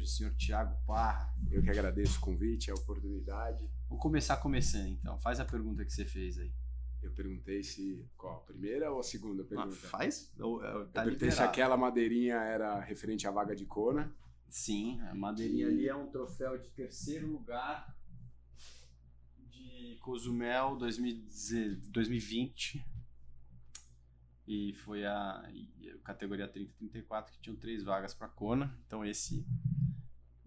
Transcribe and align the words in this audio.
hoje, 0.00 0.08
senhor 0.08 0.34
Tiago 0.34 0.74
Parra. 0.86 1.34
Eu 1.50 1.62
que 1.62 1.70
agradeço 1.70 2.18
o 2.18 2.20
convite, 2.20 2.70
a 2.70 2.74
oportunidade. 2.74 3.66
Vou 3.88 3.98
começar 3.98 4.36
começando 4.38 4.88
então. 4.88 5.18
Faz 5.18 5.40
a 5.40 5.44
pergunta 5.44 5.84
que 5.84 5.92
você 5.92 6.06
fez 6.06 6.38
aí. 6.38 6.50
Eu 7.02 7.10
perguntei 7.12 7.62
se. 7.62 8.08
Qual? 8.16 8.36
A 8.36 8.40
primeira 8.40 8.90
ou 8.90 9.00
a 9.00 9.02
segunda 9.02 9.44
pergunta? 9.44 9.76
Ah, 9.84 9.88
faz? 9.88 10.32
Tá 10.36 10.42
eu 10.42 10.88
perguntei 10.92 11.30
se 11.30 11.42
aquela 11.42 11.76
madeirinha 11.76 12.36
era 12.36 12.80
referente 12.80 13.26
à 13.26 13.30
vaga 13.30 13.54
de 13.54 13.66
Kona. 13.66 14.10
Sim, 14.48 14.98
a 15.02 15.14
madeirinha 15.14 15.66
e... 15.66 15.70
ali 15.70 15.86
é 15.88 15.94
um 15.94 16.06
troféu 16.08 16.56
de 16.58 16.70
terceiro 16.70 17.26
lugar 17.26 17.94
de 19.48 19.98
Cozumel 20.00 20.76
2020. 20.76 22.82
E 24.46 24.72
foi 24.74 25.04
a, 25.04 25.14
a 25.14 25.52
categoria 26.02 26.50
30-34 26.52 27.30
que 27.30 27.40
tinham 27.40 27.56
três 27.56 27.84
vagas 27.84 28.12
para 28.12 28.28
Kona. 28.28 28.76
Então 28.86 29.02
esse 29.04 29.46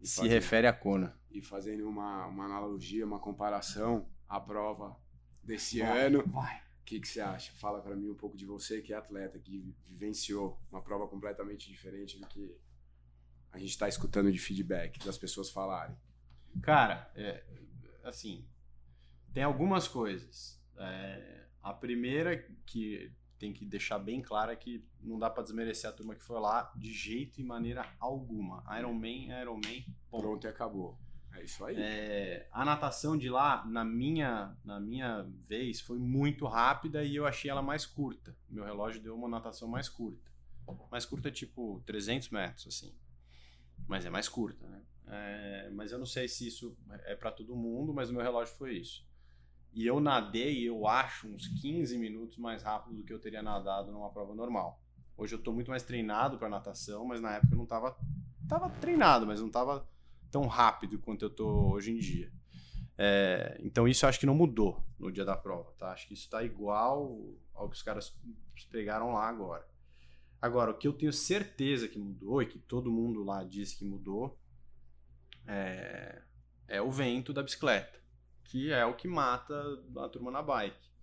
se 0.04 0.18
fazendo, 0.18 0.32
refere 0.32 0.68
a 0.68 0.74
Kona. 0.74 1.18
E 1.32 1.42
fazendo 1.42 1.88
uma, 1.88 2.28
uma 2.28 2.46
analogia, 2.46 3.06
uma 3.06 3.20
comparação 3.20 4.08
à 4.28 4.40
prova 4.40 4.98
desse 5.44 5.80
vai, 5.80 6.06
ano. 6.06 6.24
Vai. 6.28 6.58
O 6.82 6.86
que, 6.86 7.00
que 7.00 7.08
você 7.08 7.22
acha? 7.22 7.52
Fala 7.54 7.82
para 7.82 7.96
mim 7.96 8.10
um 8.10 8.16
pouco 8.16 8.36
de 8.36 8.46
você, 8.46 8.82
que 8.82 8.94
é 8.94 8.98
atleta, 8.98 9.40
que 9.40 9.74
vivenciou 9.88 10.62
uma 10.70 10.82
prova 10.82 11.08
completamente 11.08 11.70
diferente 11.70 12.20
do 12.20 12.28
que 12.28 12.56
a 13.52 13.58
gente 13.58 13.70
está 13.70 13.88
escutando 13.88 14.32
de 14.32 14.40
feedback 14.40 15.00
das 15.06 15.18
pessoas 15.18 15.50
falarem. 15.50 15.96
Cara, 16.62 17.12
é, 17.16 17.44
assim, 18.04 18.46
tem 19.34 19.44
algumas 19.44 19.88
coisas. 19.88 20.62
É, 20.78 21.46
a 21.62 21.74
primeira 21.74 22.38
que 22.66 23.12
tem 23.44 23.52
que 23.52 23.66
deixar 23.66 24.00
bem 24.00 24.22
clara 24.22 24.54
é 24.54 24.56
que 24.56 24.82
não 25.02 25.20
dá 25.20 25.30
para 25.30 25.44
desmerecer 25.44 25.90
a 25.90 25.92
turma 25.94 26.16
que 26.16 26.24
foi 26.24 26.40
lá 26.40 26.72
de 26.78 26.94
jeito 26.94 27.42
e 27.42 27.44
maneira 27.44 27.86
alguma. 28.00 28.64
Iron 28.80 28.94
Man 28.94 29.34
é 29.34 29.42
Iron 29.42 29.56
Man. 29.56 29.84
Ponto. 30.10 30.24
Pronto 30.24 30.46
e 30.46 30.48
acabou. 30.48 30.98
É 31.34 31.44
isso 31.44 31.66
aí. 31.66 31.76
É, 31.78 32.48
a 32.54 32.64
natação 32.64 33.18
de 33.18 33.28
lá, 33.28 33.66
na 33.66 33.84
minha, 33.84 34.56
na 34.64 34.80
minha 34.80 35.24
vez, 35.46 35.82
foi 35.82 36.00
muito 36.00 36.46
rápida 36.46 37.04
e 37.04 37.18
eu 37.18 37.28
achei 37.28 37.52
ela 37.52 37.62
mais 37.62 37.86
curta. 37.86 38.34
Meu 38.50 38.64
relógio 38.64 39.02
deu 39.02 39.14
uma 39.14 39.28
natação 39.28 39.68
mais 39.68 39.90
curta. 39.90 40.32
Mais 40.90 41.06
curta, 41.06 41.30
tipo 41.30 41.84
300 41.86 42.30
metros, 42.30 42.68
assim. 42.68 42.96
Mas 43.86 44.06
é 44.06 44.10
mais 44.10 44.30
curta, 44.30 44.66
né? 44.70 44.82
É, 45.06 45.70
mas 45.72 45.92
eu 45.92 46.00
não 46.00 46.06
sei 46.06 46.30
se 46.30 46.48
isso 46.48 46.78
é 47.04 47.14
para 47.14 47.30
todo 47.30 47.58
mundo, 47.58 47.94
mas 47.94 48.10
o 48.10 48.14
meu 48.14 48.22
relógio 48.22 48.56
foi 48.56 48.78
isso. 48.78 49.06
E 49.74 49.88
eu 49.88 50.00
nadei, 50.00 50.68
eu 50.68 50.88
acho, 50.88 51.28
uns 51.28 51.48
15 51.48 51.98
minutos 51.98 52.38
mais 52.38 52.62
rápido 52.62 52.96
do 52.96 53.04
que 53.04 53.12
eu 53.12 53.20
teria 53.20 53.42
nadado 53.42 53.92
numa 53.92 54.12
prova 54.12 54.36
normal. 54.36 54.80
Hoje 55.18 55.34
eu 55.34 55.40
estou 55.40 55.54
muito 55.54 55.72
mais 55.72 55.82
treinado 55.82 56.38
para 56.38 56.48
natação, 56.48 57.06
mas 57.06 57.20
na 57.20 57.34
época 57.34 57.54
eu 57.54 57.58
não 57.58 57.64
estava 57.64 57.98
tava 58.48 58.70
treinado, 58.70 59.26
mas 59.26 59.40
não 59.40 59.48
estava 59.48 59.88
tão 60.30 60.46
rápido 60.46 61.00
quanto 61.00 61.26
eu 61.26 61.30
tô 61.30 61.72
hoje 61.72 61.92
em 61.92 61.98
dia. 61.98 62.32
É, 62.96 63.58
então 63.62 63.88
isso 63.88 64.06
eu 64.06 64.10
acho 64.10 64.20
que 64.20 64.28
não 64.28 64.36
mudou 64.36 64.84
no 65.00 65.12
dia 65.12 65.26
da 65.26 65.36
prova, 65.36 65.72
tá? 65.78 65.92
Acho 65.92 66.08
que 66.08 66.14
isso 66.14 66.26
está 66.26 66.44
igual 66.44 67.20
ao 67.56 67.68
que 67.68 67.76
os 67.76 67.82
caras 67.82 68.16
pegaram 68.70 69.14
lá 69.14 69.28
agora. 69.28 69.68
Agora, 70.40 70.72
o 70.72 70.78
que 70.78 70.88
eu 70.88 70.94
tenho 70.94 71.12
certeza 71.12 71.88
que 71.88 71.98
mudou 71.98 72.44
e 72.44 72.46
que 72.46 72.60
todo 72.60 72.92
mundo 72.92 73.24
lá 73.24 73.44
disse 73.44 73.76
que 73.76 73.86
mudou 73.86 74.38
é, 75.48 76.22
é 76.68 76.82
o 76.82 76.92
vento 76.92 77.34
da 77.34 77.42
bicicleta 77.42 78.03
que 78.44 78.72
é 78.72 78.86
o 78.86 78.94
que 78.94 79.08
mata 79.08 79.54
a 79.98 80.10
turma 80.10 80.32
na 80.32 80.42
bike. 80.42 80.94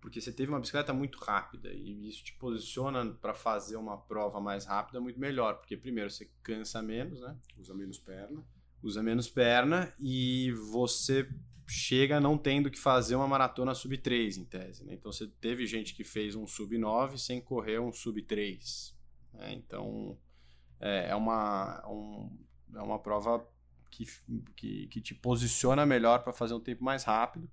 Porque 0.00 0.20
você 0.20 0.32
teve 0.32 0.50
uma 0.50 0.60
bicicleta 0.60 0.92
muito 0.92 1.18
rápida 1.18 1.72
e 1.72 2.08
isso 2.08 2.22
te 2.22 2.32
posiciona 2.34 3.04
para 3.20 3.34
fazer 3.34 3.76
uma 3.76 3.96
prova 3.96 4.40
mais 4.40 4.64
rápida 4.64 5.00
muito 5.00 5.18
melhor, 5.18 5.58
porque 5.58 5.76
primeiro 5.76 6.10
você 6.10 6.30
cansa 6.42 6.80
menos, 6.80 7.20
né? 7.20 7.36
Usa 7.56 7.74
menos 7.74 7.98
perna. 7.98 8.44
Usa 8.80 9.02
menos 9.02 9.28
perna 9.28 9.92
e 9.98 10.52
você 10.70 11.28
chega 11.66 12.20
não 12.20 12.38
tendo 12.38 12.70
que 12.70 12.78
fazer 12.78 13.16
uma 13.16 13.26
maratona 13.26 13.74
sub 13.74 13.98
3 13.98 14.38
em 14.38 14.44
tese, 14.44 14.84
né? 14.84 14.94
Então 14.94 15.12
você 15.12 15.26
teve 15.26 15.66
gente 15.66 15.94
que 15.94 16.04
fez 16.04 16.36
um 16.36 16.46
sub 16.46 16.78
9 16.78 17.18
sem 17.18 17.40
correr 17.40 17.80
um 17.80 17.92
sub 17.92 18.22
3. 18.22 18.96
Né? 19.34 19.52
Então 19.54 20.16
é, 20.80 21.10
é 21.10 21.14
uma, 21.16 21.84
um, 21.88 22.38
é 22.74 22.80
uma 22.80 22.98
prova 23.00 23.44
que, 23.90 24.06
que, 24.56 24.86
que 24.86 25.00
te 25.00 25.14
posiciona 25.14 25.84
melhor 25.84 26.22
para 26.22 26.32
fazer 26.32 26.54
um 26.54 26.60
tempo 26.60 26.84
mais 26.84 27.04
rápido. 27.04 27.48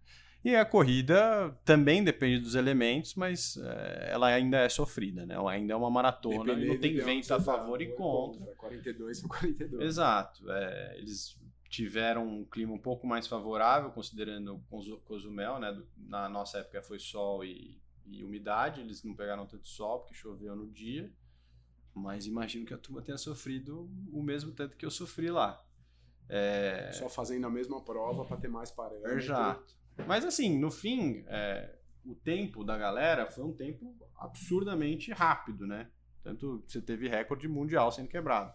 E 0.46 0.56
a 0.56 0.64
corrida 0.64 1.58
também 1.66 2.04
depende 2.04 2.40
dos 2.40 2.54
elementos, 2.54 3.16
mas 3.16 3.58
é, 3.58 4.10
ela 4.12 4.28
ainda 4.28 4.60
é 4.60 4.70
sofrida, 4.70 5.26
né? 5.26 5.34
Ela 5.34 5.54
ainda 5.54 5.74
é 5.74 5.76
uma 5.76 5.90
maratona 5.90 6.54
e 6.54 6.68
não 6.68 6.78
tem 6.78 6.96
vento 6.98 7.34
a 7.34 7.42
favor 7.42 7.82
e 7.82 7.88
contra. 7.96 8.46
42 8.54 9.24
ou 9.24 9.30
42. 9.30 9.84
Exato. 9.84 10.52
É, 10.52 10.98
eles 11.00 11.36
tiveram 11.68 12.28
um 12.28 12.46
clima 12.46 12.74
um 12.74 12.78
pouco 12.78 13.08
mais 13.08 13.26
favorável, 13.26 13.90
considerando 13.90 14.64
o 14.70 14.98
Cozumel, 15.00 15.60
né? 15.60 15.82
Na 15.98 16.30
nossa 16.30 16.60
época 16.60 16.84
foi 16.84 17.00
sol 17.00 17.44
e, 17.44 17.82
e 18.06 18.24
umidade, 18.24 18.82
eles 18.82 19.04
não 19.04 19.16
pegaram 19.16 19.48
tanto 19.48 19.68
sol 19.68 20.02
porque 20.02 20.14
choveu 20.14 20.56
no 20.56 20.70
dia. 20.70 21.12
Mas 21.92 22.28
imagino 22.28 22.68
que 22.68 22.74
a 22.74 22.78
turma 22.78 23.02
tenha 23.02 23.18
sofrido 23.18 23.90
o 24.12 24.22
mesmo 24.22 24.52
tanto 24.52 24.78
que 24.78 24.86
eu 24.86 24.92
sofri 24.92 25.32
lá. 25.32 25.65
É... 26.30 26.92
Só 26.94 27.10
fazendo 27.10 27.46
a 27.48 27.50
mesma 27.50 27.82
prova 27.82 28.26
para 28.26 28.38
ter 28.38 28.48
mais 28.48 28.72
parâmetros. 28.72 29.24
Exato. 29.24 29.76
Mas 30.08 30.26
assim, 30.26 30.58
no 30.58 30.70
fim, 30.70 31.24
é, 31.28 31.76
o 32.06 32.16
tempo 32.16 32.64
da 32.64 32.78
galera 32.78 33.30
foi 33.30 33.44
um 33.44 33.54
tempo 33.54 33.96
absurdamente 34.18 35.12
rápido, 35.12 35.66
né? 35.66 35.90
Tanto 36.24 36.64
você 36.66 36.82
teve 36.82 37.08
recorde 37.08 37.48
mundial 37.48 37.92
sendo 37.92 38.08
quebrado. 38.08 38.54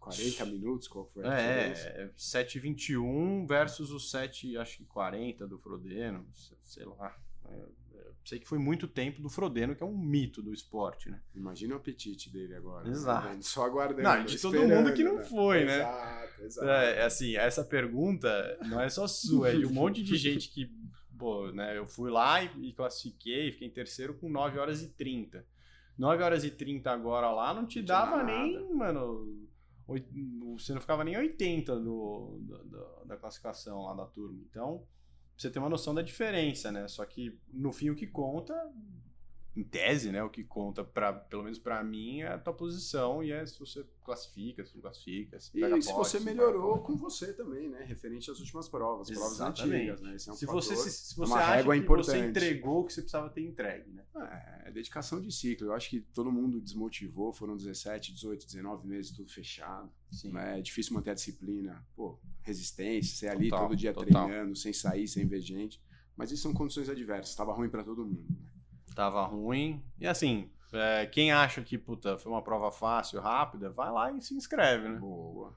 40 0.00 0.44
minutos, 0.46 0.86
qual 0.86 1.04
foi 1.06 1.26
a 1.26 1.34
é, 1.34 1.72
diferença? 1.72 1.88
É, 1.88 2.08
7,21 2.16 3.46
versus 3.46 3.90
o 3.90 3.98
7, 3.98 4.56
acho 4.56 4.78
que 4.78 4.84
40 4.84 5.46
do 5.48 5.58
Frodeno, 5.58 6.26
sei 6.62 6.84
lá. 6.84 7.16
É, 7.44 7.66
sei 8.26 8.40
que 8.40 8.48
foi 8.48 8.58
muito 8.58 8.88
tempo 8.88 9.22
do 9.22 9.30
Frodeno, 9.30 9.76
que 9.76 9.82
é 9.84 9.86
um 9.86 9.96
mito 9.96 10.42
do 10.42 10.52
esporte, 10.52 11.08
né? 11.08 11.22
Imagina 11.32 11.74
o 11.74 11.76
apetite 11.76 12.28
dele 12.28 12.56
agora. 12.56 12.84
Né? 12.84 12.90
Exato. 12.90 13.28
Né? 13.28 13.38
Só 13.40 13.64
aguardando. 13.64 14.02
Não, 14.02 14.24
de 14.24 14.40
todo 14.40 14.66
mundo 14.66 14.92
que 14.92 15.04
não 15.04 15.16
né? 15.16 15.24
foi, 15.24 15.64
né? 15.64 15.78
Exato, 15.78 16.42
exato. 16.42 16.68
É, 16.68 17.04
assim, 17.04 17.36
essa 17.36 17.64
pergunta 17.64 18.58
não 18.66 18.80
é 18.80 18.88
só 18.88 19.06
sua, 19.06 19.50
é 19.50 19.56
de 19.56 19.64
um 19.64 19.72
monte 19.72 20.02
de 20.02 20.16
gente 20.16 20.48
que, 20.50 20.68
pô, 21.16 21.52
né? 21.52 21.78
Eu 21.78 21.86
fui 21.86 22.10
lá 22.10 22.42
e, 22.42 22.68
e 22.68 22.72
classifiquei, 22.72 23.52
fiquei 23.52 23.68
em 23.68 23.72
terceiro 23.72 24.14
com 24.14 24.28
9 24.28 24.58
horas 24.58 24.82
e 24.82 24.88
30. 24.88 25.46
9 25.96 26.22
horas 26.22 26.44
e 26.44 26.50
30 26.50 26.90
agora 26.90 27.30
lá 27.30 27.54
não 27.54 27.64
te 27.64 27.80
dava 27.80 28.24
nem, 28.24 28.74
mano. 28.74 29.46
Você 30.58 30.74
não 30.74 30.80
ficava 30.80 31.04
nem 31.04 31.16
80 31.16 31.76
do, 31.76 32.40
do, 32.40 33.04
da 33.04 33.16
classificação 33.16 33.84
lá 33.84 33.94
da 33.94 34.04
turma. 34.04 34.42
Então, 34.50 34.84
você 35.36 35.50
ter 35.50 35.58
uma 35.58 35.68
noção 35.68 35.94
da 35.94 36.02
diferença, 36.02 36.72
né? 36.72 36.88
Só 36.88 37.04
que 37.04 37.38
no 37.52 37.72
fim 37.72 37.90
o 37.90 37.94
que 37.94 38.06
conta, 38.06 38.54
em 39.56 39.64
tese, 39.64 40.12
né, 40.12 40.22
o 40.22 40.28
que 40.28 40.44
conta 40.44 40.84
para 40.84 41.12
pelo 41.14 41.42
menos 41.42 41.58
para 41.58 41.82
mim 41.82 42.20
é 42.20 42.28
a 42.28 42.38
tua 42.38 42.52
posição 42.52 43.24
e 43.24 43.32
é 43.32 43.44
se 43.46 43.58
você 43.58 43.86
classifica, 44.04 44.64
se 44.66 44.74
não 44.74 44.82
classifica, 44.82 45.40
se 45.40 45.50
pega 45.50 45.78
E 45.78 45.82
se 45.82 45.92
você 45.94 46.20
melhorou 46.20 46.82
com 46.82 46.94
você 46.94 47.32
também, 47.32 47.66
né, 47.68 47.82
referente 47.82 48.30
às 48.30 48.38
últimas 48.38 48.68
provas, 48.68 49.10
provas 49.10 49.40
antigas, 49.40 50.02
né? 50.02 50.14
Esse 50.14 50.28
é 50.28 50.32
um 50.32 50.36
se 50.36 50.44
fator, 50.44 50.62
você 50.62 50.76
se, 50.76 50.90
se 50.90 51.16
você 51.16 51.32
acha 51.32 51.64
que 51.64 51.76
importante. 51.76 52.06
você 52.06 52.26
entregou 52.26 52.82
o 52.82 52.84
que 52.84 52.92
você 52.92 53.00
precisava 53.00 53.30
ter 53.30 53.40
entregue, 53.40 53.90
né? 53.90 54.04
É, 54.14 54.68
é 54.68 54.70
dedicação 54.70 55.20
de 55.20 55.32
ciclo. 55.32 55.68
Eu 55.68 55.72
acho 55.72 55.88
que 55.88 56.00
todo 56.00 56.30
mundo 56.30 56.60
desmotivou, 56.60 57.32
foram 57.32 57.56
17, 57.56 58.12
18, 58.12 58.46
19 58.46 58.86
meses 58.86 59.10
tudo 59.10 59.30
fechado. 59.30 59.90
Sim. 60.12 60.36
É 60.36 60.60
difícil 60.60 60.92
manter 60.92 61.10
a 61.10 61.14
disciplina. 61.14 61.84
Pô, 61.96 62.20
resistência, 62.46 63.16
ser 63.16 63.28
ali 63.28 63.50
Total, 63.50 63.66
todo 63.66 63.76
dia 63.76 63.92
total. 63.92 64.26
treinando, 64.26 64.54
sem 64.56 64.72
sair, 64.72 65.08
sem 65.08 65.26
ver 65.26 65.40
gente. 65.40 65.82
Mas 66.16 66.30
isso 66.30 66.44
são 66.44 66.54
condições 66.54 66.88
adversas. 66.88 67.30
Estava 67.30 67.52
ruim 67.52 67.68
para 67.68 67.82
todo 67.84 68.06
mundo. 68.06 68.24
Né? 68.30 68.36
Tava 68.94 69.22
ruim. 69.26 69.82
E 70.00 70.06
assim, 70.06 70.48
é, 70.72 71.04
quem 71.06 71.32
acha 71.32 71.60
que 71.60 71.76
puta, 71.76 72.16
foi 72.16 72.32
uma 72.32 72.40
prova 72.40 72.70
fácil, 72.70 73.20
rápida, 73.20 73.68
vai 73.68 73.90
lá 73.90 74.10
e 74.12 74.22
se 74.22 74.34
inscreve, 74.34 74.88
né? 74.88 74.98
Boa. 74.98 75.54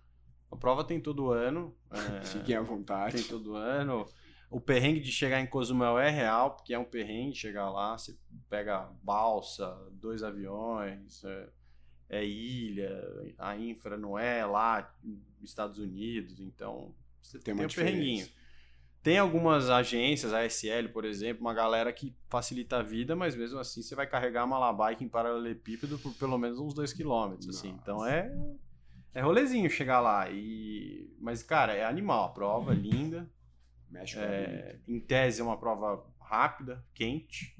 A 0.51 0.55
prova 0.55 0.83
tem 0.83 0.99
todo 0.99 1.31
ano. 1.31 1.73
é, 1.91 2.21
Fiquem 2.25 2.55
à 2.55 2.61
vontade. 2.61 3.15
tem 3.15 3.23
todo 3.23 3.55
ano. 3.55 4.05
O 4.49 4.59
perrengue 4.59 4.99
de 4.99 5.11
chegar 5.11 5.39
em 5.39 5.45
Cozumel 5.45 5.99
é 5.99 6.09
real, 6.09 6.55
porque 6.55 6.73
é 6.73 6.79
um 6.79 6.83
perrengue 6.83 7.35
chegar 7.35 7.69
lá. 7.69 7.95
Você 7.95 8.17
pega 8.49 8.89
balsa, 9.03 9.77
dois 9.91 10.23
aviões, 10.23 11.23
é, 11.23 11.49
é 12.09 12.25
ilha, 12.25 13.33
a 13.37 13.55
infra 13.55 13.97
não 13.97 14.17
é 14.17 14.45
lá, 14.45 14.93
Estados 15.41 15.77
Unidos, 15.77 16.39
então 16.39 16.93
você 17.21 17.37
Tem 17.39 17.55
tem, 17.55 17.65
um 17.65 17.69
perrenguinho. 17.69 18.27
Tem 19.01 19.17
algumas 19.17 19.69
agências, 19.69 20.33
a 20.33 20.43
SL, 20.43 20.89
por 20.91 21.05
exemplo, 21.05 21.41
uma 21.41 21.53
galera 21.53 21.93
que 21.93 22.13
facilita 22.27 22.77
a 22.77 22.83
vida, 22.83 23.15
mas 23.15 23.35
mesmo 23.35 23.59
assim 23.59 23.81
você 23.81 23.95
vai 23.95 24.05
carregar 24.05 24.43
uma 24.43 24.59
malabike 24.59 25.03
em 25.03 25.07
paralelepípedo 25.07 25.97
por 25.99 26.13
pelo 26.15 26.37
menos 26.37 26.59
uns 26.59 26.73
2 26.73 26.91
km, 26.93 27.37
assim. 27.47 27.69
Então 27.69 28.05
é 28.05 28.29
é 29.13 29.21
rolezinho 29.21 29.69
chegar 29.69 30.01
lá 30.01 30.29
e 30.29 31.15
mas 31.19 31.41
cara, 31.41 31.73
é 31.73 31.85
animal, 31.85 32.25
a 32.25 32.29
prova 32.29 32.73
é 32.73 32.75
linda. 32.75 33.29
Mexe. 33.89 34.19
É, 34.19 34.79
em 34.87 34.99
tese 34.99 35.41
é 35.41 35.43
uma 35.43 35.57
prova 35.57 36.05
rápida, 36.19 36.83
quente. 36.93 37.57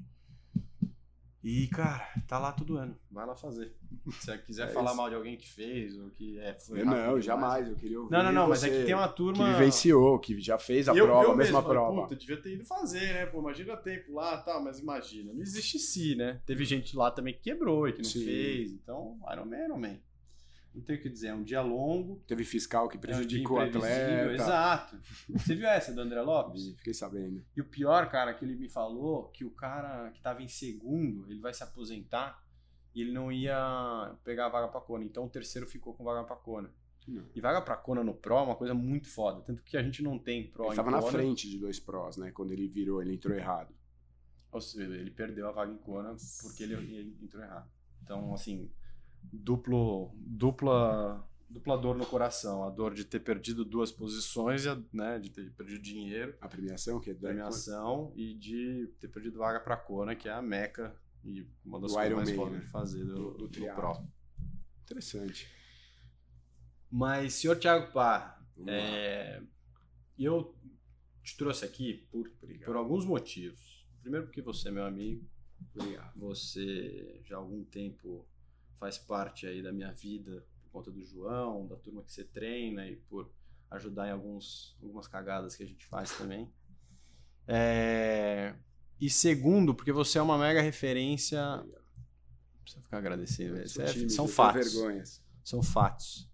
E, 1.42 1.66
cara, 1.68 2.06
tá 2.28 2.38
lá 2.38 2.52
todo 2.52 2.76
ano. 2.76 2.94
Vai 3.10 3.26
lá 3.26 3.34
fazer. 3.34 3.74
Se 4.20 4.26
você 4.26 4.38
quiser 4.38 4.68
É 4.68 4.72
falar 4.72 4.90
isso. 4.90 4.96
mal 4.98 5.08
de 5.08 5.14
alguém 5.14 5.36
que 5.38 5.48
fez, 5.48 5.96
ou 5.98 6.10
que 6.10 6.38
é, 6.38 6.52
foi 6.54 6.80
Eu 6.82 6.84
rápido 6.84 6.98
não, 7.00 7.06
demais. 7.18 7.24
jamais. 7.24 7.68
Eu 7.68 7.76
queria 7.76 7.98
ouvir 8.00 8.12
Não, 8.12 8.22
não, 8.22 8.32
não, 8.32 8.48
mas 8.48 8.62
é 8.62 8.68
que 8.68 8.84
tem 8.84 8.94
uma 8.94 9.08
que 9.08 9.16
turma. 9.16 9.52
vivenciou, 9.52 10.18
que 10.18 10.38
já 10.38 10.58
fez 10.58 10.86
a 10.88 10.94
eu, 10.94 11.06
prova, 11.06 11.24
eu 11.24 11.32
a 11.32 11.36
mesma 11.36 11.58
mesmo 11.60 11.72
prova. 11.72 12.02
Puta, 12.02 12.14
devia 12.16 12.36
ter 12.42 12.52
ido 12.54 12.64
fazer, 12.66 13.14
né? 13.14 13.26
Pô, 13.26 13.40
imagina 13.40 13.74
tempo 13.78 14.12
lá 14.12 14.34
e 14.40 14.44
tal, 14.44 14.62
mas 14.62 14.78
imagina. 14.80 15.32
Não 15.32 15.40
existe 15.40 15.78
se, 15.78 16.14
né? 16.14 16.40
Teve 16.44 16.64
gente 16.66 16.94
lá 16.94 17.10
também 17.10 17.32
que 17.32 17.40
quebrou 17.40 17.88
e 17.88 17.92
que 17.94 18.02
não 18.02 18.10
Sim. 18.10 18.24
fez. 18.24 18.72
Então, 18.72 19.18
Iron 19.32 19.46
Man, 19.46 19.64
Iron 19.64 19.78
Man. 19.78 19.96
Não 20.74 20.82
tem 20.82 20.96
o 20.96 21.02
que 21.02 21.08
dizer, 21.08 21.28
é 21.28 21.34
um 21.34 21.42
dia 21.42 21.60
longo. 21.62 22.22
Teve 22.26 22.44
fiscal 22.44 22.88
que 22.88 22.96
é 22.96 22.98
um 22.98 23.00
prejudicou 23.00 23.58
o 23.58 23.60
atleta. 23.60 24.32
Exato. 24.32 25.00
Você 25.28 25.54
viu 25.54 25.68
essa 25.68 25.92
do 25.92 26.00
André 26.00 26.20
Lopes? 26.22 26.74
Fiquei 26.76 26.94
sabendo. 26.94 27.44
E 27.56 27.60
o 27.60 27.64
pior, 27.64 28.08
cara, 28.08 28.32
que 28.34 28.44
ele 28.44 28.54
me 28.54 28.68
falou 28.68 29.28
que 29.28 29.44
o 29.44 29.50
cara 29.50 30.10
que 30.10 30.22
tava 30.22 30.42
em 30.42 30.48
segundo, 30.48 31.30
ele 31.30 31.40
vai 31.40 31.52
se 31.52 31.62
aposentar 31.62 32.44
e 32.94 33.00
ele 33.00 33.12
não 33.12 33.32
ia 33.32 34.14
pegar 34.24 34.46
a 34.46 34.48
vaga 34.48 34.68
pra 34.68 34.80
Kona. 34.80 35.04
Então 35.04 35.24
o 35.24 35.28
terceiro 35.28 35.66
ficou 35.66 35.92
com 35.94 36.04
vaga 36.04 36.24
pra 36.24 36.36
Kona. 36.36 36.72
Não. 37.08 37.24
E 37.34 37.40
vaga 37.40 37.60
pra 37.60 37.76
Kona 37.76 38.04
no 38.04 38.14
Pro 38.14 38.36
é 38.36 38.42
uma 38.42 38.54
coisa 38.54 38.74
muito 38.74 39.08
foda. 39.08 39.40
Tanto 39.40 39.62
que 39.62 39.76
a 39.76 39.82
gente 39.82 40.02
não 40.02 40.18
tem 40.18 40.46
Pro 40.48 40.66
Ele 40.66 40.76
tava 40.76 40.90
na 40.90 41.00
Kona. 41.00 41.10
frente 41.10 41.50
de 41.50 41.58
dois 41.58 41.80
prós, 41.80 42.16
né? 42.16 42.30
Quando 42.30 42.52
ele 42.52 42.68
virou, 42.68 43.02
ele 43.02 43.14
entrou 43.14 43.36
errado. 43.36 43.74
Ou 44.52 44.60
seja, 44.60 44.94
ele 44.94 45.10
perdeu 45.10 45.48
a 45.48 45.52
vaga 45.52 45.72
em 45.72 45.78
Kona 45.78 46.14
porque 46.42 46.62
ele, 46.62 46.74
ele 46.74 47.16
entrou 47.22 47.42
errado. 47.42 47.68
Então, 48.02 48.32
assim, 48.34 48.70
duplo, 49.22 50.12
dupla, 50.16 51.26
dupla 51.48 51.76
dor 51.78 51.96
no 51.96 52.06
coração. 52.06 52.64
A 52.64 52.70
dor 52.70 52.94
de 52.94 53.04
ter 53.04 53.20
perdido 53.20 53.64
duas 53.64 53.90
posições, 53.92 54.64
e 54.64 54.68
a, 54.68 54.80
né, 54.92 55.18
de 55.18 55.30
ter 55.30 55.50
perdido 55.52 55.80
dinheiro, 55.82 56.34
A 56.40 56.48
premiação, 56.48 57.00
que 57.00 57.10
é 57.10 57.14
premiação, 57.14 58.12
e 58.16 58.34
de 58.34 58.88
ter 59.00 59.08
perdido 59.08 59.38
vaga 59.38 59.60
pra 59.60 59.76
Kona, 59.76 60.14
que 60.16 60.28
é 60.28 60.32
a 60.32 60.42
meca 60.42 60.94
e 61.24 61.46
uma 61.64 61.78
das 61.80 61.90
Do 61.92 61.96
coisas 61.98 62.14
mais 62.16 62.28
Ironman, 62.28 62.36
fodas 62.36 62.52
né? 62.54 62.64
de 62.64 62.70
fazer 62.70 63.04
do, 63.04 63.14
Do- 63.14 63.32
do 63.32 63.48
do. 63.48 63.74
Pro. 63.74 64.06
Interessante. 64.84 65.48
Mas, 66.90 67.34
senhor 67.34 67.56
Thiago 67.56 67.92
Pá, 67.92 68.42
é, 68.66 69.40
eu 70.18 70.54
te 71.22 71.36
trouxe 71.36 71.64
aqui 71.64 72.06
por, 72.10 72.30
Obrigado. 72.42 72.66
por 72.66 72.76
alguns 72.76 73.04
motivos. 73.04 73.86
Primeiro 74.02 74.26
porque 74.26 74.42
você 74.42 74.68
é 74.68 74.72
meu 74.72 74.84
amigo, 74.84 75.24
Obrigado. 75.74 76.18
Você 76.18 77.20
já 77.24 77.36
há 77.36 77.38
algum 77.38 77.62
tempo 77.64 78.26
faz 78.80 78.96
parte 78.98 79.46
aí 79.46 79.62
da 79.62 79.70
minha 79.72 79.92
vida 79.92 80.44
por 80.64 80.70
conta 80.72 80.90
do 80.90 81.04
João, 81.04 81.66
da 81.68 81.76
turma 81.76 82.02
que 82.02 82.10
você 82.10 82.24
treina 82.24 82.88
e 82.88 82.96
por 82.96 83.30
ajudar 83.70 84.08
em 84.08 84.12
alguns, 84.12 84.76
algumas 84.82 85.06
cagadas 85.06 85.54
que 85.54 85.62
a 85.62 85.66
gente 85.66 85.86
faz 85.86 86.10
também. 86.16 86.50
É, 87.46 88.54
E 89.00 89.08
segundo, 89.08 89.74
porque 89.74 89.92
você 89.92 90.18
é 90.18 90.22
uma 90.22 90.36
mega 90.38 90.60
referência. 90.60 91.40
Não 91.58 92.62
precisa 92.62 92.82
ficar 92.82 92.98
agradecendo, 92.98 93.54
velho. 93.54 93.64
É- 93.64 94.08
são 94.08 94.26
fatos. 94.28 94.72
vergonhas. 94.74 95.22
São 95.44 95.62
fatos. 95.62 96.28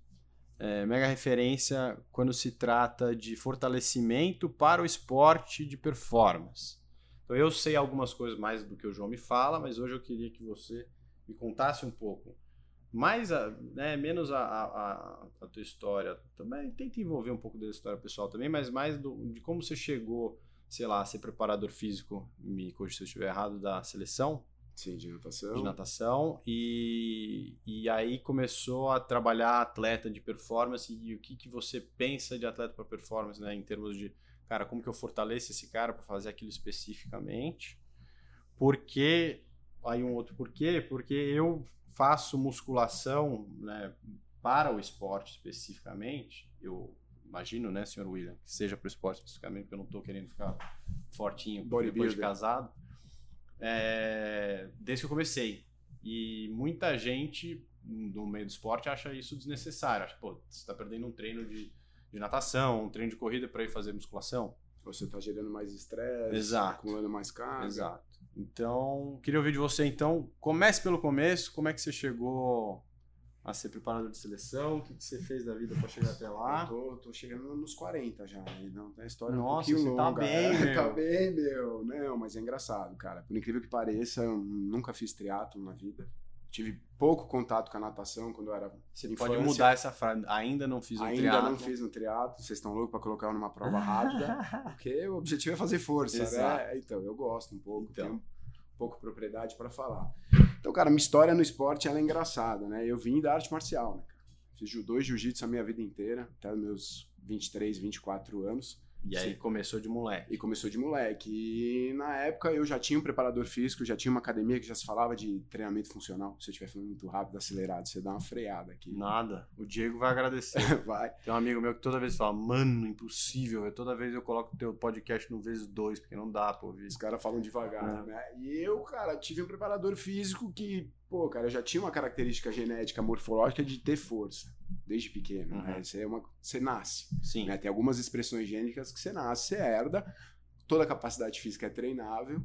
É, 0.59 0.87
mega 0.87 1.07
referência 1.07 1.99
quando 2.11 2.33
se 2.33 2.53
trata 2.53 3.15
de 3.15 3.37
fortalecimento 3.37 4.49
para 4.49 4.83
o 4.83 4.87
esporte 4.87 5.67
de 5.67 5.77
performance. 5.77 6.79
Então 7.25 7.37
eu 7.37 7.51
sei 7.51 7.77
algumas 7.77 8.15
coisas 8.15 8.39
mais 8.39 8.65
do 8.65 8.77
que 8.77 8.87
o 8.87 8.93
João 8.93 9.09
me 9.09 9.19
fala, 9.19 9.61
mas 9.61 9.79
hoje 9.79 9.95
eu 9.95 10.01
queria 10.01 10.31
que 10.31 10.43
você 10.43 10.89
me 11.29 11.35
contasse 11.35 11.85
um 11.87 11.91
pouco. 11.91 12.37
Mais 12.93 13.31
a, 13.33 13.51
né, 13.75 13.97
menos 13.97 14.31
a, 14.31 14.39
a, 14.39 15.29
a- 15.43 15.47
tua 15.49 15.63
história 15.63 16.19
também, 16.37 16.71
tenta 16.71 17.01
envolver 17.01 17.31
um 17.31 17.37
pouco 17.37 17.59
da 17.59 17.67
história 17.67 17.99
pessoal 17.99 18.29
também, 18.29 18.49
mas 18.49 18.71
mais 18.71 18.99
do- 18.99 19.33
de 19.33 19.41
como 19.41 19.63
você 19.63 19.77
chegou, 19.77 20.41
sei 20.69 20.87
lá, 20.87 21.01
a 21.01 21.05
ser 21.05 21.19
preparador 21.19 21.71
físico, 21.71 22.29
me 22.39 22.73
corrija 22.73 22.97
se 22.99 23.03
eu 23.03 23.07
estiver 23.07 23.29
errado, 23.29 23.59
da 23.59 23.83
seleção 23.83 24.45
Sim, 24.75 24.97
de 24.97 25.09
natação. 25.11 25.57
de 25.57 25.63
natação 25.63 26.43
e, 26.47 27.57
e 27.67 27.89
aí 27.89 28.19
começou 28.19 28.91
a 28.91 29.01
trabalhar 29.01 29.61
atleta 29.63 30.11
de 30.11 30.21
performance 30.21 30.93
e 30.93 31.15
o 31.15 31.19
que, 31.19 31.35
que 31.37 31.49
você 31.49 31.81
pensa 31.81 32.39
de 32.39 32.47
atleta 32.47 32.75
para 32.75 32.85
performance, 32.85 33.41
né, 33.41 33.55
em 33.55 33.63
termos 33.63 33.97
de, 33.97 34.13
cara, 34.49 34.67
como 34.67 34.83
que 34.83 34.89
eu 34.89 34.93
fortaleço 34.93 35.51
esse 35.53 35.69
cara 35.71 35.93
para 35.95 36.03
fazer 36.03 36.29
aquilo 36.29 36.51
especificamente? 36.51 37.79
Porque 38.59 39.46
aí 39.89 40.03
um 40.03 40.15
outro 40.15 40.35
porquê, 40.35 40.81
porque 40.81 41.15
eu 41.15 41.65
faço 41.89 42.37
musculação, 42.37 43.49
né, 43.59 43.95
para 44.43 44.75
o 44.75 44.79
esporte 44.79 45.33
especificamente, 45.33 46.51
eu 46.61 46.95
imagino, 47.25 47.71
né, 47.71 47.85
senhor 47.85 48.09
William, 48.09 48.37
que 48.45 48.53
seja 48.53 48.77
para 48.77 48.87
o 48.87 48.89
esporte 48.89 49.19
especificamente, 49.19 49.65
porque 49.65 49.75
eu 49.75 49.79
não 49.79 49.85
estou 49.85 50.03
querendo 50.03 50.29
ficar 50.29 50.57
fortinho 51.11 51.65
depois 51.65 52.13
de 52.13 52.21
casado, 52.21 52.71
é, 53.59 54.71
desde 54.79 55.03
que 55.03 55.07
eu 55.07 55.11
comecei. 55.11 55.65
E 56.03 56.49
muita 56.53 56.97
gente 56.97 57.67
no 57.87 58.27
meio 58.27 58.47
do 58.47 58.51
esporte 58.51 58.89
acha 58.89 59.13
isso 59.13 59.37
desnecessário. 59.37 60.05
Acha, 60.05 60.17
pô, 60.17 60.41
você 60.49 60.61
está 60.61 60.75
perdendo 60.75 61.07
um 61.07 61.13
treino 61.13 61.45
de, 61.45 61.73
de 62.13 62.19
natação, 62.19 62.85
um 62.85 62.89
treino 62.89 63.11
de 63.11 63.17
corrida 63.17 63.49
para 63.49 63.65
ir 63.65 63.69
fazer 63.69 63.93
musculação. 63.93 64.55
Você 64.85 65.07
tá 65.09 65.19
gerando 65.19 65.51
mais 65.51 65.73
estresse, 65.73 66.37
acumulando 66.77 67.09
mais 67.09 67.31
carga. 67.31 67.67
Exato. 67.67 68.16
Então, 68.37 69.19
queria 69.23 69.41
ouvir 69.41 69.53
de 69.53 69.59
você 69.59 69.87
então. 69.87 70.31
Comece 70.41 70.83
pelo 70.83 70.99
começo. 71.01 71.53
Como 71.55 71.69
é 71.69 71.73
que 71.73 71.81
você 71.81 71.91
chegou 71.91 72.85
a 73.43 73.55
ser 73.55 73.71
preparador 73.71 74.11
de 74.11 74.19
seleção? 74.19 74.79
O 74.79 74.83
que, 74.83 74.93
que 74.95 75.03
você 75.03 75.19
fez 75.23 75.45
da 75.45 75.55
vida 75.55 75.75
para 75.77 75.89
chegar 75.89 76.11
até 76.11 76.27
Eu 76.27 76.35
lá? 76.35 76.67
tô, 76.67 76.97
tô 76.99 77.13
chegando 77.13 77.57
nos 77.57 77.75
40 77.75 78.27
já, 78.27 78.41
né? 78.43 78.71
Não, 78.75 78.93
a 78.99 79.07
história 79.07 79.35
é 79.35 79.39
um 79.39 79.43
Nossa, 79.43 79.71
pouquinho 79.71 79.91
você 79.91 79.97
tá 79.97 80.09
longa. 80.09 80.21
bem, 80.21 80.35
É, 80.35 80.59
meu. 80.65 80.75
Tá 80.75 80.89
bem, 80.91 81.35
meu. 81.35 81.85
Não, 81.85 82.17
mas 82.19 82.37
é 82.37 82.41
engraçado, 82.41 82.95
cara. 82.97 83.23
Por 83.23 83.37
incrível 83.37 83.61
que 83.63 83.69
pareça, 83.69 84.23
eu 84.23 84.37
nunca 84.37 84.93
fiz 84.93 85.13
triatlo 85.15 85.65
na 85.65 85.73
vida. 85.73 86.07
Tive 86.57 86.81
pouco 86.97 87.27
contato 87.27 87.71
com 87.71 87.77
a 87.77 87.81
natação 87.81 88.33
quando 88.33 88.49
eu 88.49 88.55
era 88.55 88.73
Você 88.95 89.09
infância. 89.09 89.35
pode 89.35 89.47
mudar 89.47 89.75
essa 89.75 89.93
frase. 89.93 90.25
Ainda 90.27 90.67
não 90.67 90.81
fiz 90.81 90.99
um 90.99 91.05
Ainda 91.05 91.43
não 91.43 91.59
fiz 91.59 91.81
no 91.81 91.91
triatlo. 91.91 92.43
Vocês 92.43 92.59
estão 92.59 92.73
loucos 92.73 92.93
pra 92.93 92.99
colocar 92.99 93.31
numa 93.31 93.51
prova 93.51 93.79
rápida. 93.79 94.39
Porque 94.65 95.07
o 95.07 95.19
objetivo 95.19 95.53
é 95.55 95.59
fazer 95.59 95.79
força, 95.79 96.23
Exato. 96.23 96.65
né? 96.65 96.79
Então, 96.79 97.03
eu 97.03 97.15
gosto 97.15 97.55
um 97.55 97.59
pouco, 97.59 97.91
Então. 97.91 98.07
tenho 98.07 98.17
um 98.17 98.23
pouco 98.79 98.95
de 98.95 99.03
propriedade 99.03 99.55
pra 99.55 99.69
falar. 99.69 100.11
Então, 100.59 100.73
cara, 100.73 100.89
minha 100.89 100.97
história 100.97 101.35
no 101.35 101.43
esporte 101.43 101.89
ela 101.89 101.99
é 101.99 102.01
engraçada, 102.01 102.67
né? 102.67 102.87
Eu 102.87 102.97
vim 102.97 103.21
da 103.21 103.35
arte 103.35 103.53
marcial, 103.53 103.97
né, 103.99 104.03
cara? 104.09 104.25
Fiz 104.55 104.71
judô 104.71 104.99
e 104.99 105.03
jiu-jitsu 105.03 105.45
a 105.45 105.49
minha 105.49 105.63
vida 105.63 105.83
inteira, 105.83 106.27
até 106.39 106.57
meus 106.57 107.13
23, 107.19 107.77
24 107.77 108.47
anos. 108.49 108.83
E 109.09 109.17
aí 109.17 109.31
Sim. 109.35 109.39
começou 109.39 109.79
de 109.81 109.89
moleque. 109.89 110.35
E 110.35 110.39
começou 110.39 110.69
de 110.69 110.79
moleque. 110.79 111.31
E 111.31 111.93
na 111.95 112.17
época 112.17 112.51
eu 112.53 112.65
já 112.65 112.79
tinha 112.79 112.99
um 112.99 113.03
preparador 113.03 113.45
físico, 113.47 113.85
já 113.85 113.97
tinha 113.97 114.11
uma 114.11 114.21
academia 114.21 114.59
que 114.59 114.67
já 114.67 114.75
se 114.75 114.85
falava 114.85 115.15
de 115.15 115.41
treinamento 115.51 115.89
funcional. 115.93 116.37
Se 116.41 116.49
eu 116.51 116.53
estiver 116.53 116.69
falando 116.71 116.89
muito 116.89 117.07
rápido, 117.07 117.37
acelerado, 117.39 117.87
você 117.89 118.01
dá 118.01 118.11
uma 118.11 118.21
freada 118.21 118.73
aqui. 118.73 118.93
Nada. 118.97 119.49
O 119.57 119.65
Diego 119.65 119.99
vai 119.99 120.11
agradecer. 120.11 120.57
Vai. 120.87 121.11
Tem 121.25 121.33
um 121.33 121.37
amigo 121.37 121.61
meu 121.61 121.75
que 121.75 121.81
toda 121.81 121.99
vez 122.01 122.17
fala, 122.17 122.33
mano, 122.33 122.87
impossível. 122.87 123.63
velho. 123.63 123.75
Toda 123.75 123.95
vez 123.95 124.15
eu 124.15 124.23
coloco 124.23 124.55
o 124.55 124.59
teu 124.59 124.75
podcast 124.75 125.31
no 125.31 125.41
vezes 125.41 125.67
dois, 125.67 125.99
porque 126.01 126.17
não 126.17 126.31
dá 126.31 126.53
pra 126.53 126.67
ouvir. 126.67 126.87
Os 126.87 126.97
caras 126.97 127.23
falam 127.23 127.41
devagar, 127.41 128.03
É. 128.03 128.07
né? 128.07 128.23
E 128.39 128.59
eu, 128.65 128.79
cara, 128.81 129.17
tive 129.17 129.43
um 129.43 129.47
preparador 129.47 129.95
físico 129.97 130.53
que, 130.53 130.91
pô, 131.09 131.29
cara, 131.29 131.47
eu 131.47 131.51
já 131.51 131.63
tinha 131.63 131.83
uma 131.83 131.91
característica 131.91 132.51
genética 132.53 133.01
morfológica 133.03 133.65
de 133.65 133.79
ter 133.79 133.97
força, 133.97 134.53
desde 134.87 135.11
pequeno, 135.11 135.57
Uhum. 135.57 135.63
né? 135.63 135.83
Você, 135.83 136.01
é 136.03 136.07
uma, 136.07 136.23
você 136.41 136.61
nasce, 136.61 137.07
Sim. 137.23 137.47
né? 137.47 137.57
Tem 137.57 137.69
algumas 137.69 137.99
expressões 137.99 138.49
gênicas 138.49 138.93
que 138.93 139.01
você 139.01 139.13
nasce, 139.13 139.49
você 139.49 139.57
herda, 139.57 140.05
toda 140.67 140.85
a 140.85 140.87
capacidade 140.87 141.41
física 141.41 141.67
é 141.67 141.71
treinável, 141.71 142.43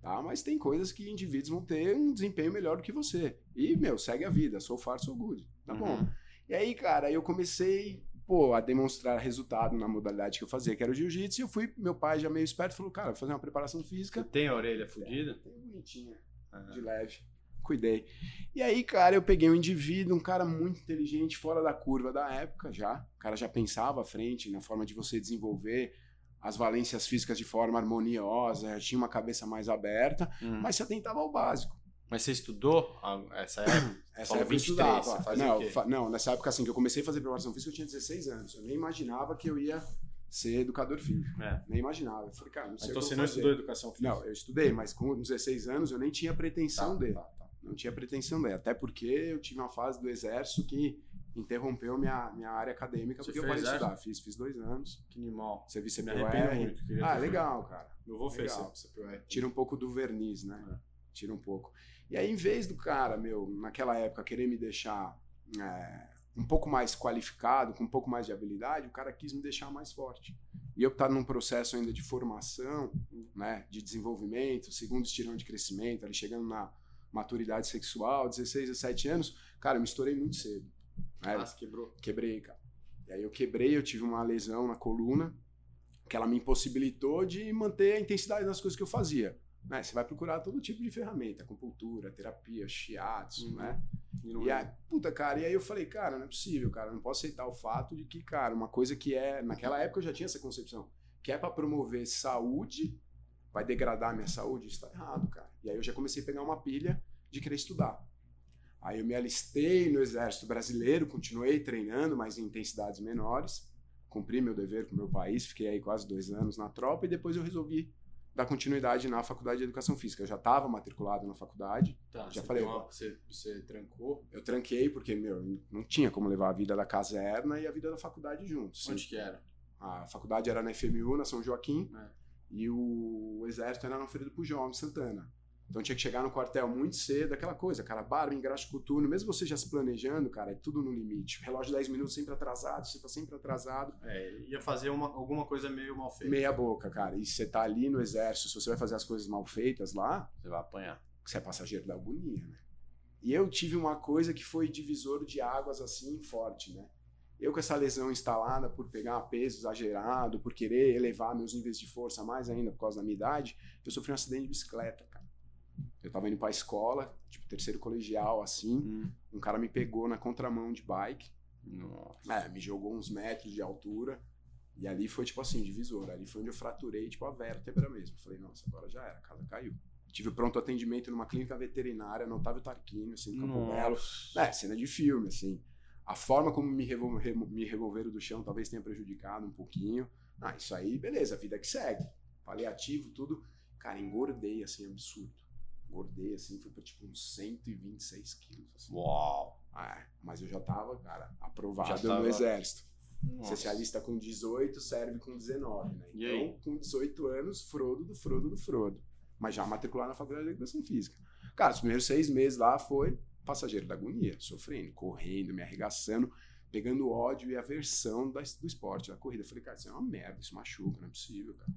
tá? 0.00 0.20
Mas 0.22 0.42
tem 0.42 0.58
coisas 0.58 0.92
que 0.92 1.10
indivíduos 1.10 1.48
vão 1.50 1.64
ter 1.64 1.94
um 1.96 2.12
desempenho 2.12 2.52
melhor 2.52 2.76
do 2.76 2.82
que 2.82 2.92
você. 2.92 3.36
E, 3.54 3.76
meu, 3.76 3.96
segue 3.98 4.24
a 4.24 4.30
vida, 4.30 4.60
sou 4.60 4.76
far, 4.78 4.98
sou 4.98 5.14
good, 5.16 5.46
tá 5.66 5.74
bom? 5.74 5.98
Uhum. 5.98 6.08
E 6.48 6.54
aí, 6.54 6.74
cara, 6.74 7.10
eu 7.10 7.22
comecei, 7.22 8.04
pô, 8.26 8.52
a 8.54 8.60
demonstrar 8.60 9.18
resultado 9.18 9.76
na 9.78 9.88
modalidade 9.88 10.38
que 10.38 10.44
eu 10.44 10.48
fazia, 10.48 10.76
que 10.76 10.82
era 10.82 10.92
o 10.92 10.94
jiu-jitsu, 10.94 11.40
e 11.40 11.42
eu 11.42 11.48
fui, 11.48 11.72
meu 11.76 11.94
pai 11.94 12.18
já 12.20 12.28
meio 12.28 12.44
esperto, 12.44 12.74
falou, 12.74 12.92
cara, 12.92 13.08
vou 13.08 13.16
fazer 13.16 13.32
uma 13.32 13.38
preparação 13.38 13.80
Você 13.82 13.88
física, 13.88 14.22
tem 14.22 14.46
a 14.48 14.54
orelha 14.54 14.86
fodida? 14.86 15.34
tem 15.42 15.52
bonitinha, 15.58 16.16
Ah. 16.52 16.60
de 16.70 16.80
leve. 16.80 17.20
Cuidei. 17.64 18.06
E 18.54 18.62
aí, 18.62 18.84
cara, 18.84 19.16
eu 19.16 19.22
peguei 19.22 19.50
um 19.50 19.54
indivíduo, 19.54 20.16
um 20.16 20.20
cara 20.20 20.44
muito 20.44 20.80
inteligente, 20.80 21.36
fora 21.36 21.60
da 21.62 21.72
curva 21.74 22.12
da 22.12 22.30
época 22.32 22.72
já. 22.72 23.04
O 23.16 23.18
cara 23.18 23.34
já 23.36 23.48
pensava 23.48 24.02
à 24.02 24.04
frente 24.04 24.50
na 24.50 24.60
forma 24.60 24.86
de 24.86 24.94
você 24.94 25.18
desenvolver 25.18 25.92
as 26.40 26.56
valências 26.56 27.06
físicas 27.06 27.38
de 27.38 27.44
forma 27.44 27.78
harmoniosa, 27.78 28.68
já 28.68 28.78
tinha 28.78 28.98
uma 28.98 29.08
cabeça 29.08 29.46
mais 29.46 29.68
aberta, 29.68 30.30
Hum. 30.42 30.60
mas 30.60 30.76
se 30.76 30.82
atentava 30.82 31.18
ao 31.18 31.32
básico. 31.32 31.74
Mas 32.10 32.22
você 32.22 32.32
estudou 32.32 32.94
essa 33.34 33.62
época? 33.62 34.04
Essa 34.14 34.34
época 34.36 34.44
eu 34.54 34.58
23, 34.58 34.62
estudava. 34.62 35.02
você 35.02 35.22
fazia 35.24 35.44
não, 35.44 35.62
fa- 35.70 35.84
não, 35.86 36.08
nessa 36.08 36.30
época 36.32 36.48
assim 36.50 36.62
que 36.62 36.70
eu 36.70 36.74
comecei 36.74 37.02
a 37.02 37.04
fazer 37.04 37.20
preparação 37.20 37.52
física, 37.52 37.70
eu 37.70 37.74
tinha 37.74 37.86
16 37.86 38.28
anos. 38.28 38.54
Eu 38.54 38.62
nem 38.62 38.74
imaginava 38.76 39.34
que 39.34 39.50
eu 39.50 39.58
ia 39.58 39.82
ser 40.30 40.60
educador 40.60 40.98
físico. 41.00 41.42
É. 41.42 41.62
Nem 41.66 41.80
imaginava. 41.80 42.28
Eu 42.28 42.32
falei, 42.32 42.52
cara, 42.52 42.68
não 42.70 42.78
sei 42.78 42.90
Então 42.90 43.02
você 43.02 43.14
eu 43.14 43.16
não 43.18 43.24
fazer. 43.24 43.40
estudou 43.40 43.52
educação 43.58 43.90
física? 43.90 44.08
Não, 44.08 44.24
eu 44.24 44.32
estudei, 44.32 44.70
mas 44.70 44.92
com 44.92 45.20
16 45.20 45.66
anos 45.68 45.90
eu 45.90 45.98
nem 45.98 46.10
tinha 46.12 46.32
pretensão 46.32 46.92
Tá, 46.92 47.00
dele. 47.00 47.14
tá. 47.14 47.28
Não 47.64 47.74
tinha 47.74 47.92
pretensão 47.92 48.40
dele. 48.40 48.54
Até 48.54 48.74
porque 48.74 49.06
eu 49.06 49.40
tive 49.40 49.60
uma 49.60 49.70
fase 49.70 50.00
do 50.00 50.08
exército 50.08 50.66
que 50.66 51.02
interrompeu 51.34 51.98
minha, 51.98 52.30
minha 52.32 52.50
área 52.50 52.72
acadêmica, 52.72 53.22
Você 53.22 53.32
porque 53.32 53.38
eu 53.40 53.48
parei 53.48 53.62
de 53.62 53.68
estudar. 53.68 53.96
Fiz, 53.96 54.20
fiz 54.20 54.36
dois 54.36 54.56
anos. 54.58 55.04
Que 55.10 55.18
animal. 55.18 55.64
Serviço 55.68 56.02
Me 56.02 56.10
arrependo 56.10 56.76
CPUR. 56.76 57.04
Ah, 57.04 57.18
legal, 57.18 57.64
cara. 57.64 57.88
Meu 58.06 58.16
avô 58.16 58.30
fez. 58.30 58.52
CPUR. 58.52 59.22
Tira 59.26 59.46
um 59.46 59.50
pouco 59.50 59.76
do 59.76 59.90
verniz, 59.90 60.44
né? 60.44 60.80
Tira 61.12 61.32
um 61.32 61.38
pouco. 61.38 61.72
E 62.10 62.16
aí, 62.16 62.30
em 62.30 62.36
vez 62.36 62.66
do 62.66 62.76
cara, 62.76 63.16
meu, 63.16 63.48
naquela 63.48 63.98
época, 63.98 64.22
querer 64.22 64.46
me 64.46 64.56
deixar 64.56 65.18
é, 65.58 66.08
um 66.36 66.44
pouco 66.44 66.68
mais 66.68 66.94
qualificado, 66.94 67.72
com 67.74 67.84
um 67.84 67.88
pouco 67.88 68.10
mais 68.10 68.26
de 68.26 68.32
habilidade, 68.32 68.86
o 68.86 68.90
cara 68.90 69.12
quis 69.12 69.32
me 69.32 69.40
deixar 69.40 69.70
mais 69.70 69.92
forte. 69.92 70.36
E 70.76 70.82
eu 70.82 70.90
estar 70.90 71.08
num 71.08 71.24
processo 71.24 71.76
ainda 71.76 71.92
de 71.92 72.02
formação, 72.02 72.92
né, 73.34 73.66
de 73.70 73.80
desenvolvimento, 73.80 74.72
segundo 74.72 75.04
estirão 75.06 75.36
de 75.36 75.44
crescimento, 75.44 76.04
ali 76.04 76.14
chegando 76.14 76.46
na 76.46 76.70
maturidade 77.14 77.68
sexual, 77.68 78.28
16, 78.28 78.68
17 78.68 79.08
anos, 79.08 79.38
cara, 79.60 79.76
eu 79.76 79.80
me 79.80 79.86
estourei 79.86 80.14
muito 80.14 80.36
cedo. 80.36 80.66
Né? 81.22 81.36
Ah, 81.36 81.44
quebrou? 81.56 81.94
Quebrei, 82.02 82.40
cara. 82.40 82.58
E 83.06 83.12
aí 83.12 83.22
eu 83.22 83.30
quebrei, 83.30 83.76
eu 83.76 83.82
tive 83.82 84.02
uma 84.02 84.22
lesão 84.22 84.66
na 84.66 84.74
coluna, 84.74 85.34
que 86.08 86.16
ela 86.16 86.26
me 86.26 86.36
impossibilitou 86.36 87.24
de 87.24 87.50
manter 87.52 87.94
a 87.94 88.00
intensidade 88.00 88.44
das 88.44 88.60
coisas 88.60 88.76
que 88.76 88.82
eu 88.82 88.86
fazia. 88.86 89.38
Né? 89.64 89.82
Você 89.82 89.94
vai 89.94 90.04
procurar 90.04 90.40
todo 90.40 90.60
tipo 90.60 90.82
de 90.82 90.90
ferramenta, 90.90 91.44
acupuntura, 91.44 92.10
terapia, 92.10 92.68
shiatsu, 92.68 93.48
uhum. 93.48 93.56
né? 93.56 93.82
E, 94.22 94.32
e 94.32 94.50
aí, 94.50 94.68
puta, 94.88 95.12
cara, 95.12 95.40
e 95.40 95.44
aí 95.44 95.52
eu 95.52 95.60
falei, 95.60 95.86
cara, 95.86 96.18
não 96.18 96.24
é 96.24 96.28
possível, 96.28 96.70
cara, 96.70 96.92
não 96.92 97.00
posso 97.00 97.24
aceitar 97.24 97.46
o 97.46 97.52
fato 97.52 97.94
de 97.94 98.04
que, 98.04 98.22
cara, 98.22 98.54
uma 98.54 98.68
coisa 98.68 98.96
que 98.96 99.14
é, 99.14 99.42
naquela 99.42 99.78
época 99.78 100.00
eu 100.00 100.04
já 100.04 100.12
tinha 100.12 100.26
essa 100.26 100.38
concepção, 100.38 100.90
que 101.22 101.32
é 101.32 101.38
para 101.38 101.50
promover 101.50 102.06
saúde, 102.06 102.98
vai 103.54 103.64
degradar 103.64 104.12
minha 104.12 104.26
saúde, 104.26 104.66
isso 104.66 104.80
tá 104.80 104.90
errado, 104.92 105.28
cara. 105.28 105.48
E 105.62 105.70
aí 105.70 105.76
eu 105.76 105.82
já 105.82 105.92
comecei 105.92 106.22
a 106.24 106.26
pegar 106.26 106.42
uma 106.42 106.60
pilha 106.60 107.00
de 107.30 107.40
querer 107.40 107.54
estudar. 107.54 108.04
Aí 108.82 108.98
eu 108.98 109.06
me 109.06 109.14
alistei 109.14 109.90
no 109.90 110.00
exército 110.00 110.44
brasileiro, 110.44 111.06
continuei 111.06 111.60
treinando, 111.60 112.16
mas 112.16 112.36
em 112.36 112.42
intensidades 112.42 112.98
menores, 112.98 113.70
cumpri 114.10 114.40
meu 114.40 114.54
dever 114.54 114.88
com 114.88 114.94
o 114.94 114.98
meu 114.98 115.08
país, 115.08 115.46
fiquei 115.46 115.68
aí 115.68 115.80
quase 115.80 116.06
dois 116.06 116.30
anos 116.30 116.58
na 116.58 116.68
tropa 116.68 117.06
e 117.06 117.08
depois 117.08 117.36
eu 117.36 117.44
resolvi 117.44 117.94
dar 118.34 118.44
continuidade 118.44 119.08
na 119.08 119.22
faculdade 119.22 119.58
de 119.58 119.64
educação 119.64 119.96
física. 119.96 120.24
Eu 120.24 120.26
já 120.26 120.34
estava 120.34 120.68
matriculado 120.68 121.24
na 121.24 121.34
faculdade. 121.34 121.96
Tá, 122.10 122.28
já 122.30 122.42
falei. 122.42 122.64
Uma, 122.64 122.84
você, 122.86 123.16
você 123.30 123.62
trancou? 123.62 124.26
Eu 124.32 124.42
tranquei 124.42 124.90
porque, 124.90 125.14
meu, 125.14 125.60
não 125.70 125.84
tinha 125.84 126.10
como 126.10 126.28
levar 126.28 126.50
a 126.50 126.52
vida 126.52 126.74
da 126.74 126.84
caserna 126.84 127.60
e 127.60 127.68
a 127.68 127.70
vida 127.70 127.88
da 127.88 127.96
faculdade 127.96 128.44
juntos. 128.44 128.88
Onde 128.88 129.06
que 129.06 129.16
era? 129.16 129.40
A 129.80 130.08
faculdade 130.08 130.50
era 130.50 130.60
na 130.60 130.74
FMU, 130.74 131.16
na 131.16 131.24
São 131.24 131.40
Joaquim, 131.40 131.88
é. 131.94 132.23
E 132.54 132.70
o 132.70 133.44
exército 133.48 133.84
era 133.84 133.98
na 133.98 134.06
Feira 134.06 134.24
do 134.24 134.30
Pujol, 134.30 134.68
em 134.68 134.72
Santana. 134.72 135.28
Então 135.68 135.82
tinha 135.82 135.96
que 135.96 136.02
chegar 136.02 136.22
no 136.22 136.30
quartel 136.30 136.68
muito 136.68 136.94
cedo, 136.94 137.32
aquela 137.32 137.54
coisa, 137.54 137.82
cara, 137.82 138.00
barba, 138.00 138.32
engraxa 138.32 138.70
coturno, 138.70 139.08
mesmo 139.08 139.32
você 139.32 139.44
já 139.44 139.56
se 139.56 139.68
planejando, 139.68 140.30
cara, 140.30 140.52
é 140.52 140.54
tudo 140.54 140.80
no 140.82 140.92
limite. 140.92 141.42
relógio 141.42 141.72
10 141.72 141.88
minutos 141.88 142.14
sempre 142.14 142.32
atrasado, 142.32 142.86
você 142.86 143.00
tá 143.00 143.08
sempre 143.08 143.34
atrasado. 143.34 143.92
É, 144.04 144.40
ia 144.46 144.60
fazer 144.60 144.90
uma, 144.90 145.06
alguma 145.06 145.44
coisa 145.46 145.68
meio 145.68 145.96
mal 145.96 146.12
feita. 146.12 146.30
Meia 146.30 146.52
boca, 146.52 146.88
cara. 146.90 147.16
E 147.16 147.26
você 147.26 147.44
tá 147.44 147.62
ali 147.62 147.88
no 147.88 148.00
exército, 148.00 148.48
se 148.50 148.54
você 148.54 148.70
vai 148.70 148.78
fazer 148.78 148.94
as 148.94 149.04
coisas 149.04 149.26
mal 149.26 149.44
feitas 149.44 149.94
lá, 149.94 150.30
você 150.40 150.48
vai 150.48 150.60
apanhar. 150.60 151.02
Você 151.24 151.38
é 151.38 151.40
passageiro 151.40 151.86
da 151.86 151.94
agonia, 151.94 152.46
né? 152.46 152.58
E 153.20 153.32
eu 153.32 153.48
tive 153.48 153.74
uma 153.74 153.96
coisa 153.96 154.34
que 154.34 154.44
foi 154.44 154.68
divisor 154.68 155.24
de 155.24 155.40
águas 155.40 155.80
assim 155.80 156.20
forte, 156.20 156.74
né? 156.74 156.86
Eu 157.40 157.52
com 157.52 157.58
essa 157.58 157.76
lesão 157.76 158.10
instalada 158.10 158.70
por 158.70 158.88
pegar 158.88 159.20
peso 159.22 159.58
exagerado, 159.58 160.38
por 160.38 160.54
querer 160.54 160.94
elevar 160.94 161.34
meus 161.34 161.52
níveis 161.52 161.78
de 161.78 161.86
força 161.86 162.24
mais 162.24 162.48
ainda 162.48 162.70
por 162.70 162.78
causa 162.78 162.98
da 162.98 163.02
minha 163.02 163.14
idade, 163.14 163.56
eu 163.84 163.90
sofri 163.90 164.12
um 164.12 164.14
acidente 164.14 164.42
de 164.42 164.48
bicicleta, 164.48 165.04
cara. 165.10 165.24
Eu 166.02 166.10
tava 166.10 166.28
indo 166.28 166.36
pra 166.36 166.50
escola, 166.50 167.16
tipo, 167.30 167.46
terceiro 167.48 167.78
colegial, 167.78 168.42
assim. 168.42 168.76
Hum. 168.76 169.10
Um 169.32 169.40
cara 169.40 169.58
me 169.58 169.68
pegou 169.68 170.06
na 170.06 170.18
contramão 170.18 170.72
de 170.72 170.82
bike. 170.82 171.30
Nossa. 171.64 172.32
É, 172.32 172.48
me 172.48 172.60
jogou 172.60 172.94
uns 172.94 173.10
metros 173.10 173.52
de 173.52 173.62
altura. 173.62 174.20
E 174.76 174.86
ali 174.86 175.08
foi, 175.08 175.24
tipo 175.24 175.40
assim, 175.40 175.62
divisor. 175.62 176.10
Ali 176.10 176.26
foi 176.26 176.42
onde 176.42 176.50
eu 176.50 176.54
fraturei, 176.54 177.08
tipo, 177.08 177.24
a 177.24 177.30
vértebra 177.30 177.88
mesmo. 177.88 178.16
Falei, 178.18 178.38
nossa, 178.38 178.64
agora 178.68 178.88
já 178.88 179.02
era, 179.02 179.18
a 179.18 179.22
casa 179.22 179.44
caiu. 179.48 179.74
Tive 180.12 180.30
pronto 180.30 180.58
atendimento 180.58 181.10
numa 181.10 181.26
clínica 181.26 181.56
veterinária 181.56 182.26
no 182.26 182.36
Otávio 182.36 182.62
Tarquínio, 182.62 183.14
assim, 183.14 183.34
no 183.34 183.48
Campo 183.48 183.72
Belo. 183.72 183.96
É, 184.36 184.52
cena 184.52 184.76
de 184.76 184.86
filme, 184.86 185.28
assim. 185.28 185.60
A 186.06 186.14
forma 186.14 186.52
como 186.52 186.68
me, 186.68 186.84
revol 186.84 187.10
me 187.48 187.64
revolveram 187.64 188.10
do 188.10 188.20
chão 188.20 188.42
talvez 188.42 188.68
tenha 188.68 188.82
prejudicado 188.82 189.46
um 189.46 189.52
pouquinho. 189.52 190.08
Ah, 190.40 190.54
isso 190.54 190.74
aí, 190.74 190.98
beleza, 190.98 191.36
vida 191.36 191.58
que 191.58 191.66
segue. 191.66 192.06
Paliativo, 192.44 193.10
tudo. 193.10 193.42
Cara, 193.78 193.98
engordei, 193.98 194.62
assim, 194.62 194.86
absurdo 194.86 195.32
engordei, 195.94 196.34
assim, 196.34 196.58
fui 196.58 196.70
pra 196.72 196.82
tipo 196.82 197.06
uns 197.06 197.34
126 197.34 198.34
quilos. 198.34 198.68
Assim. 198.74 198.94
Uau! 198.94 199.62
É, 199.76 200.06
mas 200.22 200.42
eu 200.42 200.48
já 200.48 200.60
tava, 200.60 200.96
cara, 200.98 201.32
aprovado 201.40 202.02
tava... 202.02 202.20
no 202.20 202.26
exército. 202.26 202.84
Nossa. 203.22 203.54
Especialista 203.54 204.00
com 204.00 204.18
18, 204.18 204.80
serve 204.80 205.18
com 205.18 205.36
19, 205.36 205.94
né? 205.94 206.06
Então, 206.12 206.58
com 206.62 206.76
18 206.76 207.26
anos, 207.28 207.62
Frodo 207.62 208.04
do 208.04 208.14
Frodo 208.14 208.50
do 208.50 208.56
Frodo. 208.56 209.00
Mas 209.38 209.54
já 209.54 209.64
matricular 209.64 210.06
na 210.06 210.14
faculdade 210.14 210.46
de 210.46 210.52
educação 210.52 210.82
física. 210.82 211.16
Cara, 211.56 211.72
os 211.72 211.78
primeiros 211.78 212.04
seis 212.04 212.28
meses 212.28 212.58
lá 212.58 212.78
foi 212.78 213.18
passageiro 213.44 213.86
da 213.86 213.94
agonia, 213.94 214.34
sofrendo, 214.38 214.92
correndo, 214.92 215.52
me 215.52 215.62
arregaçando, 215.62 216.32
pegando 216.70 217.10
ódio 217.10 217.50
e 217.50 217.56
aversão 217.56 218.30
do 218.30 218.40
esporte, 218.66 219.10
da 219.10 219.16
corrida. 219.16 219.42
Eu 219.42 219.46
falei, 219.46 219.62
cara, 219.62 219.76
isso 219.76 219.88
é 219.88 219.92
uma 219.92 220.02
merda, 220.02 220.40
isso 220.40 220.54
machuca, 220.54 220.98
não 221.00 221.06
é 221.06 221.10
possível, 221.10 221.54
cara. 221.54 221.72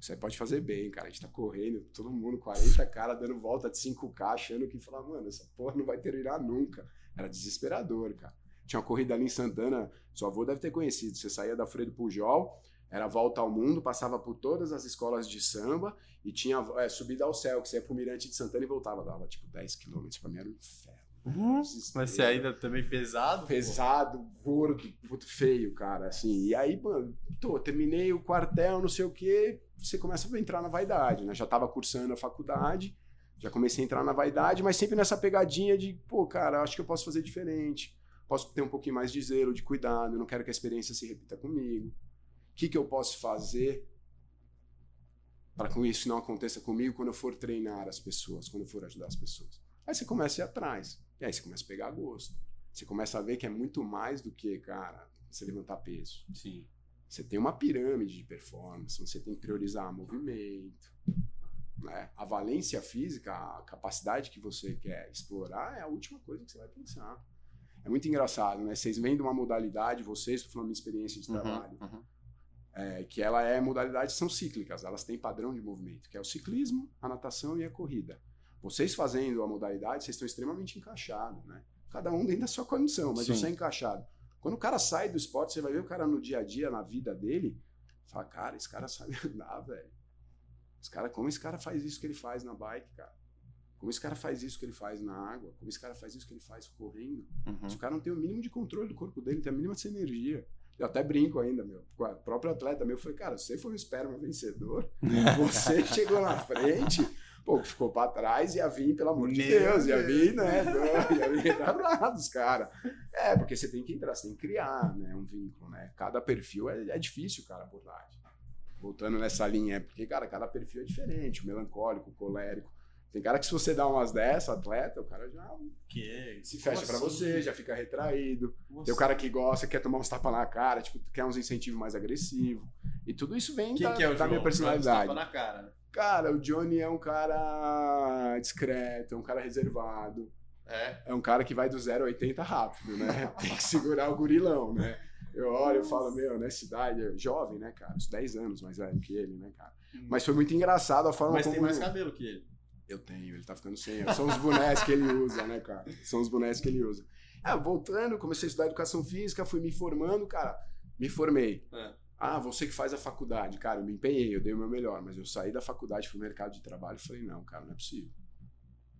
Você 0.00 0.16
pode 0.16 0.36
fazer 0.38 0.62
bem, 0.62 0.90
cara. 0.90 1.08
A 1.08 1.10
gente 1.10 1.20
tá 1.20 1.28
correndo, 1.28 1.82
todo 1.92 2.10
mundo, 2.10 2.38
40 2.38 2.86
cara, 2.86 3.14
dando 3.14 3.38
volta 3.38 3.68
de 3.68 3.76
5K, 3.76 4.32
achando 4.32 4.66
que 4.66 4.78
falar, 4.78 5.02
mano, 5.02 5.28
essa 5.28 5.46
porra 5.56 5.76
não 5.76 5.84
vai 5.84 5.98
terminar 5.98 6.40
nunca. 6.42 6.88
Era 7.16 7.28
desesperador, 7.28 8.14
cara. 8.14 8.34
Tinha 8.66 8.80
uma 8.80 8.86
corrida 8.86 9.14
ali 9.14 9.24
em 9.24 9.28
Santana, 9.28 9.90
seu 10.14 10.26
avô 10.26 10.44
deve 10.44 10.60
ter 10.60 10.70
conhecido. 10.70 11.16
Você 11.16 11.28
saía 11.28 11.54
da 11.54 11.66
Freire 11.66 11.90
Pujol, 11.90 12.58
era 12.88 13.06
volta 13.06 13.40
ao 13.40 13.50
mundo, 13.50 13.82
passava 13.82 14.18
por 14.18 14.36
todas 14.36 14.72
as 14.72 14.84
escolas 14.84 15.28
de 15.28 15.40
samba 15.40 15.94
e 16.24 16.32
tinha 16.32 16.58
é, 16.78 16.88
subida 16.88 17.24
ao 17.24 17.34
céu, 17.34 17.60
que 17.62 17.68
você 17.68 17.76
ia 17.76 17.82
pro 17.82 17.94
Mirante 17.94 18.28
de 18.28 18.34
Santana 18.34 18.64
e 18.64 18.68
voltava. 18.68 19.04
Dava 19.04 19.26
tipo 19.26 19.46
10 19.48 19.76
quilômetros. 19.76 20.18
Pra 20.18 20.30
mim 20.30 20.38
era 20.38 20.48
um 20.48 20.52
inferno. 20.52 20.99
Uhum. 21.24 21.62
Mas 21.94 22.10
você 22.10 22.22
ainda 22.22 22.52
também 22.52 22.88
pesado? 22.88 23.46
Pesado, 23.46 24.18
gordo, 24.42 24.90
muito 25.08 25.26
feio, 25.26 25.74
cara. 25.74 26.08
Assim, 26.08 26.46
e 26.46 26.54
aí, 26.54 26.80
mano, 26.80 27.16
tô, 27.38 27.58
terminei 27.58 28.12
o 28.12 28.22
quartel, 28.22 28.80
não 28.80 28.88
sei 28.88 29.04
o 29.04 29.10
quê 29.10 29.60
você 29.82 29.98
começa 29.98 30.34
a 30.34 30.40
entrar 30.40 30.62
na 30.62 30.68
vaidade, 30.68 31.24
né? 31.24 31.34
Já 31.34 31.44
estava 31.44 31.66
cursando 31.66 32.12
a 32.12 32.16
faculdade, 32.16 32.96
já 33.38 33.50
comecei 33.50 33.82
a 33.82 33.86
entrar 33.86 34.04
na 34.04 34.12
vaidade, 34.12 34.62
mas 34.62 34.76
sempre 34.76 34.94
nessa 34.94 35.16
pegadinha 35.16 35.76
de, 35.76 35.94
pô, 36.06 36.26
cara, 36.26 36.62
acho 36.62 36.74
que 36.74 36.80
eu 36.80 36.84
posso 36.84 37.04
fazer 37.04 37.22
diferente, 37.22 37.98
posso 38.28 38.52
ter 38.52 38.62
um 38.62 38.68
pouquinho 38.68 38.94
mais 38.94 39.10
de 39.10 39.20
zelo, 39.22 39.54
de 39.54 39.62
cuidado, 39.62 40.14
eu 40.14 40.18
não 40.18 40.26
quero 40.26 40.44
que 40.44 40.50
a 40.50 40.52
experiência 40.52 40.94
se 40.94 41.06
repita 41.06 41.36
comigo. 41.36 41.88
O 41.88 42.54
que, 42.54 42.68
que 42.68 42.76
eu 42.76 42.84
posso 42.84 43.18
fazer 43.18 43.88
para 45.56 45.68
que 45.68 45.80
isso 45.88 46.08
não 46.08 46.18
aconteça 46.18 46.60
comigo 46.60 46.94
quando 46.94 47.08
eu 47.08 47.14
for 47.14 47.34
treinar 47.34 47.88
as 47.88 47.98
pessoas, 47.98 48.48
quando 48.48 48.64
eu 48.64 48.68
for 48.68 48.84
ajudar 48.84 49.06
as 49.06 49.16
pessoas? 49.16 49.60
Aí 49.86 49.94
você 49.94 50.04
começa 50.04 50.42
a 50.42 50.44
ir 50.44 50.48
atrás, 50.48 51.02
e 51.20 51.24
aí 51.24 51.32
você 51.32 51.42
começa 51.42 51.64
a 51.64 51.66
pegar 51.66 51.90
gosto. 51.90 52.34
Você 52.72 52.86
começa 52.86 53.18
a 53.18 53.22
ver 53.22 53.36
que 53.36 53.46
é 53.46 53.50
muito 53.50 53.82
mais 53.84 54.20
do 54.20 54.30
que, 54.30 54.58
cara, 54.58 55.08
você 55.30 55.44
levantar 55.44 55.76
peso. 55.76 56.24
Sim. 56.32 56.66
Você 57.08 57.24
tem 57.24 57.38
uma 57.38 57.52
pirâmide 57.52 58.16
de 58.16 58.24
performance, 58.24 59.04
você 59.04 59.20
tem 59.20 59.34
que 59.34 59.40
priorizar 59.40 59.92
movimento. 59.92 60.92
Né? 61.78 62.10
A 62.16 62.24
valência 62.24 62.80
física, 62.80 63.32
a 63.32 63.62
capacidade 63.62 64.30
que 64.30 64.38
você 64.38 64.76
quer 64.76 65.10
explorar 65.10 65.76
é 65.76 65.80
a 65.80 65.86
última 65.86 66.20
coisa 66.20 66.44
que 66.44 66.52
você 66.52 66.58
vai 66.58 66.68
pensar. 66.68 67.22
É 67.84 67.88
muito 67.88 68.06
engraçado, 68.06 68.62
né? 68.62 68.74
Vocês 68.74 68.98
vêm 68.98 69.16
de 69.16 69.22
uma 69.22 69.32
modalidade, 69.32 70.02
vocês, 70.02 70.40
estou 70.40 70.52
falando 70.52 70.68
de 70.68 70.78
experiência 70.78 71.20
de 71.20 71.30
uhum, 71.30 71.40
trabalho, 71.40 71.78
uhum. 71.80 72.04
É, 72.72 73.04
que 73.04 73.20
ela 73.20 73.42
é 73.42 73.60
modalidades 73.60 74.14
são 74.14 74.28
cíclicas, 74.28 74.84
elas 74.84 75.02
têm 75.02 75.18
padrão 75.18 75.52
de 75.52 75.60
movimento, 75.60 76.08
que 76.08 76.16
é 76.16 76.20
o 76.20 76.24
ciclismo, 76.24 76.88
a 77.02 77.08
natação 77.08 77.58
e 77.58 77.64
a 77.64 77.70
corrida. 77.70 78.22
Vocês 78.62 78.94
fazendo 78.94 79.42
a 79.42 79.46
modalidade, 79.46 80.04
vocês 80.04 80.14
estão 80.14 80.26
extremamente 80.26 80.78
encaixados, 80.78 81.44
né? 81.46 81.62
Cada 81.90 82.12
um 82.12 82.24
dentro 82.24 82.42
da 82.42 82.46
sua 82.46 82.64
condição, 82.64 83.12
mas 83.14 83.26
Sim. 83.26 83.34
você 83.34 83.46
é 83.46 83.50
encaixado. 83.50 84.06
Quando 84.40 84.54
o 84.54 84.58
cara 84.58 84.78
sai 84.78 85.08
do 85.08 85.16
esporte, 85.16 85.52
você 85.52 85.60
vai 85.60 85.72
ver 85.72 85.80
o 85.80 85.84
cara 85.84 86.06
no 86.06 86.20
dia 86.20 86.38
a 86.38 86.42
dia, 86.42 86.70
na 86.70 86.82
vida 86.82 87.14
dele, 87.14 87.60
fala, 88.06 88.24
cara, 88.24 88.56
esse 88.56 88.68
cara 88.68 88.88
sabe 88.88 89.16
andar, 89.26 89.60
velho. 89.60 89.90
Esse 90.80 90.90
cara, 90.90 91.08
como 91.08 91.28
esse 91.28 91.38
cara 91.38 91.58
faz 91.58 91.84
isso 91.84 92.00
que 92.00 92.06
ele 92.06 92.14
faz 92.14 92.42
na 92.42 92.54
bike, 92.54 92.88
cara? 92.96 93.14
Como 93.78 93.90
esse 93.90 94.00
cara 94.00 94.14
faz 94.14 94.42
isso 94.42 94.58
que 94.58 94.66
ele 94.66 94.72
faz 94.72 95.00
na 95.00 95.14
água? 95.14 95.54
Como 95.58 95.68
esse 95.68 95.80
cara 95.80 95.94
faz 95.94 96.14
isso 96.14 96.26
que 96.26 96.34
ele 96.34 96.40
faz 96.40 96.68
correndo? 96.68 97.26
Uhum. 97.46 97.68
Se 97.68 97.76
o 97.76 97.78
cara 97.78 97.94
não 97.94 98.00
tem 98.00 98.12
o 98.12 98.16
mínimo 98.16 98.42
de 98.42 98.50
controle 98.50 98.88
do 98.88 98.94
corpo 98.94 99.22
dele, 99.22 99.40
tem 99.40 99.50
a 99.50 99.56
mínima 99.56 99.74
de 99.74 99.88
energia. 99.88 100.46
Eu 100.78 100.86
até 100.86 101.02
brinco 101.02 101.38
ainda, 101.38 101.64
meu. 101.64 101.84
Com 101.96 102.04
o 102.04 102.14
próprio 102.16 102.52
atleta 102.52 102.84
meu, 102.84 102.96
eu 102.96 103.00
falei, 103.00 103.16
cara, 103.16 103.36
você 103.36 103.56
foi 103.56 103.72
um 103.72 103.74
esperma 103.74 104.16
vencedor, 104.16 104.90
você 105.38 105.84
chegou 105.84 106.20
na 106.20 106.38
frente, 106.38 107.06
Pô, 107.44 107.62
ficou 107.62 107.90
pra 107.90 108.08
trás, 108.08 108.54
ia 108.54 108.68
vir, 108.68 108.94
pelo 108.94 109.10
amor 109.10 109.28
de 109.30 109.42
Deus, 109.42 109.86
ia 109.86 110.02
vir, 110.02 110.34
né? 110.34 110.64
ia 111.16 111.28
vir 111.28 111.50
atrasados, 111.62 112.28
cara. 112.28 112.70
É, 113.12 113.36
porque 113.36 113.56
você 113.56 113.68
tem 113.68 113.82
que 113.82 113.92
entrar, 113.92 114.14
você 114.14 114.28
tem 114.28 114.36
que 114.36 114.40
criar, 114.46 114.96
né? 114.96 115.14
Um 115.14 115.24
vínculo, 115.24 115.70
né? 115.70 115.92
Cada 115.96 116.20
perfil 116.20 116.70
é, 116.70 116.90
é 116.90 116.98
difícil, 116.98 117.44
cara, 117.46 117.64
abordagem. 117.64 118.20
Voltando 118.80 119.18
nessa 119.18 119.46
linha, 119.46 119.76
é 119.76 119.80
porque, 119.80 120.06
cara, 120.06 120.26
cada 120.26 120.48
perfil 120.48 120.80
é 120.80 120.84
diferente. 120.84 121.42
O 121.42 121.46
melancólico, 121.46 122.10
o 122.10 122.14
colérico. 122.14 122.72
Tem 123.12 123.20
cara 123.20 123.38
que 123.38 123.44
se 123.44 123.52
você 123.52 123.74
dá 123.74 123.86
umas 123.86 124.12
dessas, 124.12 124.48
atleta, 124.48 125.00
o 125.00 125.04
cara 125.04 125.28
já 125.28 125.56
que? 125.88 126.40
se 126.44 126.58
fecha 126.58 126.86
para 126.86 126.98
você, 126.98 127.42
já 127.42 127.52
fica 127.52 127.74
retraído. 127.74 128.54
Tem 128.84 128.94
o 128.94 128.96
cara 128.96 129.16
que 129.16 129.28
gosta, 129.28 129.66
quer 129.66 129.80
tomar 129.80 129.98
uns 129.98 130.08
tapas 130.08 130.32
na 130.32 130.46
cara, 130.46 130.80
tipo, 130.80 131.00
quer 131.12 131.24
uns 131.24 131.36
incentivos 131.36 131.78
mais 131.78 131.94
agressivos. 131.96 132.66
E 133.04 133.12
tudo 133.12 133.36
isso 133.36 133.54
vem 133.54 133.74
que 133.74 133.82
da, 133.82 133.92
que 133.92 134.04
é 134.04 134.14
da 134.14 134.28
minha 134.28 134.42
personalidade. 134.42 135.08
Tapa 135.08 135.14
na 135.14 135.26
cara, 135.26 135.62
né? 135.62 135.72
Cara, 135.92 136.32
o 136.32 136.38
Johnny 136.38 136.78
é 136.78 136.88
um 136.88 136.98
cara 136.98 138.38
discreto, 138.38 139.14
é 139.14 139.18
um 139.18 139.22
cara 139.22 139.40
reservado. 139.40 140.30
É. 140.66 141.02
É 141.06 141.14
um 141.14 141.20
cara 141.20 141.42
que 141.42 141.54
vai 141.54 141.68
do 141.68 141.78
0 141.78 142.04
a 142.04 142.06
80 142.06 142.42
rápido, 142.42 142.96
né? 142.96 143.26
Tem 143.40 143.56
que 143.56 143.62
segurar 143.62 144.08
o 144.08 144.16
gurilão, 144.16 144.72
né? 144.72 144.98
Eu 145.34 145.52
olho 145.52 145.80
e 145.80 145.84
falo, 145.84 146.12
meu, 146.14 146.38
nessa 146.38 146.64
idade, 146.64 147.02
é 147.02 147.18
jovem, 147.18 147.58
né, 147.58 147.72
cara? 147.72 147.94
Uns 147.94 148.08
10 148.08 148.36
anos 148.36 148.62
mais 148.62 148.76
velho 148.76 149.00
que 149.00 149.16
ele, 149.16 149.36
né, 149.36 149.52
cara? 149.56 149.72
Mas 150.08 150.24
foi 150.24 150.34
muito 150.34 150.54
engraçado 150.54 151.08
a 151.08 151.12
forma 151.12 151.34
Mas 151.34 151.44
como... 151.44 151.54
tem 151.54 151.62
mais 151.62 151.78
cabelo 151.78 152.12
que 152.12 152.24
ele. 152.24 152.46
Eu 152.88 152.98
tenho, 152.98 153.34
ele 153.34 153.44
tá 153.44 153.54
ficando 153.54 153.76
sem. 153.76 154.04
São 154.14 154.26
os 154.26 154.36
bonés 154.36 154.82
que 154.82 154.92
ele 154.92 155.12
usa, 155.12 155.46
né, 155.46 155.60
cara? 155.60 155.84
São 156.02 156.20
os 156.20 156.28
bonés 156.28 156.60
que 156.60 156.68
ele 156.68 156.82
usa. 156.82 157.04
Ah, 157.42 157.56
voltando, 157.56 158.18
comecei 158.18 158.46
a 158.46 158.48
estudar 158.48 158.66
educação 158.66 159.04
física, 159.04 159.44
fui 159.44 159.60
me 159.60 159.70
formando, 159.70 160.26
cara. 160.26 160.58
Me 160.98 161.08
formei. 161.08 161.66
É. 161.72 161.94
Ah, 162.20 162.38
você 162.38 162.66
que 162.66 162.72
faz 162.72 162.92
a 162.92 162.98
faculdade. 162.98 163.58
Cara, 163.58 163.80
eu 163.80 163.84
me 163.84 163.92
empenhei, 163.94 164.36
eu 164.36 164.40
dei 164.42 164.52
o 164.52 164.58
meu 164.58 164.68
melhor, 164.68 165.00
mas 165.02 165.16
eu 165.16 165.24
saí 165.24 165.50
da 165.50 165.60
faculdade, 165.62 166.08
fui 166.08 166.20
no 166.20 166.26
mercado 166.26 166.52
de 166.52 166.60
trabalho 166.62 166.96
e 166.96 167.00
falei, 167.08 167.22
não, 167.22 167.42
cara, 167.44 167.64
não 167.64 167.72
é 167.72 167.74
possível. 167.74 168.10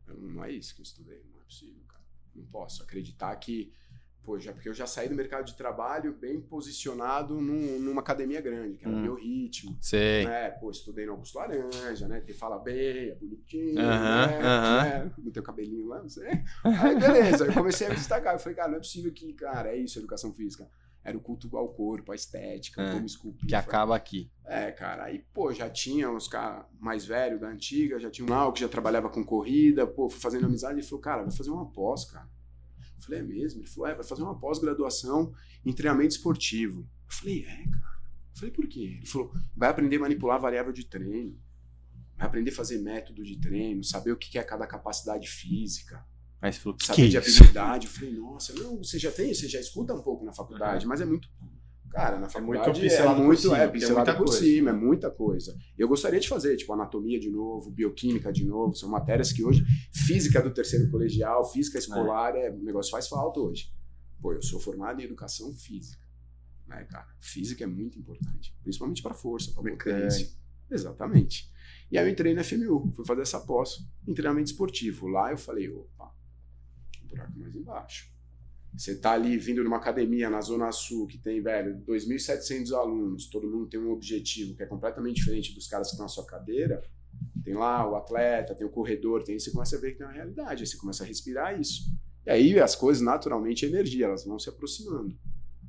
Eu- 0.09 0.17
não 0.17 0.45
é 0.45 0.51
isso 0.51 0.75
que 0.75 0.81
eu 0.81 0.85
estudei, 0.85 1.23
não 1.33 1.41
é 1.41 1.45
possível, 1.45 1.83
cara. 1.87 2.03
Não 2.35 2.45
posso 2.47 2.83
acreditar 2.83 3.37
que, 3.37 3.73
pô, 4.23 4.39
já, 4.39 4.53
porque 4.53 4.69
eu 4.69 4.75
já 4.75 4.87
saí 4.87 5.09
do 5.09 5.15
mercado 5.15 5.45
de 5.45 5.55
trabalho 5.55 6.15
bem 6.15 6.41
posicionado 6.41 7.41
num- 7.41 7.79
numa 7.81 8.01
academia 8.01 8.41
grande, 8.41 8.79
que 8.79 8.87
era 8.87 8.95
Hum. 8.97 9.03
meu 9.03 9.15
ritmo 9.17 9.77
Sei. 9.81 10.25
né? 10.25 10.51
Pô, 10.53 10.71
estudei 10.71 11.05
no 11.07 11.13
Augusto 11.13 11.39
Laranja, 11.39 12.09
né? 12.09 12.21
Te 12.23 12.33
fala 12.33 12.59
bem, 12.59 13.11
é 13.11 13.15
bonitinho, 13.15 13.79
Aham, 13.81 14.27
né? 14.27 14.39
aham. 14.39 15.05
né? 15.09 15.13
No 15.19 15.31
teu 15.31 15.43
cabelinho 15.43 15.87
lá, 15.89 16.01
não 16.03 16.09
sei. 16.09 16.29
Aí, 16.65 16.99
beleza, 16.99 17.47
eu 17.47 17.53
comecei 17.55 17.87
a 17.87 17.91
me 17.91 17.97
destacar. 17.97 18.35
Eu 18.35 18.39
falei, 18.39 18.57
cara, 18.57 18.69
não 18.69 18.77
é 18.77 18.81
possível 18.81 19.13
que, 19.13 19.33
cara, 19.35 19.71
é 19.71 19.77
isso, 19.77 19.99
educação 19.99 20.33
física. 20.33 20.69
Era 21.03 21.17
o 21.17 21.21
culto 21.21 21.57
ao 21.57 21.69
corpo, 21.69 22.13
a 22.13 22.15
estética, 22.15 22.83
É, 22.83 22.93
como 22.93 23.07
esculpir. 23.07 23.49
Que 23.49 23.55
acaba 23.55 23.97
aqui. 23.97 24.31
É, 24.45 24.71
cara, 24.71 25.05
aí, 25.05 25.25
pô, 25.33 25.53
já 25.53 25.71
tinha 25.71 26.11
uns 26.11 26.29
caras 26.29 26.67
mais 26.79 27.07
velhos 27.07 27.41
da 27.41 27.49
antiga, 27.49 27.99
já 27.99 28.11
tinha 28.11 28.27
um 28.27 28.29
Mal 28.29 28.53
que 28.53 28.61
já 28.61 28.69
trabalhava 28.69 29.09
com 29.09 29.25
corrida, 29.25 29.87
pô, 29.87 30.11
fui 30.11 30.21
fazendo 30.21 30.47
amizade. 30.47 30.75
Ele 30.79 30.87
falou, 30.87 31.01
cara, 31.01 31.23
vai 31.23 31.33
fazer 31.33 31.51
uma 31.51 31.71
pós, 31.71 32.05
cara. 32.05 32.29
Eu 32.99 33.03
falei, 33.03 33.21
é 33.21 33.23
mesmo? 33.23 33.61
Ele 33.61 33.69
falou, 33.69 33.89
é, 33.89 33.95
vai 33.95 34.05
fazer 34.05 34.23
uma 34.23 34.39
pós-graduação 34.39 35.33
em 35.65 35.73
treinamento 35.73 36.15
esportivo. 36.15 36.81
Eu 36.83 37.15
falei, 37.15 37.45
é, 37.45 37.65
cara. 37.71 38.01
Eu 38.35 38.39
falei, 38.39 38.51
por 38.51 38.69
quê? 38.69 38.97
Ele 38.99 39.07
falou, 39.07 39.33
vai 39.57 39.71
aprender 39.71 39.97
a 39.97 40.01
manipular 40.01 40.37
a 40.37 40.41
variável 40.41 40.73
de 40.73 40.85
treino, 40.85 41.39
vai 42.17 42.27
aprender 42.27 42.51
a 42.51 42.55
fazer 42.55 42.79
método 42.79 43.25
de 43.25 43.39
treino, 43.41 43.83
saber 43.83 44.13
o 44.13 44.17
que 44.17 44.39
é 44.39 44.43
cada 44.43 44.67
capacidade 44.67 45.29
física, 45.29 46.07
Aí 46.43 46.53
você 46.53 46.61
falou, 46.61 46.77
que, 46.77 46.87
saber 46.87 47.03
que 47.03 47.09
de 47.09 47.17
é 47.17 47.21
habilidade. 47.21 47.87
Eu 47.87 47.93
falei, 47.93 48.15
nossa, 48.15 48.55
não, 48.55 48.79
você 48.79 48.99
já 48.99 49.11
tem, 49.11 49.35
você 49.35 49.47
já 49.47 49.61
escuta 49.61 49.95
um 49.95 50.03
pouco 50.03 50.25
na 50.25 50.33
faculdade, 50.33 50.87
mas 50.87 51.01
é 51.01 51.05
muito. 51.05 51.29
Cara, 51.91 52.21
na 52.21 52.29
faculdade 52.29 52.79
é 52.79 52.83
pincelado 52.83 53.17
por 53.17 53.27
muito, 53.27 53.41
cima, 53.43 53.59
é, 53.59 53.67
porque 53.67 53.77
é 53.77 53.81
pincelado 53.81 54.07
muita 54.07 54.19
por 54.19 54.27
coisa. 54.27 54.41
cima, 54.41 54.71
é 54.71 54.73
muita 54.73 55.11
coisa. 55.11 55.59
Eu 55.77 55.89
gostaria 55.89 56.21
de 56.21 56.29
fazer, 56.29 56.57
tipo, 56.57 56.73
anatomia 56.73 57.19
de 57.19 57.29
novo, 57.29 57.71
bioquímica 57.71 58.33
de 58.33 58.45
novo, 58.45 58.75
são 58.75 58.89
matérias 58.89 59.33
que 59.33 59.45
hoje, 59.45 59.65
física 59.93 60.41
do 60.41 60.55
terceiro 60.55 60.89
colegial, 60.91 61.45
física 61.51 61.79
escolar, 61.79 62.37
é, 62.37 62.51
o 62.51 62.63
negócio 62.63 62.93
faz 62.93 63.09
falta 63.09 63.41
hoje. 63.41 63.73
Pô, 64.23 64.33
eu 64.33 64.43
sou 64.43 64.61
formado 64.61 65.01
em 65.01 65.05
educação 65.05 65.53
física, 65.53 66.07
né, 66.67 66.85
cara? 66.85 67.09
Física 67.21 67.65
é 67.65 67.67
muito 67.67 67.99
importante, 67.99 68.55
principalmente 68.63 69.03
para 69.03 69.13
força, 69.13 69.53
para 69.53 69.63
potência. 69.69 70.29
Exatamente. 70.71 71.51
E 71.91 71.99
aí 71.99 72.07
eu 72.07 72.11
entrei 72.11 72.33
na 72.35 72.45
FMU, 72.45 72.93
fui 72.95 73.05
fazer 73.05 73.23
essa 73.23 73.41
pós 73.41 73.85
em 74.07 74.15
treinamento 74.15 74.53
esportivo. 74.53 75.09
Lá 75.09 75.33
eu 75.33 75.37
falei, 75.37 75.69
opa, 75.69 76.15
buraco 77.11 77.39
mais 77.39 77.55
embaixo. 77.55 78.11
Você 78.77 78.97
tá 78.97 79.13
ali 79.13 79.37
vindo 79.37 79.65
numa 79.65 79.79
academia 79.79 80.31
na 80.31 80.41
Zona 80.41 80.71
Sul 80.71 81.07
que 81.07 81.19
tem, 81.19 81.43
velho, 81.43 81.83
2.700 81.85 82.73
alunos, 82.73 83.27
todo 83.29 83.51
mundo 83.51 83.67
tem 83.67 83.81
um 83.81 83.91
objetivo 83.91 84.55
que 84.55 84.63
é 84.63 84.67
completamente 84.67 85.17
diferente 85.17 85.53
dos 85.55 85.67
caras 85.67 85.89
que 85.89 85.95
estão 85.95 86.05
na 86.05 86.09
sua 86.09 86.25
cadeira. 86.25 86.81
Tem 87.43 87.55
lá 87.55 87.89
o 87.89 87.97
atleta, 87.97 88.55
tem 88.55 88.67
o 88.67 88.71
corredor, 88.71 89.25
tem 89.25 89.39
você 89.39 89.51
começa 89.51 89.77
a 89.77 89.81
ver 89.81 89.93
que 89.93 89.99
tem 89.99 90.07
uma 90.07 90.13
realidade, 90.13 90.63
aí 90.63 90.67
você 90.67 90.77
começa 90.77 91.03
a 91.03 91.07
respirar 91.07 91.61
isso. 91.61 91.83
E 92.25 92.31
aí 92.31 92.61
as 92.61 92.77
coisas 92.77 93.03
naturalmente 93.03 93.67
energia, 93.67 94.07
elas 94.07 94.25
vão 94.25 94.39
se 94.39 94.49
aproximando, 94.49 95.19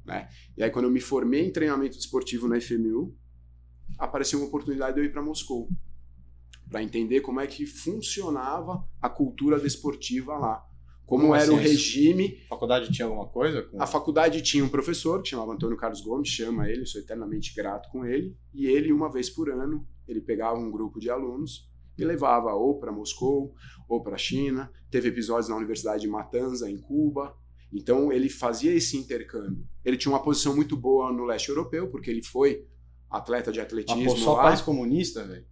né? 0.05 0.29
E 0.55 0.63
aí 0.63 0.69
quando 0.69 0.85
eu 0.85 0.91
me 0.91 1.01
formei 1.01 1.47
em 1.47 1.51
treinamento 1.51 1.97
esportivo 1.97 2.47
na 2.47 2.61
FMU, 2.61 3.17
apareceu 3.97 4.39
uma 4.39 4.47
oportunidade 4.47 4.93
de 4.93 5.01
eu 5.01 5.05
ir 5.05 5.11
para 5.11 5.23
Moscou 5.23 5.67
para 6.69 6.81
entender 6.81 7.19
como 7.19 7.41
é 7.41 7.47
que 7.47 7.65
funcionava 7.65 8.87
a 9.01 9.09
cultura 9.09 9.59
desportiva 9.59 10.37
lá. 10.37 10.65
Como, 11.11 11.23
Como 11.23 11.35
era 11.35 11.51
o 11.51 11.55
assim, 11.57 11.67
regime 11.67 12.39
A 12.45 12.51
faculdade 12.51 12.89
tinha 12.89 13.05
alguma 13.05 13.27
coisa? 13.27 13.63
Com... 13.63 13.81
a 13.81 13.85
faculdade 13.85 14.41
tinha 14.41 14.63
um 14.63 14.69
professor 14.69 15.21
que 15.21 15.27
chamava 15.27 15.51
Antônio 15.51 15.75
Carlos 15.75 15.99
Gomes, 15.99 16.29
chama 16.29 16.69
ele, 16.69 16.85
sou 16.85 17.01
eternamente 17.01 17.53
grato 17.53 17.89
com 17.91 18.05
ele. 18.05 18.33
E 18.53 18.65
ele, 18.65 18.93
uma 18.93 19.11
vez 19.11 19.29
por 19.29 19.49
ano, 19.49 19.85
ele 20.07 20.21
pegava 20.21 20.57
um 20.57 20.71
grupo 20.71 21.01
de 21.01 21.09
alunos 21.09 21.69
e 21.97 22.05
levava 22.05 22.53
ou 22.53 22.79
para 22.79 22.93
Moscou 22.93 23.53
ou 23.89 24.01
para 24.01 24.15
a 24.15 24.17
China. 24.17 24.71
Teve 24.89 25.09
episódios 25.09 25.49
na 25.49 25.57
Universidade 25.57 26.03
de 26.03 26.07
Matanza, 26.07 26.71
em 26.71 26.77
Cuba. 26.77 27.35
Então 27.73 28.09
ele 28.09 28.29
fazia 28.29 28.73
esse 28.73 28.95
intercâmbio. 28.95 29.67
Ele 29.83 29.97
tinha 29.97 30.13
uma 30.13 30.23
posição 30.23 30.55
muito 30.55 30.77
boa 30.77 31.11
no 31.11 31.25
leste 31.25 31.49
europeu, 31.49 31.89
porque 31.89 32.09
ele 32.09 32.23
foi 32.23 32.65
atleta 33.09 33.51
de 33.51 33.59
atletismo 33.59 34.05
pô, 34.05 34.15
só 34.15 34.37
lá. 34.37 34.43
país 34.43 34.61
comunista, 34.61 35.25
velho. 35.25 35.45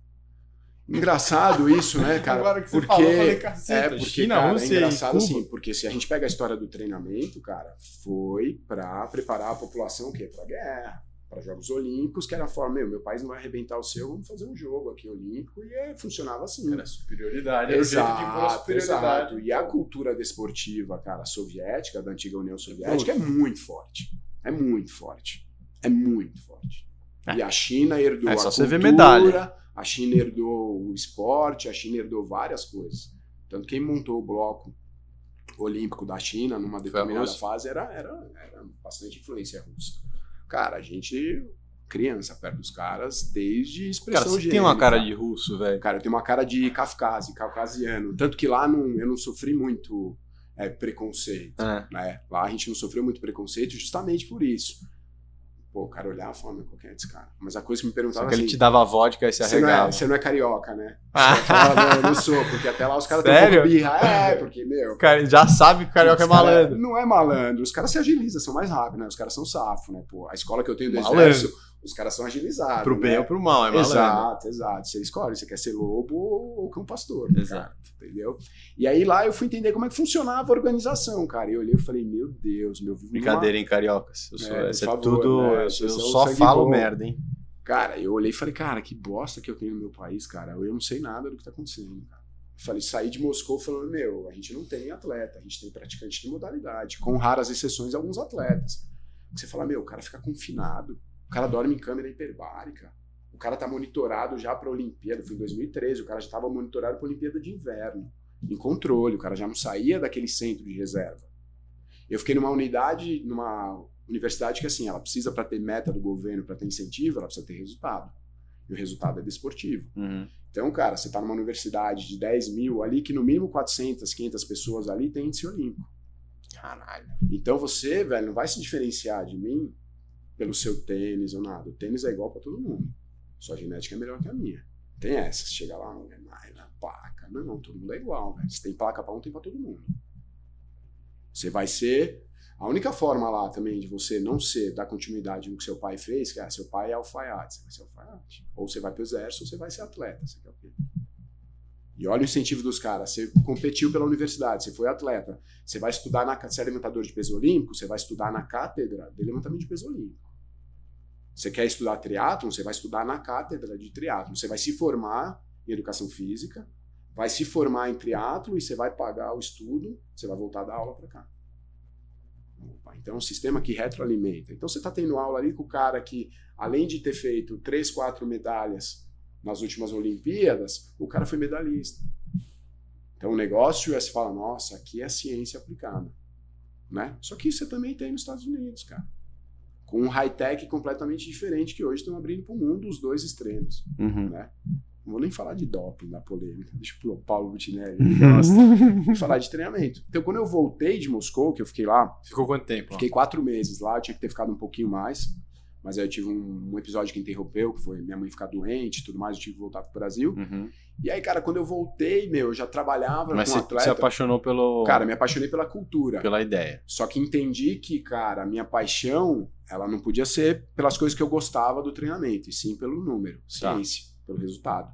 Engraçado 0.97 1.69
isso, 1.69 1.99
né, 2.01 2.19
cara? 2.19 2.39
Agora 2.39 2.61
que 2.61 2.69
você 2.69 2.77
porque 2.77 2.87
falou, 2.87 3.11
eu 3.11 3.17
falei, 3.17 3.35
caceta, 3.37 3.79
é 3.79 3.89
porque 3.89 4.05
China, 4.05 4.35
cara, 4.35 4.51
Rússia 4.51 4.73
é 4.73 4.77
engraçado 4.77 5.17
assim, 5.17 5.43
porque 5.45 5.73
se 5.73 5.87
a 5.87 5.89
gente 5.89 6.07
pega 6.07 6.25
a 6.25 6.27
história 6.27 6.57
do 6.57 6.67
treinamento, 6.67 7.39
cara, 7.41 7.75
foi 8.03 8.59
pra 8.67 9.05
preparar 9.07 9.51
a 9.51 9.55
população 9.55 10.09
o 10.09 10.13
quê? 10.13 10.25
Pra 10.33 10.45
guerra, 10.45 11.03
para 11.29 11.41
Jogos 11.41 11.69
Olímpicos, 11.69 12.25
que 12.25 12.33
era 12.33 12.45
a 12.45 12.47
forma, 12.47 12.75
meu, 12.75 12.89
meu 12.89 13.01
país 13.01 13.21
não 13.21 13.29
vai 13.29 13.37
arrebentar 13.37 13.77
o 13.77 13.83
seu, 13.83 14.09
vamos 14.09 14.27
fazer 14.27 14.45
um 14.45 14.55
jogo 14.55 14.89
aqui 14.89 15.07
olímpico 15.07 15.63
e 15.63 15.71
é, 15.73 15.95
funcionava 15.95 16.43
assim. 16.43 16.73
Era 16.73 16.85
superioridade, 16.85 17.71
era 17.73 17.81
o 17.81 17.83
jeito 17.83 18.05
de 18.05 18.11
impor 18.23 18.25
a 18.25 18.45
Exato, 18.45 18.59
superioridade. 18.59 19.33
exato. 19.35 19.39
E 19.39 19.51
a 19.53 19.63
cultura 19.63 20.15
desportiva, 20.15 20.97
cara, 20.97 21.23
soviética, 21.25 22.01
da 22.01 22.11
antiga 22.11 22.37
União 22.39 22.57
Soviética, 22.57 23.11
é 23.11 23.15
muito 23.15 23.59
forte. 23.63 24.09
É 24.43 24.49
muito 24.49 24.91
forte. 24.91 25.47
É 25.83 25.89
muito 25.89 26.41
forte. 26.41 26.87
E 27.35 27.41
a 27.43 27.51
China 27.51 28.01
herdou 28.01 28.27
É 28.29 28.33
a 28.33 28.37
só 28.37 28.49
você 28.49 28.63
cultura, 28.63 28.79
ver 28.79 28.91
medalha. 28.91 29.53
A 29.75 29.83
China 29.83 30.15
herdou 30.15 30.87
o 30.87 30.93
esporte, 30.93 31.69
a 31.69 31.73
China 31.73 31.97
herdou 31.97 32.25
várias 32.25 32.65
coisas. 32.65 33.13
Tanto 33.47 33.67
quem 33.67 33.79
montou 33.79 34.19
o 34.19 34.25
bloco 34.25 34.73
olímpico 35.57 36.05
da 36.05 36.19
China 36.19 36.59
numa 36.59 36.81
determinada 36.81 37.27
fase 37.27 37.67
era, 37.67 37.83
era, 37.91 38.31
era 38.35 38.63
bastante 38.83 39.19
influência 39.19 39.61
russa. 39.61 39.93
Cara, 40.47 40.77
a 40.77 40.81
gente, 40.81 41.45
criança 41.87 42.35
perto 42.35 42.57
dos 42.57 42.71
caras, 42.71 43.23
desde 43.31 43.89
expressão 43.89 44.23
Cara, 44.23 44.29
você 44.35 44.41
tem 44.41 44.51
gênica. 44.51 44.61
uma 44.67 44.77
cara 44.77 44.97
de 44.99 45.13
russo, 45.13 45.57
velho. 45.57 45.79
Cara, 45.79 45.97
eu 45.97 46.01
tenho 46.01 46.13
uma 46.13 46.21
cara 46.23 46.43
de 46.43 46.69
Kafkazi, 46.71 47.33
caucasiano. 47.33 48.15
Tanto 48.15 48.37
que 48.37 48.47
lá 48.47 48.67
não, 48.67 48.87
eu 48.99 49.07
não 49.07 49.17
sofri 49.17 49.53
muito 49.53 50.17
é, 50.55 50.69
preconceito, 50.69 51.61
É. 51.61 51.87
né? 51.91 52.21
Lá 52.29 52.43
a 52.43 52.49
gente 52.49 52.67
não 52.67 52.75
sofreu 52.75 53.03
muito 53.03 53.19
preconceito 53.21 53.71
justamente 53.73 54.27
por 54.27 54.43
isso. 54.43 54.85
Pô, 55.71 55.83
o 55.83 55.87
cara 55.87 56.09
olhava 56.09 56.31
e 56.31 56.35
falava, 56.35 56.57
meu, 56.57 56.65
qual 56.67 56.79
que 56.79 56.87
é 56.87 56.93
esse 56.93 57.07
cara? 57.11 57.29
Mas 57.39 57.55
a 57.55 57.61
coisa 57.61 57.79
que 57.81 57.87
me 57.87 57.93
Só 57.93 57.95
perguntava 57.95 58.27
que 58.27 58.33
assim, 58.33 58.41
ele 58.41 58.49
te 58.51 58.57
dava 58.57 58.83
vodka 58.83 59.29
e 59.29 59.31
se 59.31 59.43
você 59.43 59.59
não, 59.59 59.67
é, 59.69 59.71
arregava. 59.71 59.91
você 59.91 60.07
não 60.07 60.15
é 60.15 60.19
carioca, 60.19 60.73
né? 60.73 60.97
Ah. 61.13 61.35
Falava, 61.35 61.95
não, 61.95 62.01
não 62.09 62.15
sou, 62.15 62.43
porque 62.45 62.67
até 62.67 62.87
lá 62.87 62.97
os 62.97 63.05
caras 63.05 63.23
têm 63.23 63.59
um 63.59 63.63
birra. 63.63 63.97
É, 63.97 64.35
porque, 64.35 64.65
meu... 64.65 64.97
Cara, 64.97 65.23
já 65.25 65.47
sabe 65.47 65.85
que 65.85 65.91
o 65.91 65.93
carioca 65.93 66.23
é 66.23 66.25
os 66.25 66.31
cara- 66.31 66.43
malandro. 66.43 66.77
Não 66.77 66.97
é 66.97 67.05
malandro. 67.05 67.61
Os 67.63 67.71
caras 67.71 67.91
se 67.91 67.99
agilizam, 67.99 68.41
são 68.41 68.53
mais 68.53 68.69
rápidos, 68.69 68.99
né? 68.99 69.07
Os 69.07 69.15
caras 69.15 69.33
são 69.33 69.45
safo, 69.45 69.91
né? 69.91 70.01
Pô, 70.09 70.27
a 70.29 70.33
escola 70.33 70.63
que 70.63 70.71
eu 70.71 70.75
tenho 70.75 70.91
do 70.91 70.95
Malandro. 71.01 71.21
exército, 71.21 71.53
os 71.83 71.93
caras 71.93 72.13
são 72.15 72.25
agilizados. 72.25 72.83
Pro 72.83 72.99
bem 72.99 73.11
né? 73.11 73.19
ou 73.19 73.25
pro 73.25 73.39
mal, 73.41 73.65
é 73.65 73.71
malandro. 73.71 73.91
Exato, 73.91 74.47
exato. 74.47 74.87
Você 74.87 75.01
escolhe, 75.01 75.35
você 75.35 75.45
quer 75.45 75.57
ser 75.57 75.71
lobo 75.73 76.15
ou 76.15 76.69
cão 76.69 76.85
pastor. 76.85 77.29
Exato. 77.37 77.61
cara? 77.69 77.77
Entendeu? 77.95 78.37
E 78.77 78.87
aí 78.87 79.03
lá 79.05 79.25
eu 79.25 79.33
fui 79.33 79.47
entender 79.47 79.71
como 79.71 79.85
é 79.85 79.89
que 79.89 79.95
funcionava 79.95 80.51
a 80.51 80.55
organização, 80.55 81.25
cara. 81.27 81.49
E 81.49 81.53
eu 81.53 81.59
olhei 81.61 81.75
e 81.75 81.81
falei, 81.81 82.03
meu 82.05 82.29
Deus, 82.29 82.81
meu 82.81 82.95
vivo 82.95 83.07
numa- 83.13 83.19
Brincadeira, 83.21 83.57
hein, 83.57 83.65
cariocas. 83.65 84.29
Eu 84.31 84.37
sou, 84.39 84.55
É, 84.55 84.69
é 84.69 84.73
favor, 84.73 85.01
tudo. 85.01 85.41
né? 85.41 85.47
eu, 85.57 85.61
eu 85.63 85.69
só 85.89 86.27
falo 86.27 86.65
bom. 86.65 86.71
merda, 86.71 87.05
hein? 87.05 87.17
Cara, 87.63 87.99
eu 87.99 88.13
olhei 88.13 88.31
e 88.31 88.33
falei, 88.33 88.53
cara, 88.53 88.81
que 88.81 88.95
bosta 88.95 89.39
que 89.39 89.49
eu 89.51 89.55
tenho 89.55 89.75
no 89.75 89.79
meu 89.81 89.89
país, 89.91 90.25
cara. 90.25 90.53
Eu 90.53 90.73
não 90.73 90.81
sei 90.81 90.99
nada 90.99 91.29
do 91.29 91.37
que 91.37 91.43
tá 91.43 91.51
acontecendo, 91.51 92.01
cara. 92.09 92.21
Eu 92.57 92.65
falei, 92.65 92.81
saí 92.81 93.09
de 93.09 93.21
Moscou 93.21 93.59
falando, 93.59 93.89
meu, 93.91 94.27
a 94.27 94.33
gente 94.33 94.53
não 94.53 94.65
tem 94.65 94.91
atleta, 94.91 95.37
a 95.37 95.41
gente 95.41 95.61
tem 95.61 95.71
praticante 95.71 96.21
de 96.23 96.29
modalidade, 96.29 96.97
com 96.99 97.15
raras 97.15 97.49
exceções 97.49 97.93
alguns 97.93 98.17
atletas. 98.17 98.85
Você 99.35 99.45
fala, 99.45 99.65
meu, 99.65 99.81
o 99.81 99.85
cara 99.85 100.01
fica 100.01 100.17
confinado, 100.19 100.99
o 101.29 101.31
cara 101.31 101.45
dorme 101.45 101.75
em 101.75 101.77
câmera 101.77 102.09
hiperbárica, 102.09 102.91
o 103.31 103.37
cara 103.37 103.55
tá 103.55 103.67
monitorado 103.67 104.35
já 104.39 104.55
pra 104.55 104.69
Olimpíada, 104.69 105.23
foi 105.23 105.35
em 105.35 105.39
2013, 105.39 106.01
o 106.01 106.05
cara 106.05 106.19
já 106.19 106.29
tava 106.29 106.49
monitorado 106.49 106.97
pra 106.97 107.05
Olimpíada 107.07 107.39
de 107.39 107.51
Inverno, 107.51 108.11
em 108.41 108.57
controle, 108.57 109.15
o 109.15 109.19
cara 109.19 109.35
já 109.35 109.47
não 109.47 109.53
saía 109.53 109.99
daquele 109.99 110.27
centro 110.27 110.63
de 110.63 110.73
reserva. 110.73 111.21
Eu 112.09 112.17
fiquei 112.17 112.33
numa 112.33 112.49
unidade, 112.49 113.23
numa 113.23 113.85
universidade 114.07 114.59
que 114.59 114.65
assim, 114.65 114.89
ela 114.89 114.99
precisa 114.99 115.31
para 115.31 115.43
ter 115.43 115.59
meta 115.59 115.93
do 115.93 115.99
governo, 115.99 116.43
para 116.43 116.55
ter 116.55 116.65
incentivo, 116.65 117.19
ela 117.19 117.27
precisa 117.27 117.45
ter 117.45 117.53
resultado. 117.53 118.11
E 118.67 118.73
o 118.73 118.75
resultado 118.75 119.19
é 119.19 119.21
desportivo. 119.21 119.87
Uhum. 119.95 120.27
Então, 120.49 120.71
cara, 120.71 120.97
você 120.97 121.11
tá 121.11 121.21
numa 121.21 121.35
universidade 121.35 122.07
de 122.07 122.17
10 122.17 122.55
mil 122.55 122.81
ali, 122.81 123.03
que 123.03 123.13
no 123.13 123.23
mínimo 123.23 123.49
400, 123.49 124.11
500 124.15 124.43
pessoas 124.45 124.89
ali 124.89 125.11
tem 125.11 125.27
índice 125.27 125.45
olímpico. 125.45 125.87
Caralho. 126.55 127.07
Então 127.31 127.59
você, 127.59 128.03
velho, 128.03 128.27
não 128.27 128.33
vai 128.33 128.47
se 128.47 128.59
diferenciar 128.59 129.23
de 129.27 129.37
mim 129.37 129.71
pelo 130.39 130.53
seu 130.53 130.81
tênis 130.85 131.33
ou 131.33 131.41
nada. 131.41 131.69
O 131.69 131.73
tênis 131.73 132.05
é 132.05 132.11
igual 132.11 132.31
para 132.31 132.41
todo 132.41 132.57
mundo. 132.57 132.89
Sua 133.37 133.57
genética 133.57 133.95
é 133.95 133.97
melhor 133.97 134.21
que 134.21 134.29
a 134.29 134.33
minha. 134.33 134.65
Tem 134.97 135.15
essa, 135.15 135.43
você 135.43 135.51
chega 135.51 135.77
lá, 135.77 135.93
não 135.93 136.09
é 136.09 136.17
mais 136.17 136.55
na 136.55 136.65
placa. 136.79 137.27
Não, 137.29 137.59
todo 137.59 137.77
mundo 137.77 137.91
é 137.91 137.97
igual, 137.97 138.33
velho. 138.35 138.49
Se 138.49 138.63
tem 138.63 138.73
placa 138.73 139.03
pra 139.03 139.13
um, 139.13 139.19
tem 139.19 139.33
pra 139.33 139.41
todo 139.41 139.59
mundo. 139.59 139.83
Você 141.33 141.49
vai 141.49 141.67
ser. 141.67 142.25
A 142.57 142.67
única 142.67 142.91
forma 142.93 143.29
lá 143.29 143.49
também 143.49 143.79
de 143.81 143.87
você 143.87 144.19
não 144.19 144.39
ser, 144.39 144.73
dar 144.73 144.85
continuidade 144.85 145.49
no 145.49 145.57
que 145.57 145.63
seu 145.63 145.77
pai 145.77 145.97
fez, 145.97 146.31
que 146.31 146.39
é, 146.39 146.49
seu 146.49 146.65
pai 146.65 146.91
é 146.91 146.93
alfaiate, 146.93 147.55
você 147.55 147.61
vai 147.63 147.71
ser 147.71 147.81
alfaiate. 147.81 148.47
Ou 148.55 148.67
você 148.67 148.79
vai 148.79 148.93
pro 148.93 149.03
exército, 149.03 149.43
ou 149.43 149.49
você 149.49 149.57
vai 149.57 149.71
ser 149.71 149.81
atleta. 149.81 150.25
Você 150.25 150.39
quer 150.39 150.49
o 150.49 150.53
quê? 150.53 150.69
E 151.97 152.07
olha 152.07 152.21
o 152.21 152.25
incentivo 152.25 152.63
dos 152.63 152.79
caras. 152.79 153.11
Você 153.11 153.27
competiu 153.45 153.91
pela 153.91 154.05
universidade, 154.05 154.63
você 154.63 154.71
foi 154.71 154.87
atleta. 154.87 155.41
Você 155.65 155.79
vai 155.79 155.89
estudar 155.89 156.25
na. 156.25 156.35
Você 156.35 156.61
é 156.61 156.63
levantador 156.63 157.03
de 157.03 157.11
peso 157.11 157.35
olímpico, 157.35 157.75
você 157.75 157.85
vai 157.85 157.97
estudar 157.97 158.31
na 158.31 158.41
cátedra 158.41 159.11
de 159.17 159.23
levantamento 159.23 159.59
de 159.59 159.67
peso 159.67 159.87
olímpico. 159.87 160.28
Você 161.39 161.49
quer 161.49 161.65
estudar 161.65 161.95
triatlon, 161.95 162.51
você 162.51 162.63
vai 162.63 162.73
estudar 162.73 163.05
na 163.05 163.17
cátedra 163.17 163.77
de 163.77 163.89
triatlon. 163.91 164.35
Você 164.35 164.45
vai 164.45 164.57
se 164.57 164.73
formar 164.73 165.41
em 165.65 165.71
educação 165.71 166.09
física, 166.09 166.67
vai 167.15 167.29
se 167.29 167.45
formar 167.45 167.89
em 167.89 167.95
triatlo 167.95 168.57
e 168.57 168.61
você 168.61 168.75
vai 168.75 168.93
pagar 168.93 169.33
o 169.33 169.39
estudo, 169.39 169.97
você 170.13 170.27
vai 170.27 170.35
voltar 170.35 170.65
da 170.65 170.75
aula 170.75 170.93
para 170.95 171.07
cá. 171.07 171.29
Então 172.97 173.13
é 173.13 173.17
um 173.17 173.21
sistema 173.21 173.61
que 173.61 173.71
retroalimenta. 173.71 174.51
Então 174.51 174.67
você 174.67 174.79
está 174.79 174.91
tendo 174.91 175.17
aula 175.17 175.39
ali 175.39 175.53
com 175.53 175.63
o 175.63 175.67
cara 175.67 176.01
que, 176.01 176.29
além 176.57 176.85
de 176.85 176.99
ter 176.99 177.13
feito 177.13 177.57
três, 177.59 177.89
quatro 177.89 178.27
medalhas 178.27 179.07
nas 179.41 179.61
últimas 179.61 179.93
Olimpíadas, 179.93 180.93
o 180.99 181.07
cara 181.07 181.25
foi 181.25 181.37
medalhista. 181.37 182.01
Então 183.15 183.31
o 183.31 183.37
negócio 183.37 183.95
é 183.95 183.99
se 184.01 184.11
fala, 184.11 184.33
nossa, 184.33 184.75
aqui 184.75 185.01
é 185.01 185.07
ciência 185.07 185.57
aplicada. 185.57 186.13
Né? 186.91 187.17
Só 187.21 187.37
que 187.37 187.47
isso 187.47 187.59
você 187.59 187.69
também 187.69 187.95
tem 187.95 188.11
nos 188.11 188.23
Estados 188.23 188.45
Unidos, 188.45 188.83
cara 188.83 189.07
com 189.89 190.01
um 190.01 190.07
high-tech 190.07 190.67
completamente 190.67 191.25
diferente 191.25 191.75
que 191.75 191.83
hoje 191.83 192.01
estão 192.01 192.15
abrindo 192.15 192.43
para 192.43 192.53
o 192.53 192.57
mundo 192.57 192.87
os 192.87 193.01
dois 193.01 193.23
extremos. 193.23 193.83
Uhum. 193.97 194.29
Né? 194.29 194.49
Não 195.05 195.13
vou 195.13 195.19
nem 195.19 195.31
falar 195.31 195.55
de 195.55 195.65
doping, 195.65 196.09
da 196.09 196.19
polêmica, 196.19 196.71
deixa 196.73 196.95
o 197.05 197.17
Paulo 197.17 197.49
Butinelli. 197.49 197.97
Vou 199.05 199.15
falar 199.15 199.39
de 199.39 199.49
treinamento. 199.49 200.03
Então, 200.07 200.21
quando 200.21 200.37
eu 200.37 200.45
voltei 200.45 200.99
de 200.99 201.09
Moscou, 201.09 201.51
que 201.51 201.63
eu 201.63 201.65
fiquei 201.65 201.85
lá. 201.85 202.15
Ficou 202.23 202.45
quanto 202.45 202.65
tempo? 202.65 202.93
Fiquei 202.93 203.09
quatro 203.09 203.41
meses 203.41 203.79
lá, 203.79 203.97
eu 203.97 204.01
tinha 204.01 204.13
que 204.13 204.21
ter 204.21 204.29
ficado 204.29 204.51
um 204.51 204.55
pouquinho 204.55 204.87
mais. 204.87 205.29
Mas 205.83 205.97
aí 205.97 206.05
eu 206.05 206.09
tive 206.09 206.27
um, 206.27 206.71
um 206.73 206.77
episódio 206.77 207.13
que 207.13 207.19
interrompeu, 207.19 207.73
que 207.73 207.81
foi 207.81 208.01
minha 208.01 208.17
mãe 208.17 208.29
ficar 208.29 208.47
doente 208.47 208.99
e 208.99 209.03
tudo 209.05 209.17
mais, 209.17 209.37
eu 209.37 209.41
tive 209.41 209.55
que 209.55 209.59
voltar 209.59 209.81
pro 209.81 209.93
Brasil. 209.93 210.33
Uhum. 210.37 210.69
E 211.01 211.09
aí, 211.09 211.21
cara, 211.21 211.41
quando 211.41 211.57
eu 211.57 211.65
voltei, 211.65 212.29
meu, 212.29 212.47
eu 212.47 212.53
já 212.53 212.67
trabalhava 212.67 213.33
Mas 213.33 213.49
com 213.49 213.55
você 213.55 213.63
atleta. 213.63 213.83
se 213.85 213.89
apaixonou 213.89 214.39
pelo... 214.39 214.83
Cara, 214.83 215.05
me 215.05 215.13
apaixonei 215.13 215.47
pela 215.47 215.65
cultura. 215.65 216.21
Pela 216.21 216.41
ideia. 216.41 216.83
Só 216.85 217.07
que 217.07 217.19
entendi 217.19 217.77
que, 217.77 217.99
cara, 217.99 218.43
a 218.43 218.45
minha 218.45 218.65
paixão, 218.65 219.49
ela 219.69 219.87
não 219.87 219.99
podia 219.99 220.25
ser 220.25 220.67
pelas 220.75 220.97
coisas 220.97 221.15
que 221.15 221.21
eu 221.21 221.29
gostava 221.29 221.81
do 221.81 221.93
treinamento, 221.93 222.49
e 222.49 222.53
sim 222.53 222.75
pelo 222.75 223.03
número, 223.03 223.39
tá. 223.39 223.75
ciência, 223.75 224.05
tá. 224.05 224.23
pelo 224.27 224.39
resultado. 224.39 224.93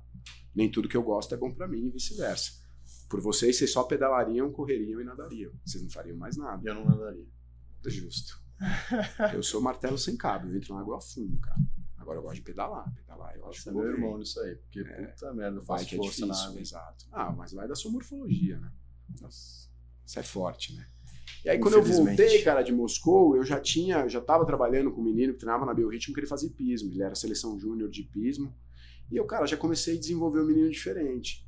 Nem 0.53 0.69
tudo 0.69 0.89
que 0.89 0.97
eu 0.97 1.03
gosto 1.03 1.33
é 1.33 1.37
bom 1.37 1.53
para 1.53 1.67
mim 1.67 1.87
e 1.87 1.89
vice-versa. 1.89 2.51
Por 3.09 3.21
vocês, 3.21 3.57
vocês 3.57 3.71
só 3.71 3.83
pedalariam, 3.83 4.51
correriam 4.51 4.99
e 4.99 5.03
nadariam. 5.03 5.51
Vocês 5.65 5.83
não 5.83 5.89
fariam 5.89 6.17
mais 6.17 6.37
nada. 6.37 6.61
Eu 6.67 6.75
não 6.75 6.85
nadaria. 6.85 7.27
Justo. 7.85 8.41
eu 9.33 9.43
sou 9.43 9.61
martelo 9.61 9.97
sem 9.97 10.17
cabo, 10.17 10.47
eu 10.47 10.55
entro 10.55 10.73
na 10.73 10.81
água 10.81 10.97
a 10.97 11.01
fundo, 11.01 11.37
cara. 11.39 11.59
Agora 11.97 12.19
eu 12.19 12.23
gosto 12.23 12.35
de 12.35 12.41
pedalar. 12.41 12.91
Pedalar 12.93 13.35
eu 13.35 13.47
acho 13.47 13.73
meu 13.73 13.83
irmão 13.83 14.17
nisso 14.17 14.39
aí, 14.39 14.55
porque 14.55 14.79
é, 14.79 15.07
puta 15.07 15.33
merda, 15.33 15.57
eu 15.57 15.63
faço 15.63 15.85
que 15.85 15.95
é 15.95 15.99
difícil, 15.99 16.27
na 16.27 16.45
água. 16.45 16.59
Exato. 16.59 17.05
Ah, 17.11 17.31
mas 17.31 17.51
vai 17.51 17.67
da 17.67 17.75
sua 17.75 17.91
morfologia, 17.91 18.59
né? 18.59 18.71
Nossa. 19.21 19.69
Isso 20.05 20.19
é 20.19 20.23
forte, 20.23 20.75
né? 20.75 20.87
E 21.43 21.49
aí, 21.49 21.59
quando 21.59 21.75
eu 21.75 21.83
voltei, 21.83 22.41
cara, 22.41 22.61
de 22.61 22.71
Moscou, 22.71 23.35
eu 23.35 23.43
já 23.43 23.59
tinha, 23.59 24.07
já 24.07 24.21
tava 24.21 24.45
trabalhando 24.45 24.91
com 24.91 25.01
um 25.01 25.03
menino 25.03 25.33
que 25.33 25.39
treinava 25.39 25.65
na 25.65 25.73
Biorritmo, 25.73 26.13
que 26.13 26.19
ele 26.19 26.27
fazia 26.27 26.49
pismo. 26.49 26.91
Ele 26.91 27.03
era 27.03 27.15
seleção 27.15 27.59
júnior 27.59 27.89
de 27.89 28.03
pismo. 28.03 28.53
E 29.11 29.15
eu, 29.15 29.25
cara, 29.25 29.45
já 29.45 29.55
comecei 29.55 29.95
a 29.95 29.99
desenvolver 29.99 30.41
um 30.41 30.45
menino 30.45 30.69
diferente. 30.69 31.45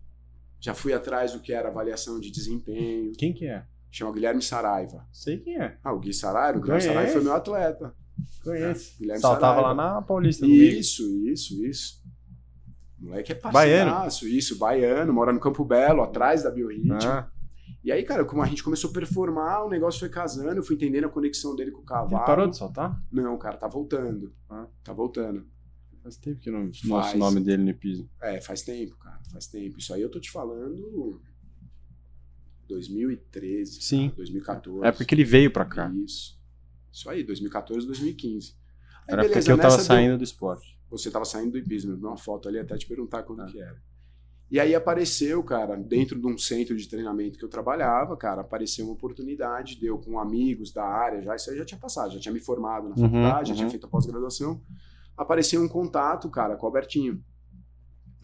Já 0.60 0.74
fui 0.74 0.94
atrás 0.94 1.34
do 1.34 1.40
que 1.40 1.54
era 1.54 1.70
avaliação 1.70 2.20
de 2.20 2.32
desempenho. 2.32 3.12
Quem 3.18 3.34
que 3.34 3.46
é? 3.46 3.66
Chama 3.90 4.12
Guilherme 4.12 4.42
Saraiva. 4.42 5.08
Sei 5.12 5.38
quem 5.38 5.60
é. 5.60 5.78
Ah, 5.84 5.94
o 5.94 6.00
Gui 6.00 6.14
Saraiva. 6.14 6.58
O 6.58 6.62
Guilherme 6.62 6.84
Saraiva 6.84 7.12
foi 7.12 7.24
meu 7.24 7.34
atleta. 7.34 7.96
Conheço. 8.44 8.96
É, 8.96 9.00
Guilherme 9.00 9.22
Saltava 9.22 9.62
Saraiva. 9.62 9.68
lá 9.68 9.76
na 9.76 10.02
Paulista. 10.02 10.46
Isso, 10.46 11.04
isso, 11.26 11.66
isso. 11.66 12.04
O 13.00 13.06
moleque 13.06 13.32
é 13.32 13.36
parceiraço. 13.36 14.22
Baiano. 14.22 14.38
Isso, 14.38 14.58
baiano. 14.58 15.14
Mora 15.14 15.32
no 15.32 15.40
Campo 15.40 15.64
Belo, 15.64 16.02
atrás 16.02 16.44
da 16.44 16.52
Biorritmo. 16.52 16.96
Ah. 16.96 17.32
E 17.88 17.92
aí, 17.94 18.04
cara, 18.04 18.26
como 18.26 18.42
a 18.42 18.46
gente 18.46 18.62
começou 18.62 18.90
a 18.90 18.94
performar, 18.94 19.66
o 19.66 19.70
negócio 19.70 20.02
foi 20.02 20.10
casando, 20.10 20.60
eu 20.60 20.62
fui 20.64 20.76
entendendo 20.76 21.06
a 21.06 21.10
conexão 21.10 21.56
dele 21.56 21.72
com 21.72 21.80
o 21.80 21.86
cavalo. 21.86 22.18
Ele 22.18 22.26
parou 22.26 22.46
de 22.46 22.58
saltar? 22.58 23.02
Não, 23.10 23.38
cara, 23.38 23.56
tá 23.56 23.66
voltando. 23.66 24.36
Ah. 24.50 24.68
Tá 24.84 24.92
voltando. 24.92 25.48
Faz 26.04 26.18
tempo 26.18 26.38
que 26.38 26.52
não 26.52 26.70
mostra 26.84 27.16
o 27.16 27.18
nome 27.18 27.40
dele 27.40 27.64
no 27.64 27.74
piso. 27.74 28.10
É, 28.22 28.42
faz 28.42 28.62
tempo, 28.62 28.98
cara. 28.98 29.22
Faz 29.32 29.48
tempo. 29.48 29.80
Isso 29.80 29.94
aí 29.94 30.02
eu 30.02 30.12
tô 30.12 30.20
te 30.20 30.30
falando 30.30 31.22
2013, 32.68 33.82
Sim. 33.82 34.10
Cara, 34.10 34.18
2014. 34.18 34.86
É 34.86 34.92
porque 34.92 35.16
ele 35.16 35.24
veio 35.24 35.50
pra 35.50 35.64
cá. 35.64 35.90
Isso. 35.90 36.38
Isso 36.92 37.10
aí, 37.10 37.24
2014, 37.24 37.88
2015. 37.88 38.52
Aí, 38.52 39.14
era 39.14 39.22
beleza, 39.22 39.40
porque 39.40 39.52
eu 39.54 39.58
tava 39.58 39.82
saindo 39.82 40.16
do... 40.16 40.18
do 40.18 40.24
esporte. 40.26 40.78
Você 40.90 41.10
tava 41.10 41.24
saindo 41.24 41.52
do 41.52 41.58
hipismo, 41.58 41.96
uma 41.96 42.18
foto 42.18 42.50
ali 42.50 42.60
até 42.60 42.76
te 42.76 42.86
perguntar 42.86 43.24
quando 43.24 43.44
ah. 43.44 43.46
que 43.46 43.62
era. 43.62 43.82
E 44.50 44.60
aí 44.60 44.74
apareceu, 44.74 45.44
cara, 45.44 45.76
dentro 45.76 46.20
de 46.20 46.26
um 46.26 46.38
centro 46.38 46.76
de 46.76 46.88
treinamento 46.88 47.38
que 47.38 47.44
eu 47.44 47.50
trabalhava, 47.50 48.16
cara, 48.16 48.42
apareceu 48.42 48.86
uma 48.86 48.94
oportunidade, 48.94 49.80
deu 49.80 49.98
com 49.98 50.18
amigos 50.18 50.72
da 50.72 50.86
área, 50.86 51.22
já 51.22 51.36
isso 51.36 51.52
aí 51.52 51.58
já 51.58 51.66
tinha 51.66 51.80
passado, 51.80 52.14
já 52.14 52.20
tinha 52.20 52.34
me 52.34 52.40
formado 52.40 52.88
na 52.88 52.96
uhum, 52.96 53.02
faculdade, 53.02 53.52
uhum. 53.52 53.56
já 53.56 53.56
tinha 53.56 53.70
feito 53.70 53.86
a 53.86 53.90
pós-graduação. 53.90 54.62
Apareceu 55.18 55.62
um 55.62 55.68
contato, 55.68 56.30
cara, 56.30 56.56
com 56.56 56.66
o 56.66 56.68
Albertinho. 56.68 57.22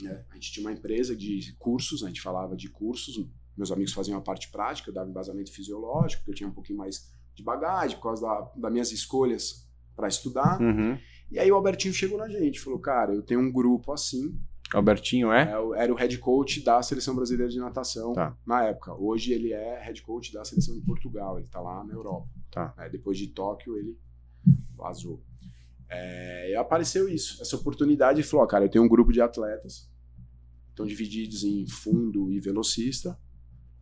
É, 0.05 0.23
a 0.29 0.33
gente 0.36 0.53
tinha 0.53 0.65
uma 0.65 0.71
empresa 0.71 1.15
de 1.15 1.53
cursos, 1.59 2.03
a 2.03 2.07
gente 2.07 2.21
falava 2.21 2.55
de 2.55 2.69
cursos, 2.69 3.27
meus 3.57 3.71
amigos 3.71 3.93
faziam 3.93 4.17
a 4.17 4.21
parte 4.21 4.49
prática, 4.49 4.89
eu 4.89 4.93
dava 4.93 5.09
embasamento 5.09 5.51
fisiológico, 5.51 6.21
porque 6.21 6.31
eu 6.31 6.36
tinha 6.36 6.49
um 6.49 6.53
pouquinho 6.53 6.79
mais 6.79 7.12
de 7.36 7.43
bagagem, 7.43 7.97
por 7.97 8.03
causa 8.03 8.21
da, 8.21 8.51
das 8.55 8.71
minhas 8.71 8.91
escolhas 8.91 9.67
para 9.95 10.07
estudar. 10.07 10.59
Uhum. 10.62 10.97
E 11.31 11.39
aí 11.39 11.51
o 11.51 11.55
Albertinho 11.55 11.93
chegou 11.93 12.17
na 12.17 12.29
gente, 12.29 12.59
falou, 12.59 12.79
cara, 12.79 13.13
eu 13.13 13.21
tenho 13.21 13.39
um 13.39 13.51
grupo 13.51 13.91
assim. 13.91 14.39
Albertinho 14.73 15.31
é? 15.31 15.43
é 15.43 15.83
era 15.83 15.93
o 15.93 15.95
head 15.95 16.17
coach 16.17 16.62
da 16.63 16.81
seleção 16.81 17.15
brasileira 17.15 17.51
de 17.51 17.59
natação 17.59 18.13
tá. 18.13 18.36
na 18.45 18.63
época. 18.63 18.93
Hoje 18.93 19.33
ele 19.33 19.53
é 19.53 19.79
head 19.83 20.01
coach 20.01 20.33
da 20.33 20.43
seleção 20.43 20.73
de 20.73 20.81
Portugal, 20.81 21.38
ele 21.38 21.45
está 21.45 21.59
lá 21.59 21.83
na 21.83 21.93
Europa. 21.93 22.27
Tá. 22.51 22.73
É, 22.77 22.89
depois 22.89 23.17
de 23.17 23.27
Tóquio 23.27 23.77
ele 23.77 23.97
vazou. 24.75 25.21
É, 25.89 26.51
e 26.51 26.55
apareceu 26.55 27.07
isso, 27.07 27.41
essa 27.41 27.55
oportunidade 27.55 28.19
e 28.19 28.23
falou, 28.23 28.47
cara, 28.47 28.65
eu 28.65 28.69
tenho 28.69 28.83
um 28.83 28.89
grupo 28.89 29.12
de 29.12 29.21
atletas, 29.21 29.88
estão 30.69 30.86
divididos 30.86 31.43
em 31.43 31.67
fundo 31.67 32.31
e 32.31 32.39
velocista. 32.39 33.17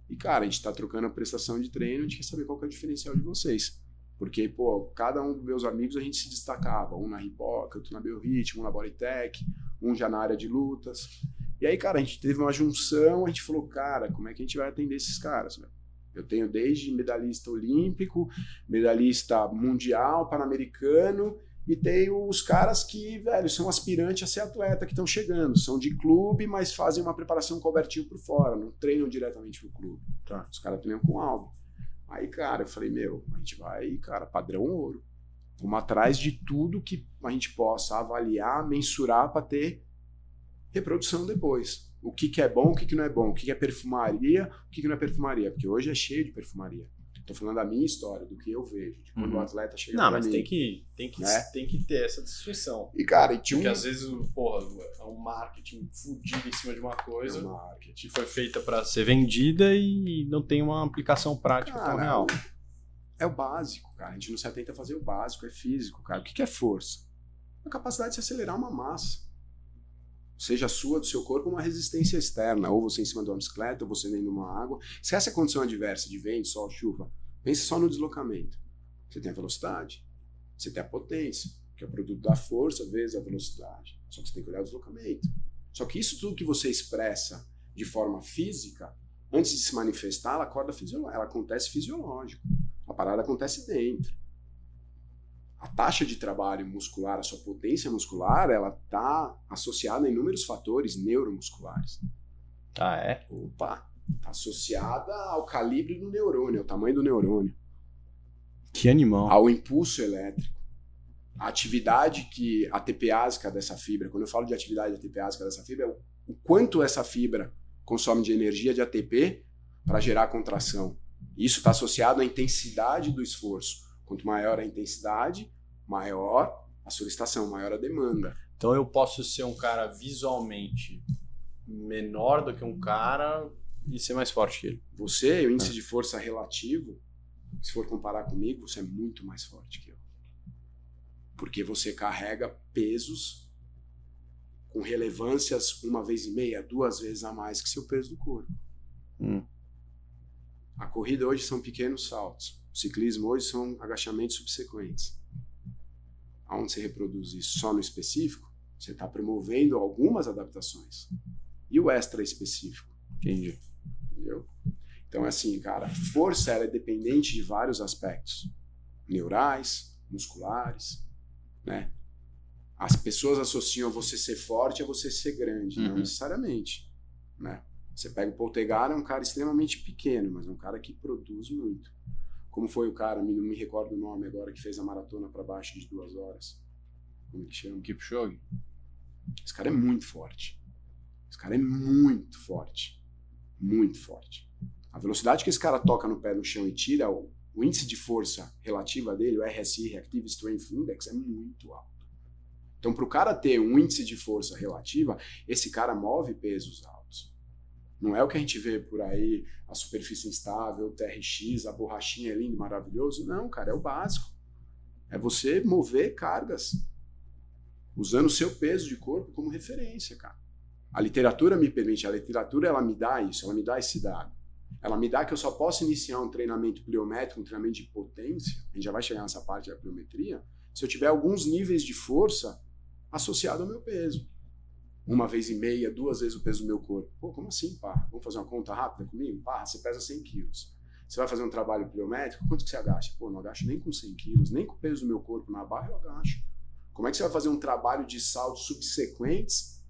E, 0.10 0.16
cara, 0.18 0.42
a 0.42 0.44
gente 0.44 0.56
está 0.56 0.74
trocando 0.74 1.08
a 1.08 1.10
prestação 1.10 1.60
de 1.60 1.70
treino, 1.70 2.00
a 2.00 2.02
gente 2.04 2.18
quer 2.18 2.24
saber 2.24 2.44
qual 2.44 2.60
que 2.60 2.66
é 2.66 2.68
o 2.68 2.70
diferencial 2.70 3.16
de 3.16 3.22
vocês. 3.22 3.82
Porque, 4.20 4.48
pô, 4.50 4.92
cada 4.94 5.22
um 5.24 5.34
dos 5.34 5.42
meus 5.42 5.64
amigos 5.64 5.96
a 5.96 6.02
gente 6.02 6.18
se 6.18 6.30
destacava. 6.30 6.96
Um 6.96 7.08
na 7.08 7.18
Ripoca, 7.18 7.80
outro 7.80 7.94
na 7.94 8.00
Biorritmo, 8.00 8.62
um 8.62 8.64
na 8.66 8.70
Bodytech, 8.70 9.44
um 9.82 9.96
já 9.96 10.08
na 10.08 10.20
área 10.20 10.38
de 10.38 10.48
lutas. 10.48 11.22
E 11.60 11.66
aí, 11.66 11.78
cara, 11.78 12.00
a 12.00 12.04
gente 12.04 12.20
teve 12.20 12.40
uma 12.40 12.52
junção, 12.52 13.26
a 13.26 13.28
gente 13.28 13.42
falou, 13.42 13.68
cara, 13.68 14.12
como 14.12 14.28
é 14.28 14.34
que 14.34 14.42
a 14.42 14.46
gente 14.46 14.58
vai 14.58 14.70
atender 14.70 14.96
esses 14.96 15.18
caras, 15.18 15.62
Eu 16.14 16.24
tenho 16.24 16.50
desde 16.50 16.94
medalhista 16.94 17.50
olímpico, 17.50 18.30
medalhista 18.68 19.48
mundial, 19.48 20.30
pan-americano 20.30 21.38
e 21.68 21.76
tem 21.76 22.10
os 22.10 22.42
caras 22.42 22.84
que, 22.84 23.20
velho, 23.20 23.50
são 23.50 23.70
aspirantes 23.70 24.24
a 24.24 24.28
ser 24.28 24.40
atleta, 24.42 24.86
que 24.86 24.94
estão 24.94 25.06
chegando. 25.06 25.58
São 25.58 25.78
de 25.78 25.96
clube, 25.96 26.48
mas 26.48 26.74
fazem 26.74 27.04
uma 27.04 27.14
preparação 27.14 27.60
cobertinho 27.60 28.06
por 28.06 28.18
fora, 28.18 28.56
não 28.56 28.72
treinam 28.72 29.08
diretamente 29.08 29.62
pro 29.62 29.70
clube. 29.70 30.02
Tá. 30.26 30.48
Os 30.52 30.60
caras 30.60 30.82
treinam 30.82 31.00
com 31.00 31.20
algo. 31.20 31.52
Aí, 32.08 32.28
cara, 32.28 32.64
eu 32.64 32.68
falei, 32.68 32.90
meu, 32.90 33.24
a 33.34 33.38
gente 33.38 33.56
vai, 33.58 33.96
cara, 33.98 34.26
padrão 34.26 34.64
ouro. 34.64 35.04
Vamos 35.62 35.80
atrás 35.80 36.18
de 36.18 36.32
tudo 36.32 36.82
que 36.82 37.06
a 37.24 37.30
gente 37.30 37.54
possa 37.54 38.00
avaliar, 38.00 38.68
mensurar 38.68 39.32
para 39.32 39.44
ter 39.44 39.84
reprodução 40.72 41.26
depois. 41.26 41.92
O 42.02 42.12
que, 42.12 42.30
que 42.30 42.42
é 42.42 42.50
bom, 42.50 42.72
o 42.72 42.76
que, 42.76 42.86
que 42.86 42.96
não 42.96 43.04
é 43.04 43.10
bom, 43.10 43.30
o 43.30 43.34
que, 43.34 43.46
que 43.46 43.52
é 43.52 43.56
perfumaria, 43.56 44.52
o 44.68 44.72
que, 44.72 44.82
que 44.82 44.88
não 44.88 44.96
é 44.96 45.00
perfumaria. 45.00 45.52
Porque 45.52 45.68
hoje 45.68 45.92
é 45.92 45.96
cheio 45.96 46.26
de 46.26 46.32
perfumaria. 46.32 46.88
Tô 47.26 47.36
falando 47.36 47.56
da 47.56 47.66
minha 47.66 47.86
história, 47.86 48.26
do 48.26 48.36
que 48.36 48.52
eu 48.52 48.64
vejo, 48.64 49.02
de 49.04 49.14
quando 49.14 49.32
uhum. 49.34 49.40
o 49.40 49.42
atleta 49.42 49.78
chega 49.78 49.96
Não, 49.96 50.12
mas 50.12 50.26
mim, 50.26 50.32
tem 50.32 50.44
que, 50.44 50.86
tem, 50.96 51.10
que, 51.10 51.22
né? 51.22 51.42
tem 51.54 51.68
que 51.68 51.84
ter 51.84 52.06
essa 52.06 52.22
distinção. 52.22 52.92
E, 52.96 53.06
cara, 53.06 53.34
e 53.34 53.38
tinha 53.38 53.58
Porque 53.58 53.68
às 53.68 53.84
vezes, 53.84 54.10
porra, 54.34 54.68
é 55.00 55.04
um 55.04 55.18
marketing 55.18 55.88
fudido 55.94 56.50
em 56.50 56.52
cima 56.52 56.74
de 56.74 56.80
uma 56.80 56.96
coisa. 56.96 57.38
É 57.38 57.42
um 57.42 57.52
marketing. 57.52 58.10
foi 58.10 58.26
feita 58.26 58.60
para 58.60 58.84
ser 58.84 59.06
vendida 59.06 59.74
e 59.74 60.26
não 60.30 60.42
tem 60.42 60.62
uma 60.62 60.84
aplicação 60.84 61.38
prática 61.38 61.78
cara, 61.78 61.92
tão 61.92 62.00
real. 62.00 62.28
É 63.22 63.26
o 63.28 63.30
básico, 63.30 63.94
cara. 63.96 64.10
A 64.10 64.14
gente 64.16 64.32
não 64.32 64.38
se 64.38 64.48
atenta 64.48 64.72
a 64.72 64.76
fazer 64.76 64.96
o 64.96 65.04
básico, 65.04 65.46
é 65.46 65.52
físico, 65.52 66.02
cara. 66.02 66.22
O 66.22 66.24
que 66.24 66.42
é 66.42 66.48
força? 66.48 67.06
A 67.64 67.70
capacidade 67.70 68.10
de 68.10 68.16
se 68.16 68.20
acelerar 68.20 68.58
uma 68.58 68.72
massa 68.72 69.30
seja 70.36 70.68
sua, 70.68 71.00
do 71.00 71.06
seu 71.06 71.24
corpo, 71.24 71.52
uma 71.52 71.62
resistência 71.62 72.18
externa, 72.18 72.72
ou 72.72 72.82
você 72.82 73.04
em 73.04 73.06
cima 73.06 73.24
de 73.24 73.30
uma 73.30 73.38
bicicleta, 73.38 73.86
ou 73.86 73.88
você 73.88 74.10
dentro 74.10 74.24
de 74.24 74.30
uma 74.30 74.60
água. 74.60 74.80
Se 75.04 75.14
essa 75.14 75.30
é 75.30 75.32
a 75.32 75.36
condição 75.36 75.62
adversa 75.62 76.10
de 76.10 76.18
vento, 76.18 76.48
sol, 76.48 76.68
chuva, 76.72 77.12
pense 77.44 77.62
só 77.62 77.78
no 77.78 77.88
deslocamento. 77.88 78.58
Você 79.08 79.22
tem 79.22 79.32
a 79.32 79.36
velocidade, 79.36 80.04
você 80.58 80.72
tem 80.72 80.82
a 80.82 80.88
potência, 80.88 81.52
que 81.78 81.84
é 81.84 81.88
o 81.88 81.92
produto 81.92 82.22
da 82.22 82.36
força 82.36 82.84
vezes 82.90 83.16
a 83.16 83.22
velocidade. 83.22 84.02
Só 84.10 84.24
que 84.24 84.30
você 84.30 84.34
tem 84.34 84.44
que 84.44 84.50
olhar 84.50 84.62
o 84.62 84.64
deslocamento. 84.64 85.30
Só 85.72 85.86
que 85.86 86.00
isso 86.00 86.20
tudo 86.20 86.36
que 86.36 86.44
você 86.44 86.72
expressa 86.72 87.48
de 87.76 87.86
forma 87.86 88.20
física, 88.24 88.98
antes 89.32 89.52
de 89.52 89.60
se 89.60 89.76
manifestar, 89.76 90.34
ela, 90.34 90.46
acorda 90.46 90.74
ela 91.14 91.26
acontece 91.26 91.70
fisiológico. 91.70 92.42
A 93.02 93.04
parada 93.04 93.24
acontece 93.24 93.66
dentro. 93.66 94.14
A 95.60 95.68
taxa 95.68 96.06
de 96.06 96.18
trabalho 96.18 96.68
muscular, 96.68 97.18
a 97.18 97.24
sua 97.24 97.40
potência 97.40 97.90
muscular, 97.90 98.52
ela 98.52 98.70
está 98.70 99.36
associada 99.50 100.06
a 100.06 100.10
inúmeros 100.10 100.46
fatores 100.46 100.96
neuromusculares. 100.96 102.00
Ah, 102.80 102.98
é? 102.98 103.26
Opa! 103.28 103.90
Está 104.16 104.30
associada 104.30 105.12
ao 105.32 105.48
calibre 105.48 105.98
do 105.98 106.12
neurônio, 106.12 106.60
ao 106.60 106.66
tamanho 106.66 106.94
do 106.94 107.02
neurônio. 107.02 107.56
Que 108.72 108.88
animal. 108.88 109.32
Ao 109.32 109.50
impulso 109.50 110.04
elétrico. 110.04 110.54
A 111.40 111.48
atividade 111.48 112.30
que 112.32 112.70
a 112.72 112.80
TPásica 112.80 113.50
dessa 113.50 113.76
fibra, 113.76 114.10
quando 114.10 114.24
eu 114.24 114.30
falo 114.30 114.46
de 114.46 114.54
atividade 114.54 114.94
ATPásica 114.94 115.44
dessa 115.44 115.64
fibra, 115.64 115.86
é 115.86 115.90
o 116.28 116.36
quanto 116.44 116.84
essa 116.84 117.04
fibra 117.04 117.52
consome 117.84 118.22
de 118.22 118.32
energia 118.32 118.76
de 118.76 118.82
ATP 118.82 119.44
para 119.88 120.00
gerar 120.00 120.28
contração. 120.28 121.02
Isso 121.38 121.58
está 121.58 121.72
associado 121.72 122.22
à 122.22 122.26
intensidade 122.26 123.12
do 123.12 123.22
esforço. 123.22 123.90
Quanto 124.06 124.26
maior 124.26 124.60
a 124.60 124.66
intensidade, 124.66 125.52
maior 125.88 126.68
a 126.86 126.90
solicitação, 126.90 127.50
maior 127.50 127.74
a 127.74 127.78
demanda. 127.78 128.36
Então 128.58 128.76
eu 128.76 128.86
posso 128.86 129.24
ser 129.24 129.44
um 129.44 129.56
cara 129.56 129.88
visualmente 129.88 131.04
menor 131.68 132.44
do 132.44 132.56
que 132.56 132.64
um 132.64 132.80
cara 132.80 133.50
e 133.88 134.00
ser 134.00 134.14
mais 134.14 134.30
forte 134.30 134.62
que 134.62 134.68
ele. 134.68 134.84
Você, 134.94 135.46
o 135.48 135.52
índice 135.52 135.72
é. 135.72 135.74
de 135.74 135.82
força 135.82 136.20
relativo, 136.20 137.00
se 137.62 137.72
for 137.72 137.88
comparar 137.88 138.24
comigo, 138.26 138.68
você 138.68 138.80
é 138.80 138.84
muito 138.84 139.26
mais 139.26 139.46
forte 139.46 139.82
que 139.82 139.90
eu. 139.90 139.98
Porque 141.38 141.64
você 141.64 141.94
carrega 141.94 142.50
pesos 142.74 143.50
com 144.70 144.82
relevâncias 144.82 145.84
uma 145.84 146.04
vez 146.04 146.26
e 146.26 146.32
meia, 146.32 146.64
duas 146.64 147.00
vezes 147.00 147.24
a 147.24 147.34
mais 147.34 147.62
que 147.62 147.70
seu 147.70 147.88
peso 147.88 148.12
do 148.12 148.18
corpo. 148.18 148.52
Hum. 149.20 149.46
A 150.82 150.88
corrida 150.88 151.28
hoje 151.28 151.44
são 151.44 151.62
pequenos 151.62 152.08
saltos. 152.08 152.60
O 152.74 152.76
ciclismo 152.76 153.28
hoje 153.28 153.46
são 153.46 153.78
agachamentos 153.80 154.38
subsequentes. 154.38 155.16
Aonde 156.48 156.72
você 156.72 156.82
reproduz 156.82 157.34
isso 157.34 157.60
só 157.60 157.72
no 157.72 157.80
específico, 157.80 158.52
você 158.80 158.92
está 158.92 159.08
promovendo 159.08 159.78
algumas 159.78 160.28
adaptações. 160.28 161.08
E 161.70 161.80
o 161.80 161.92
extra 161.92 162.24
específico? 162.24 162.92
Entendi. 163.18 163.60
Entendeu? 164.12 164.48
Então, 165.08 165.24
assim, 165.24 165.60
cara, 165.60 165.88
força 165.88 166.52
ela 166.52 166.64
é 166.64 166.68
dependente 166.68 167.34
de 167.34 167.44
vários 167.44 167.80
aspectos. 167.80 168.50
Neurais, 169.08 169.96
musculares, 170.10 171.08
né? 171.64 171.94
As 172.76 172.96
pessoas 172.96 173.38
associam 173.38 173.92
você 173.92 174.18
ser 174.18 174.36
forte 174.36 174.82
a 174.82 174.86
você 174.88 175.12
ser 175.12 175.34
grande, 175.34 175.80
uhum. 175.80 175.90
não 175.90 175.98
necessariamente, 176.00 176.92
né? 177.38 177.64
Você 177.96 178.10
pega 178.10 178.32
o 178.32 178.36
Poltegar, 178.36 178.92
é 178.92 178.96
um 178.96 179.04
cara 179.04 179.22
extremamente 179.22 179.80
pequeno, 179.80 180.32
mas 180.32 180.48
é 180.48 180.52
um 180.52 180.58
cara 180.58 180.80
que 180.80 180.94
produz 180.94 181.50
muito. 181.50 181.92
Como 182.50 182.68
foi 182.68 182.88
o 182.88 182.94
cara, 182.94 183.22
não 183.22 183.32
me 183.32 183.56
recordo 183.56 183.96
o 183.96 183.98
nome 183.98 184.28
agora, 184.28 184.52
que 184.52 184.62
fez 184.62 184.78
a 184.80 184.84
maratona 184.84 185.30
para 185.30 185.44
baixo 185.44 185.80
de 185.80 185.88
duas 185.88 186.16
horas. 186.16 186.62
Como 187.32 187.46
que 187.46 187.56
chama? 187.56 187.82
Kipchoge. 187.82 188.40
Esse 189.44 189.54
cara 189.54 189.70
é 189.70 189.72
muito 189.72 190.06
forte. 190.06 190.60
Esse 191.30 191.38
cara 191.38 191.56
é 191.56 191.58
muito 191.58 192.38
forte. 192.40 193.02
Muito 193.60 194.00
forte. 194.00 194.50
A 194.92 195.00
velocidade 195.00 195.44
que 195.44 195.50
esse 195.50 195.60
cara 195.60 195.80
toca 195.80 196.08
no 196.08 196.20
pé 196.20 196.34
no 196.34 196.44
chão 196.44 196.68
e 196.68 196.74
tira 196.74 197.10
o, 197.10 197.32
o 197.54 197.64
índice 197.64 197.86
de 197.88 197.96
força 197.96 198.54
relativa 198.62 199.16
dele, 199.16 199.38
o 199.38 199.46
RSI, 199.46 199.88
Reactive 199.88 200.26
Strength 200.26 200.72
Index, 200.72 201.08
é 201.08 201.14
muito 201.14 201.72
alto. 201.72 201.90
Então, 202.80 202.94
para 202.94 203.06
o 203.06 203.08
cara 203.08 203.34
ter 203.34 203.60
um 203.60 203.78
índice 203.78 204.04
de 204.04 204.18
força 204.18 204.58
relativa, 204.58 205.18
esse 205.48 205.70
cara 205.70 205.94
move 205.94 206.34
pesos 206.34 206.84
altos. 206.84 207.01
Não 208.02 208.16
é 208.16 208.24
o 208.24 208.28
que 208.28 208.36
a 208.36 208.40
gente 208.40 208.58
vê 208.58 208.80
por 208.80 209.00
aí, 209.00 209.46
a 209.68 209.76
superfície 209.76 210.28
instável, 210.28 210.88
o 210.88 210.92
TRX, 210.92 211.68
a 211.68 211.72
borrachinha 211.72 212.32
é 212.32 212.36
lindo, 212.36 212.58
maravilhoso. 212.58 213.26
Não, 213.26 213.48
cara, 213.48 213.72
é 213.72 213.74
o 213.74 213.80
básico. 213.80 214.30
É 215.10 215.18
você 215.18 215.62
mover 215.62 216.16
cargas 216.16 216.74
usando 217.96 218.26
o 218.26 218.30
seu 218.30 218.50
peso 218.56 218.88
de 218.88 218.96
corpo 218.96 219.32
como 219.32 219.50
referência, 219.50 220.16
cara. 220.16 220.40
A 220.92 221.00
literatura 221.00 221.56
me 221.56 221.70
permite, 221.70 222.08
a 222.08 222.12
literatura 222.12 222.68
ela 222.68 222.82
me 222.82 222.96
dá 222.96 223.22
isso, 223.22 223.46
ela 223.46 223.54
me 223.54 223.64
dá 223.64 223.78
esse 223.78 224.02
dado. 224.02 224.32
Ela 224.82 224.98
me 224.98 225.08
dá 225.08 225.24
que 225.24 225.34
eu 225.34 225.38
só 225.38 225.52
posso 225.52 225.84
iniciar 225.84 226.20
um 226.20 226.30
treinamento 226.30 226.84
pliométrico, 226.84 227.40
um 227.40 227.44
treinamento 227.44 227.76
de 227.76 227.84
potência, 227.84 228.54
a 228.72 228.76
gente 228.76 228.84
já 228.84 228.92
vai 228.92 229.02
chegar 229.02 229.22
nessa 229.22 229.42
parte 229.42 229.70
da 229.70 229.76
pliometria, 229.76 230.44
se 230.74 230.84
eu 230.84 230.90
tiver 230.90 231.08
alguns 231.08 231.46
níveis 231.46 231.84
de 231.84 231.94
força 231.94 232.62
associado 233.12 233.64
ao 233.64 233.70
meu 233.70 233.82
peso. 233.82 234.28
Uma 235.06 235.28
vez 235.28 235.50
e 235.50 235.56
meia, 235.56 235.92
duas 235.92 236.20
vezes 236.22 236.36
o 236.38 236.44
peso 236.44 236.62
do 236.62 236.68
meu 236.68 236.80
corpo. 236.80 237.12
Pô, 237.20 237.34
como 237.34 237.48
assim, 237.48 237.76
pá? 237.78 238.08
Vamos 238.12 238.24
fazer 238.24 238.38
uma 238.38 238.46
conta 238.46 238.74
rápida 238.74 239.10
comigo? 239.10 239.42
Pá, 239.42 239.66
você 239.66 239.80
pesa 239.80 240.00
100 240.00 240.24
quilos. 240.24 240.74
Você 241.08 241.20
vai 241.20 241.28
fazer 241.28 241.44
um 241.44 241.50
trabalho 241.50 241.90
pliométrico, 241.90 242.48
quanto 242.48 242.64
que 242.64 242.70
você 242.70 242.78
agacha? 242.78 243.14
Pô, 243.20 243.30
não 243.30 243.40
agacho 243.40 243.68
nem 243.68 243.80
com 243.80 243.92
100 243.92 244.16
quilos, 244.16 244.52
nem 244.52 244.66
com 244.66 244.76
o 244.76 244.78
peso 244.78 245.02
do 245.02 245.08
meu 245.08 245.20
corpo 245.20 245.52
na 245.52 245.66
barra 245.66 245.90
eu 245.90 245.96
agacho. 245.98 246.42
Como 246.94 247.08
é 247.08 247.12
que 247.12 247.18
você 247.18 247.24
vai 247.24 247.32
fazer 247.32 247.50
um 247.50 247.60
trabalho 247.60 248.06
de 248.06 248.20
saltos 248.20 248.66
subsequentes 248.66 249.84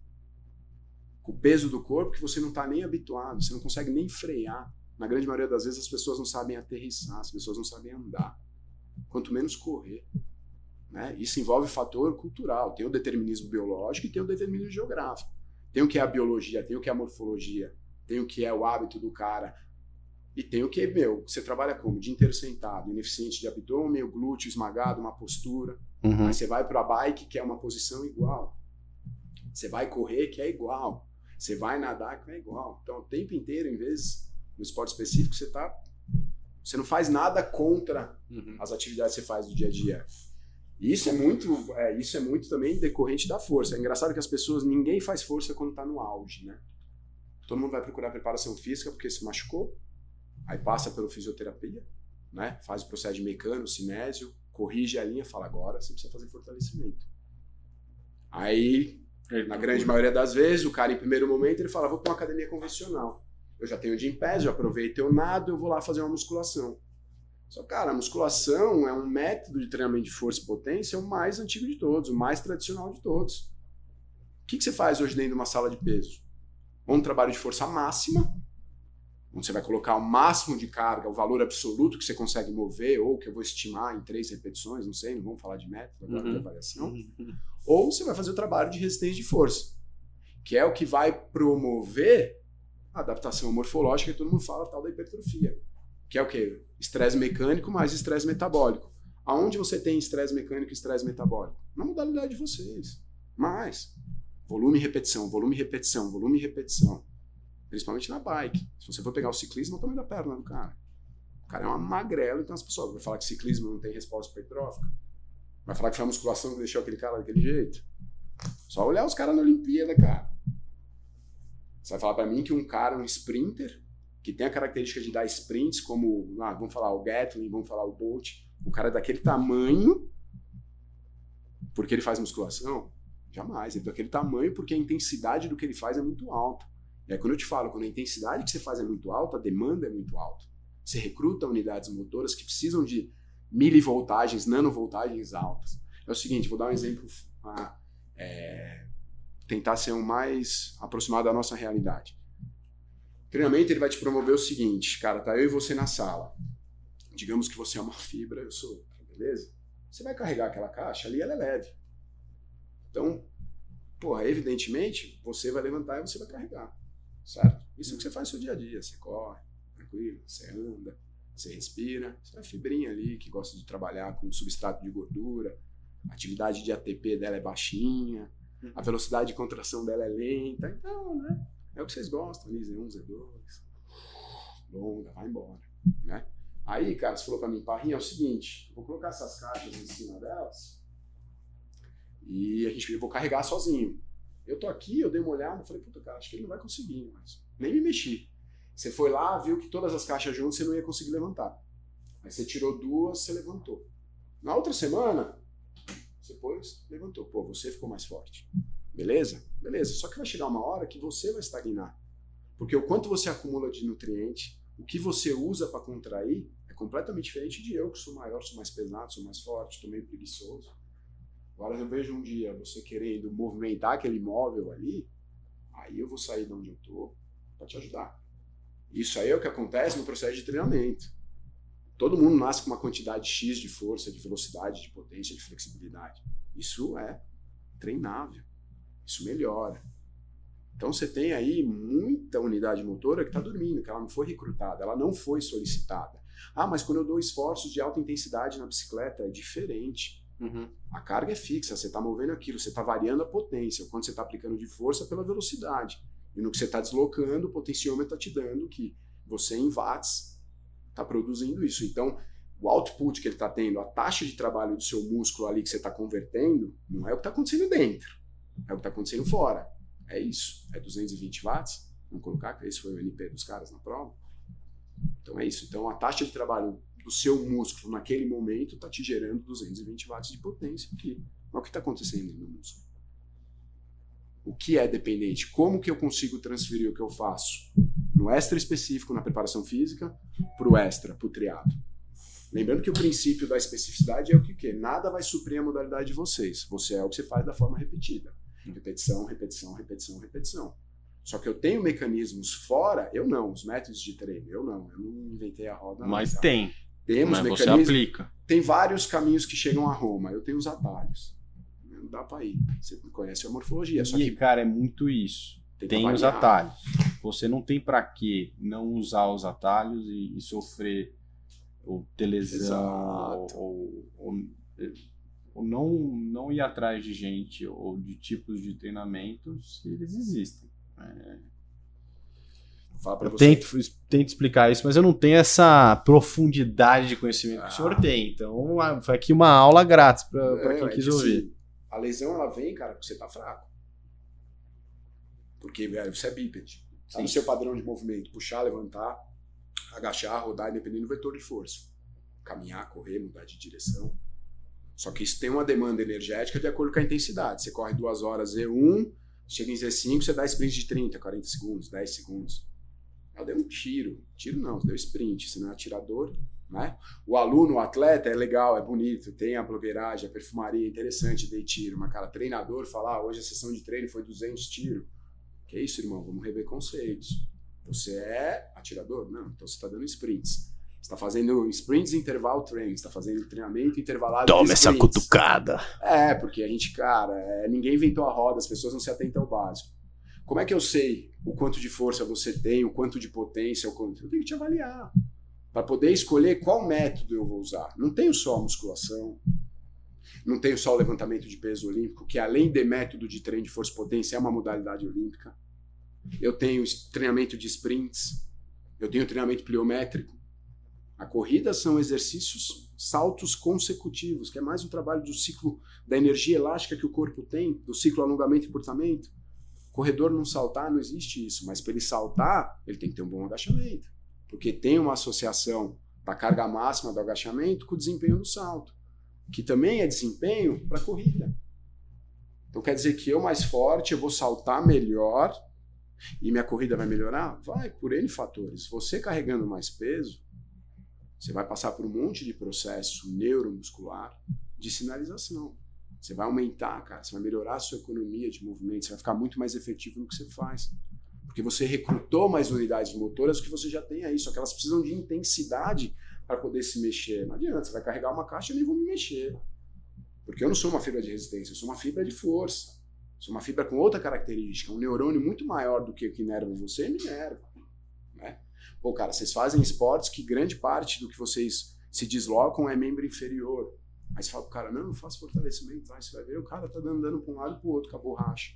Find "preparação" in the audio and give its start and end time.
48.09-48.57, 289.21-289.63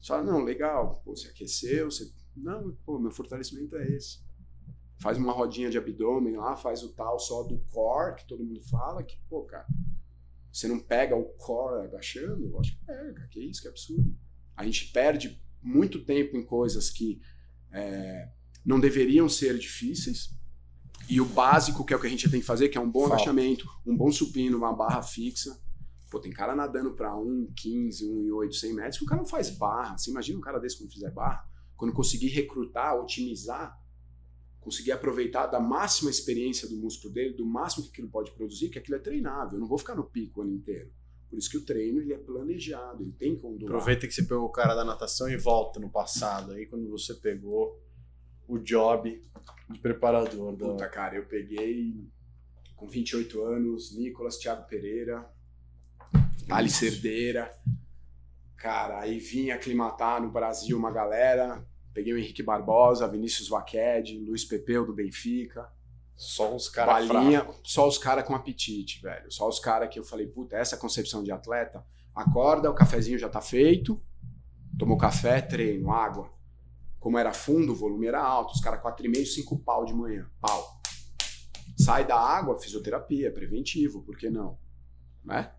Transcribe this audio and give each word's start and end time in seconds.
Você 0.00 0.08
fala, 0.08 0.24
não, 0.24 0.42
legal, 0.44 1.00
pô, 1.04 1.16
você 1.16 1.28
aqueceu, 1.28 1.90
você... 1.90 2.12
Não, 2.36 2.76
pô, 2.84 2.98
meu 2.98 3.12
fortalecimento 3.12 3.76
é 3.76 3.86
esse. 3.92 4.18
Faz 4.98 5.16
uma 5.16 5.32
rodinha 5.32 5.70
de 5.70 5.78
abdômen 5.78 6.36
lá, 6.36 6.56
faz 6.56 6.82
o 6.82 6.92
tal 6.92 7.18
só 7.18 7.42
do 7.44 7.58
core, 7.70 8.16
que 8.16 8.26
todo 8.26 8.44
mundo 8.44 8.60
fala, 8.62 9.02
que, 9.02 9.16
pô, 9.28 9.44
cara, 9.44 9.66
você 10.52 10.68
não 10.68 10.78
pega 10.78 11.16
o 11.16 11.24
core 11.36 11.86
agachando? 11.86 12.48
Lógico 12.48 12.78
que 12.80 12.86
pega, 12.86 13.28
que 13.28 13.40
isso, 13.40 13.62
que 13.62 13.68
absurdo. 13.68 14.14
A 14.56 14.64
gente 14.64 14.92
perde 14.92 15.42
muito 15.62 16.04
tempo 16.04 16.36
em 16.36 16.44
coisas 16.44 16.90
que 16.90 17.20
é, 17.72 18.30
não 18.64 18.80
deveriam 18.80 19.28
ser 19.28 19.58
difíceis. 19.58 20.30
E 21.08 21.20
o 21.20 21.24
básico, 21.24 21.84
que 21.84 21.92
é 21.92 21.96
o 21.96 22.00
que 22.00 22.06
a 22.06 22.10
gente 22.10 22.30
tem 22.30 22.40
que 22.40 22.46
fazer, 22.46 22.68
que 22.68 22.78
é 22.78 22.80
um 22.80 22.90
bom 22.90 23.02
Fala. 23.02 23.16
agachamento, 23.16 23.68
um 23.86 23.96
bom 23.96 24.10
supino, 24.10 24.56
uma 24.56 24.72
barra 24.72 25.02
fixa. 25.02 25.60
Pô, 26.10 26.18
tem 26.18 26.32
cara 26.32 26.54
nadando 26.54 26.94
para 26.94 27.12
1,15, 27.12 28.02
1,8, 28.02 28.52
100 28.52 28.72
metros, 28.72 28.98
que 28.98 29.04
o 29.04 29.06
cara 29.06 29.20
não 29.20 29.28
faz 29.28 29.50
barra. 29.50 29.98
Você 29.98 30.10
imagina 30.10 30.38
um 30.38 30.42
cara 30.42 30.58
desse 30.58 30.78
quando 30.78 30.92
fizer 30.92 31.10
barra? 31.10 31.44
Quando 31.76 31.92
conseguir 31.92 32.28
recrutar, 32.28 32.96
otimizar 32.98 33.78
conseguir 34.64 34.92
aproveitar 34.92 35.46
da 35.46 35.60
máxima 35.60 36.10
experiência 36.10 36.66
do 36.66 36.76
músculo 36.76 37.12
dele, 37.12 37.34
do 37.34 37.44
máximo 37.44 37.84
que 37.84 37.90
aquilo 37.90 38.08
pode 38.08 38.32
produzir, 38.32 38.70
que 38.70 38.78
aquilo 38.78 38.96
é 38.96 38.98
treinável. 38.98 39.54
Eu 39.54 39.60
não 39.60 39.68
vou 39.68 39.76
ficar 39.76 39.94
no 39.94 40.04
pico 40.04 40.40
o 40.40 40.42
ano 40.42 40.52
inteiro. 40.52 40.90
Por 41.28 41.38
isso 41.38 41.50
que 41.50 41.58
o 41.58 41.64
treino 41.64 42.00
ele 42.00 42.14
é 42.14 42.18
planejado, 42.18 43.02
ele 43.02 43.12
tem 43.12 43.38
ondular. 43.44 43.74
Aproveita 43.74 44.06
que 44.06 44.14
você 44.14 44.22
pegou 44.22 44.44
o 44.44 44.50
cara 44.50 44.74
da 44.74 44.84
natação 44.84 45.28
e 45.28 45.36
volta 45.36 45.78
no 45.78 45.90
passado, 45.90 46.52
aí 46.52 46.64
quando 46.64 46.88
você 46.88 47.12
pegou 47.14 47.78
o 48.46 48.58
job 48.58 49.22
de 49.70 49.78
preparador. 49.78 50.56
Da... 50.56 50.66
Puta, 50.66 50.88
cara, 50.88 51.16
eu 51.16 51.24
peguei 51.24 52.08
com 52.76 52.86
28 52.86 53.42
anos, 53.42 53.96
Nicolas, 53.96 54.38
Thiago 54.38 54.66
Pereira, 54.66 55.28
Ali 56.50 56.70
Cerdeira. 56.70 57.50
Cara, 58.56 59.00
aí 59.00 59.18
vinha 59.18 59.54
aclimatar 59.54 60.22
no 60.22 60.30
Brasil 60.30 60.76
uma 60.76 60.90
galera, 60.90 61.64
Peguei 61.94 62.12
o 62.12 62.18
Henrique 62.18 62.42
Barbosa, 62.42 63.06
Vinícius 63.06 63.48
Vaqued, 63.48 64.18
Luiz 64.18 64.44
Pepeu 64.44 64.84
do 64.84 64.92
Benfica. 64.92 65.70
Só 66.16 66.54
os 66.54 66.68
caras 66.68 67.08
só 67.62 67.86
os 67.86 67.98
caras 67.98 68.24
com 68.24 68.34
apetite, 68.34 69.00
velho. 69.00 69.30
Só 69.30 69.48
os 69.48 69.60
caras 69.60 69.88
que 69.88 69.98
eu 69.98 70.04
falei, 70.04 70.26
puta, 70.26 70.56
essa 70.56 70.76
concepção 70.76 71.22
de 71.22 71.30
atleta, 71.30 71.84
acorda, 72.12 72.68
o 72.68 72.74
cafezinho 72.74 73.18
já 73.18 73.28
tá 73.28 73.40
feito, 73.40 74.00
tomou 74.76 74.98
café, 74.98 75.40
treino, 75.40 75.92
água. 75.92 76.32
Como 77.04 77.18
era 77.18 77.34
fundo, 77.34 77.72
o 77.72 77.76
volume 77.76 78.06
era 78.06 78.18
alto, 78.18 78.54
os 78.54 78.62
caras 78.62 78.80
4,5, 78.82 79.26
5 79.26 79.58
pau 79.58 79.84
de 79.84 79.92
manhã, 79.92 80.26
pau. 80.40 80.80
Sai 81.76 82.06
da 82.06 82.18
água, 82.18 82.58
fisioterapia, 82.58 83.30
preventivo, 83.30 84.02
por 84.02 84.16
que 84.16 84.30
não? 84.30 84.58
Né? 85.22 85.52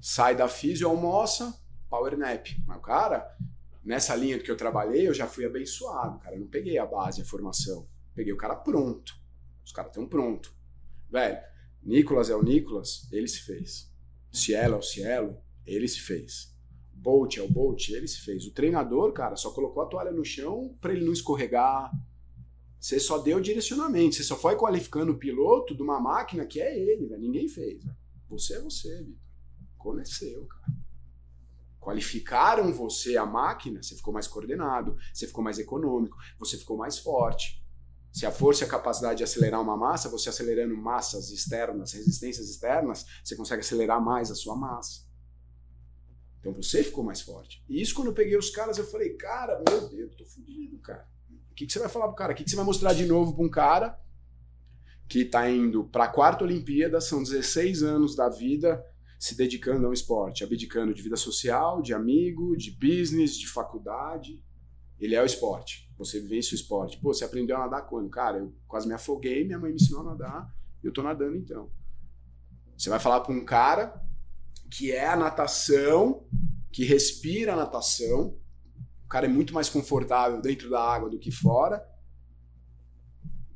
Sai 0.00 0.34
da 0.34 0.48
fisio, 0.48 0.88
almoça, 0.88 1.54
power 1.90 2.16
nap. 2.16 2.46
Mas 2.66 2.78
o 2.78 2.80
cara, 2.80 3.36
nessa 3.84 4.16
linha 4.16 4.38
que 4.38 4.50
eu 4.50 4.56
trabalhei, 4.56 5.06
eu 5.06 5.12
já 5.12 5.26
fui 5.26 5.44
abençoado, 5.44 6.18
cara. 6.18 6.34
Eu 6.34 6.40
não 6.40 6.48
peguei 6.48 6.78
a 6.78 6.86
base, 6.86 7.20
a 7.20 7.26
formação. 7.26 7.86
Peguei 8.14 8.32
o 8.32 8.38
cara 8.38 8.56
pronto. 8.56 9.14
Os 9.62 9.70
caras 9.70 9.90
estão 9.90 10.08
pronto. 10.08 10.50
Velho, 11.10 11.42
Nicolas 11.82 12.30
é 12.30 12.34
o 12.34 12.42
Nicolas, 12.42 13.06
ele 13.12 13.28
se 13.28 13.40
fez. 13.40 13.92
Cielo 14.32 14.76
é 14.76 14.78
o 14.78 14.82
Cielo, 14.82 15.36
ele 15.66 15.86
se 15.86 16.00
fez. 16.00 16.53
Bolt 17.04 17.36
é 17.36 17.42
o 17.42 17.50
Bolt, 17.50 17.90
ele 17.90 18.08
se 18.08 18.22
fez. 18.22 18.46
O 18.46 18.50
treinador, 18.50 19.12
cara, 19.12 19.36
só 19.36 19.50
colocou 19.50 19.82
a 19.82 19.86
toalha 19.86 20.10
no 20.10 20.24
chão 20.24 20.74
para 20.80 20.94
ele 20.94 21.04
não 21.04 21.12
escorregar. 21.12 21.92
Você 22.80 22.98
só 22.98 23.18
deu 23.18 23.40
direcionamento, 23.40 24.14
você 24.14 24.22
só 24.22 24.36
foi 24.36 24.56
qualificando 24.56 25.12
o 25.12 25.18
piloto 25.18 25.76
de 25.76 25.82
uma 25.82 26.00
máquina 26.00 26.46
que 26.46 26.60
é 26.62 26.78
ele, 26.78 27.06
velho. 27.06 27.20
Ninguém 27.20 27.46
fez. 27.46 27.84
Você 28.30 28.54
é 28.54 28.60
você, 28.60 29.02
Vitor. 29.02 29.22
Conheceu, 29.76 30.46
cara 30.46 30.84
qualificaram 31.84 32.72
você 32.72 33.18
a 33.18 33.26
máquina, 33.26 33.82
você 33.82 33.94
ficou 33.94 34.14
mais 34.14 34.26
coordenado, 34.26 34.96
você 35.12 35.26
ficou 35.26 35.44
mais 35.44 35.58
econômico, 35.58 36.16
você 36.38 36.56
ficou 36.56 36.78
mais 36.78 36.98
forte. 36.98 37.62
Se 38.10 38.24
a 38.24 38.32
força 38.32 38.64
é 38.64 38.66
a 38.66 38.70
capacidade 38.70 39.18
de 39.18 39.24
acelerar 39.24 39.60
uma 39.60 39.76
massa, 39.76 40.08
você 40.08 40.30
acelerando 40.30 40.74
massas 40.76 41.30
externas, 41.30 41.92
resistências 41.92 42.48
externas, 42.48 43.04
você 43.22 43.36
consegue 43.36 43.60
acelerar 43.60 44.02
mais 44.02 44.30
a 44.30 44.34
sua 44.34 44.56
massa. 44.56 45.02
Então 46.44 46.52
você 46.52 46.84
ficou 46.84 47.02
mais 47.02 47.22
forte. 47.22 47.64
E 47.66 47.80
isso 47.80 47.94
quando 47.94 48.08
eu 48.08 48.14
peguei 48.14 48.36
os 48.36 48.50
caras, 48.50 48.76
eu 48.76 48.84
falei, 48.84 49.14
cara, 49.14 49.62
meu 49.66 49.88
Deus, 49.88 50.14
tô 50.14 50.26
fudido, 50.26 50.78
cara. 50.78 51.08
O 51.50 51.54
que, 51.54 51.64
que 51.64 51.72
você 51.72 51.78
vai 51.78 51.88
falar 51.88 52.08
pro 52.08 52.16
cara? 52.16 52.34
O 52.34 52.36
que, 52.36 52.44
que 52.44 52.50
você 52.50 52.56
vai 52.56 52.66
mostrar 52.66 52.92
de 52.92 53.06
novo 53.06 53.34
para 53.34 53.44
um 53.46 53.48
cara 53.48 53.98
que 55.08 55.24
tá 55.24 55.48
indo 55.48 55.84
para 55.84 56.04
a 56.04 56.08
quarta 56.08 56.44
Olimpíada, 56.44 57.00
são 57.00 57.22
16 57.22 57.82
anos 57.82 58.14
da 58.14 58.28
vida 58.28 58.84
se 59.18 59.34
dedicando 59.34 59.86
ao 59.86 59.92
esporte, 59.94 60.44
abdicando 60.44 60.92
de 60.92 61.00
vida 61.00 61.16
social, 61.16 61.80
de 61.80 61.94
amigo, 61.94 62.54
de 62.58 62.70
business, 62.70 63.38
de 63.38 63.48
faculdade. 63.48 64.42
Ele 65.00 65.14
é 65.14 65.22
o 65.22 65.26
esporte. 65.26 65.90
Você 65.96 66.20
vence 66.20 66.52
o 66.52 66.56
esporte. 66.56 66.98
Pô, 66.98 67.14
você 67.14 67.24
aprendeu 67.24 67.56
a 67.56 67.60
nadar 67.60 67.86
quando? 67.86 68.10
Cara, 68.10 68.38
eu 68.38 68.54
quase 68.68 68.86
me 68.86 68.92
afoguei, 68.92 69.46
minha 69.46 69.58
mãe 69.58 69.70
me 69.70 69.76
ensinou 69.76 70.02
a 70.02 70.10
nadar, 70.10 70.54
eu 70.82 70.92
tô 70.92 71.02
nadando 71.02 71.36
então. 71.36 71.70
Você 72.76 72.90
vai 72.90 73.00
falar 73.00 73.20
para 73.20 73.32
um 73.32 73.44
cara 73.46 73.98
que 74.76 74.90
é 74.90 75.06
a 75.06 75.16
natação, 75.16 76.26
que 76.72 76.84
respira 76.84 77.52
a 77.52 77.56
natação, 77.56 78.36
o 79.04 79.08
cara 79.08 79.26
é 79.26 79.28
muito 79.28 79.54
mais 79.54 79.68
confortável 79.68 80.40
dentro 80.40 80.68
da 80.68 80.82
água 80.82 81.08
do 81.08 81.18
que 81.18 81.30
fora, 81.30 81.86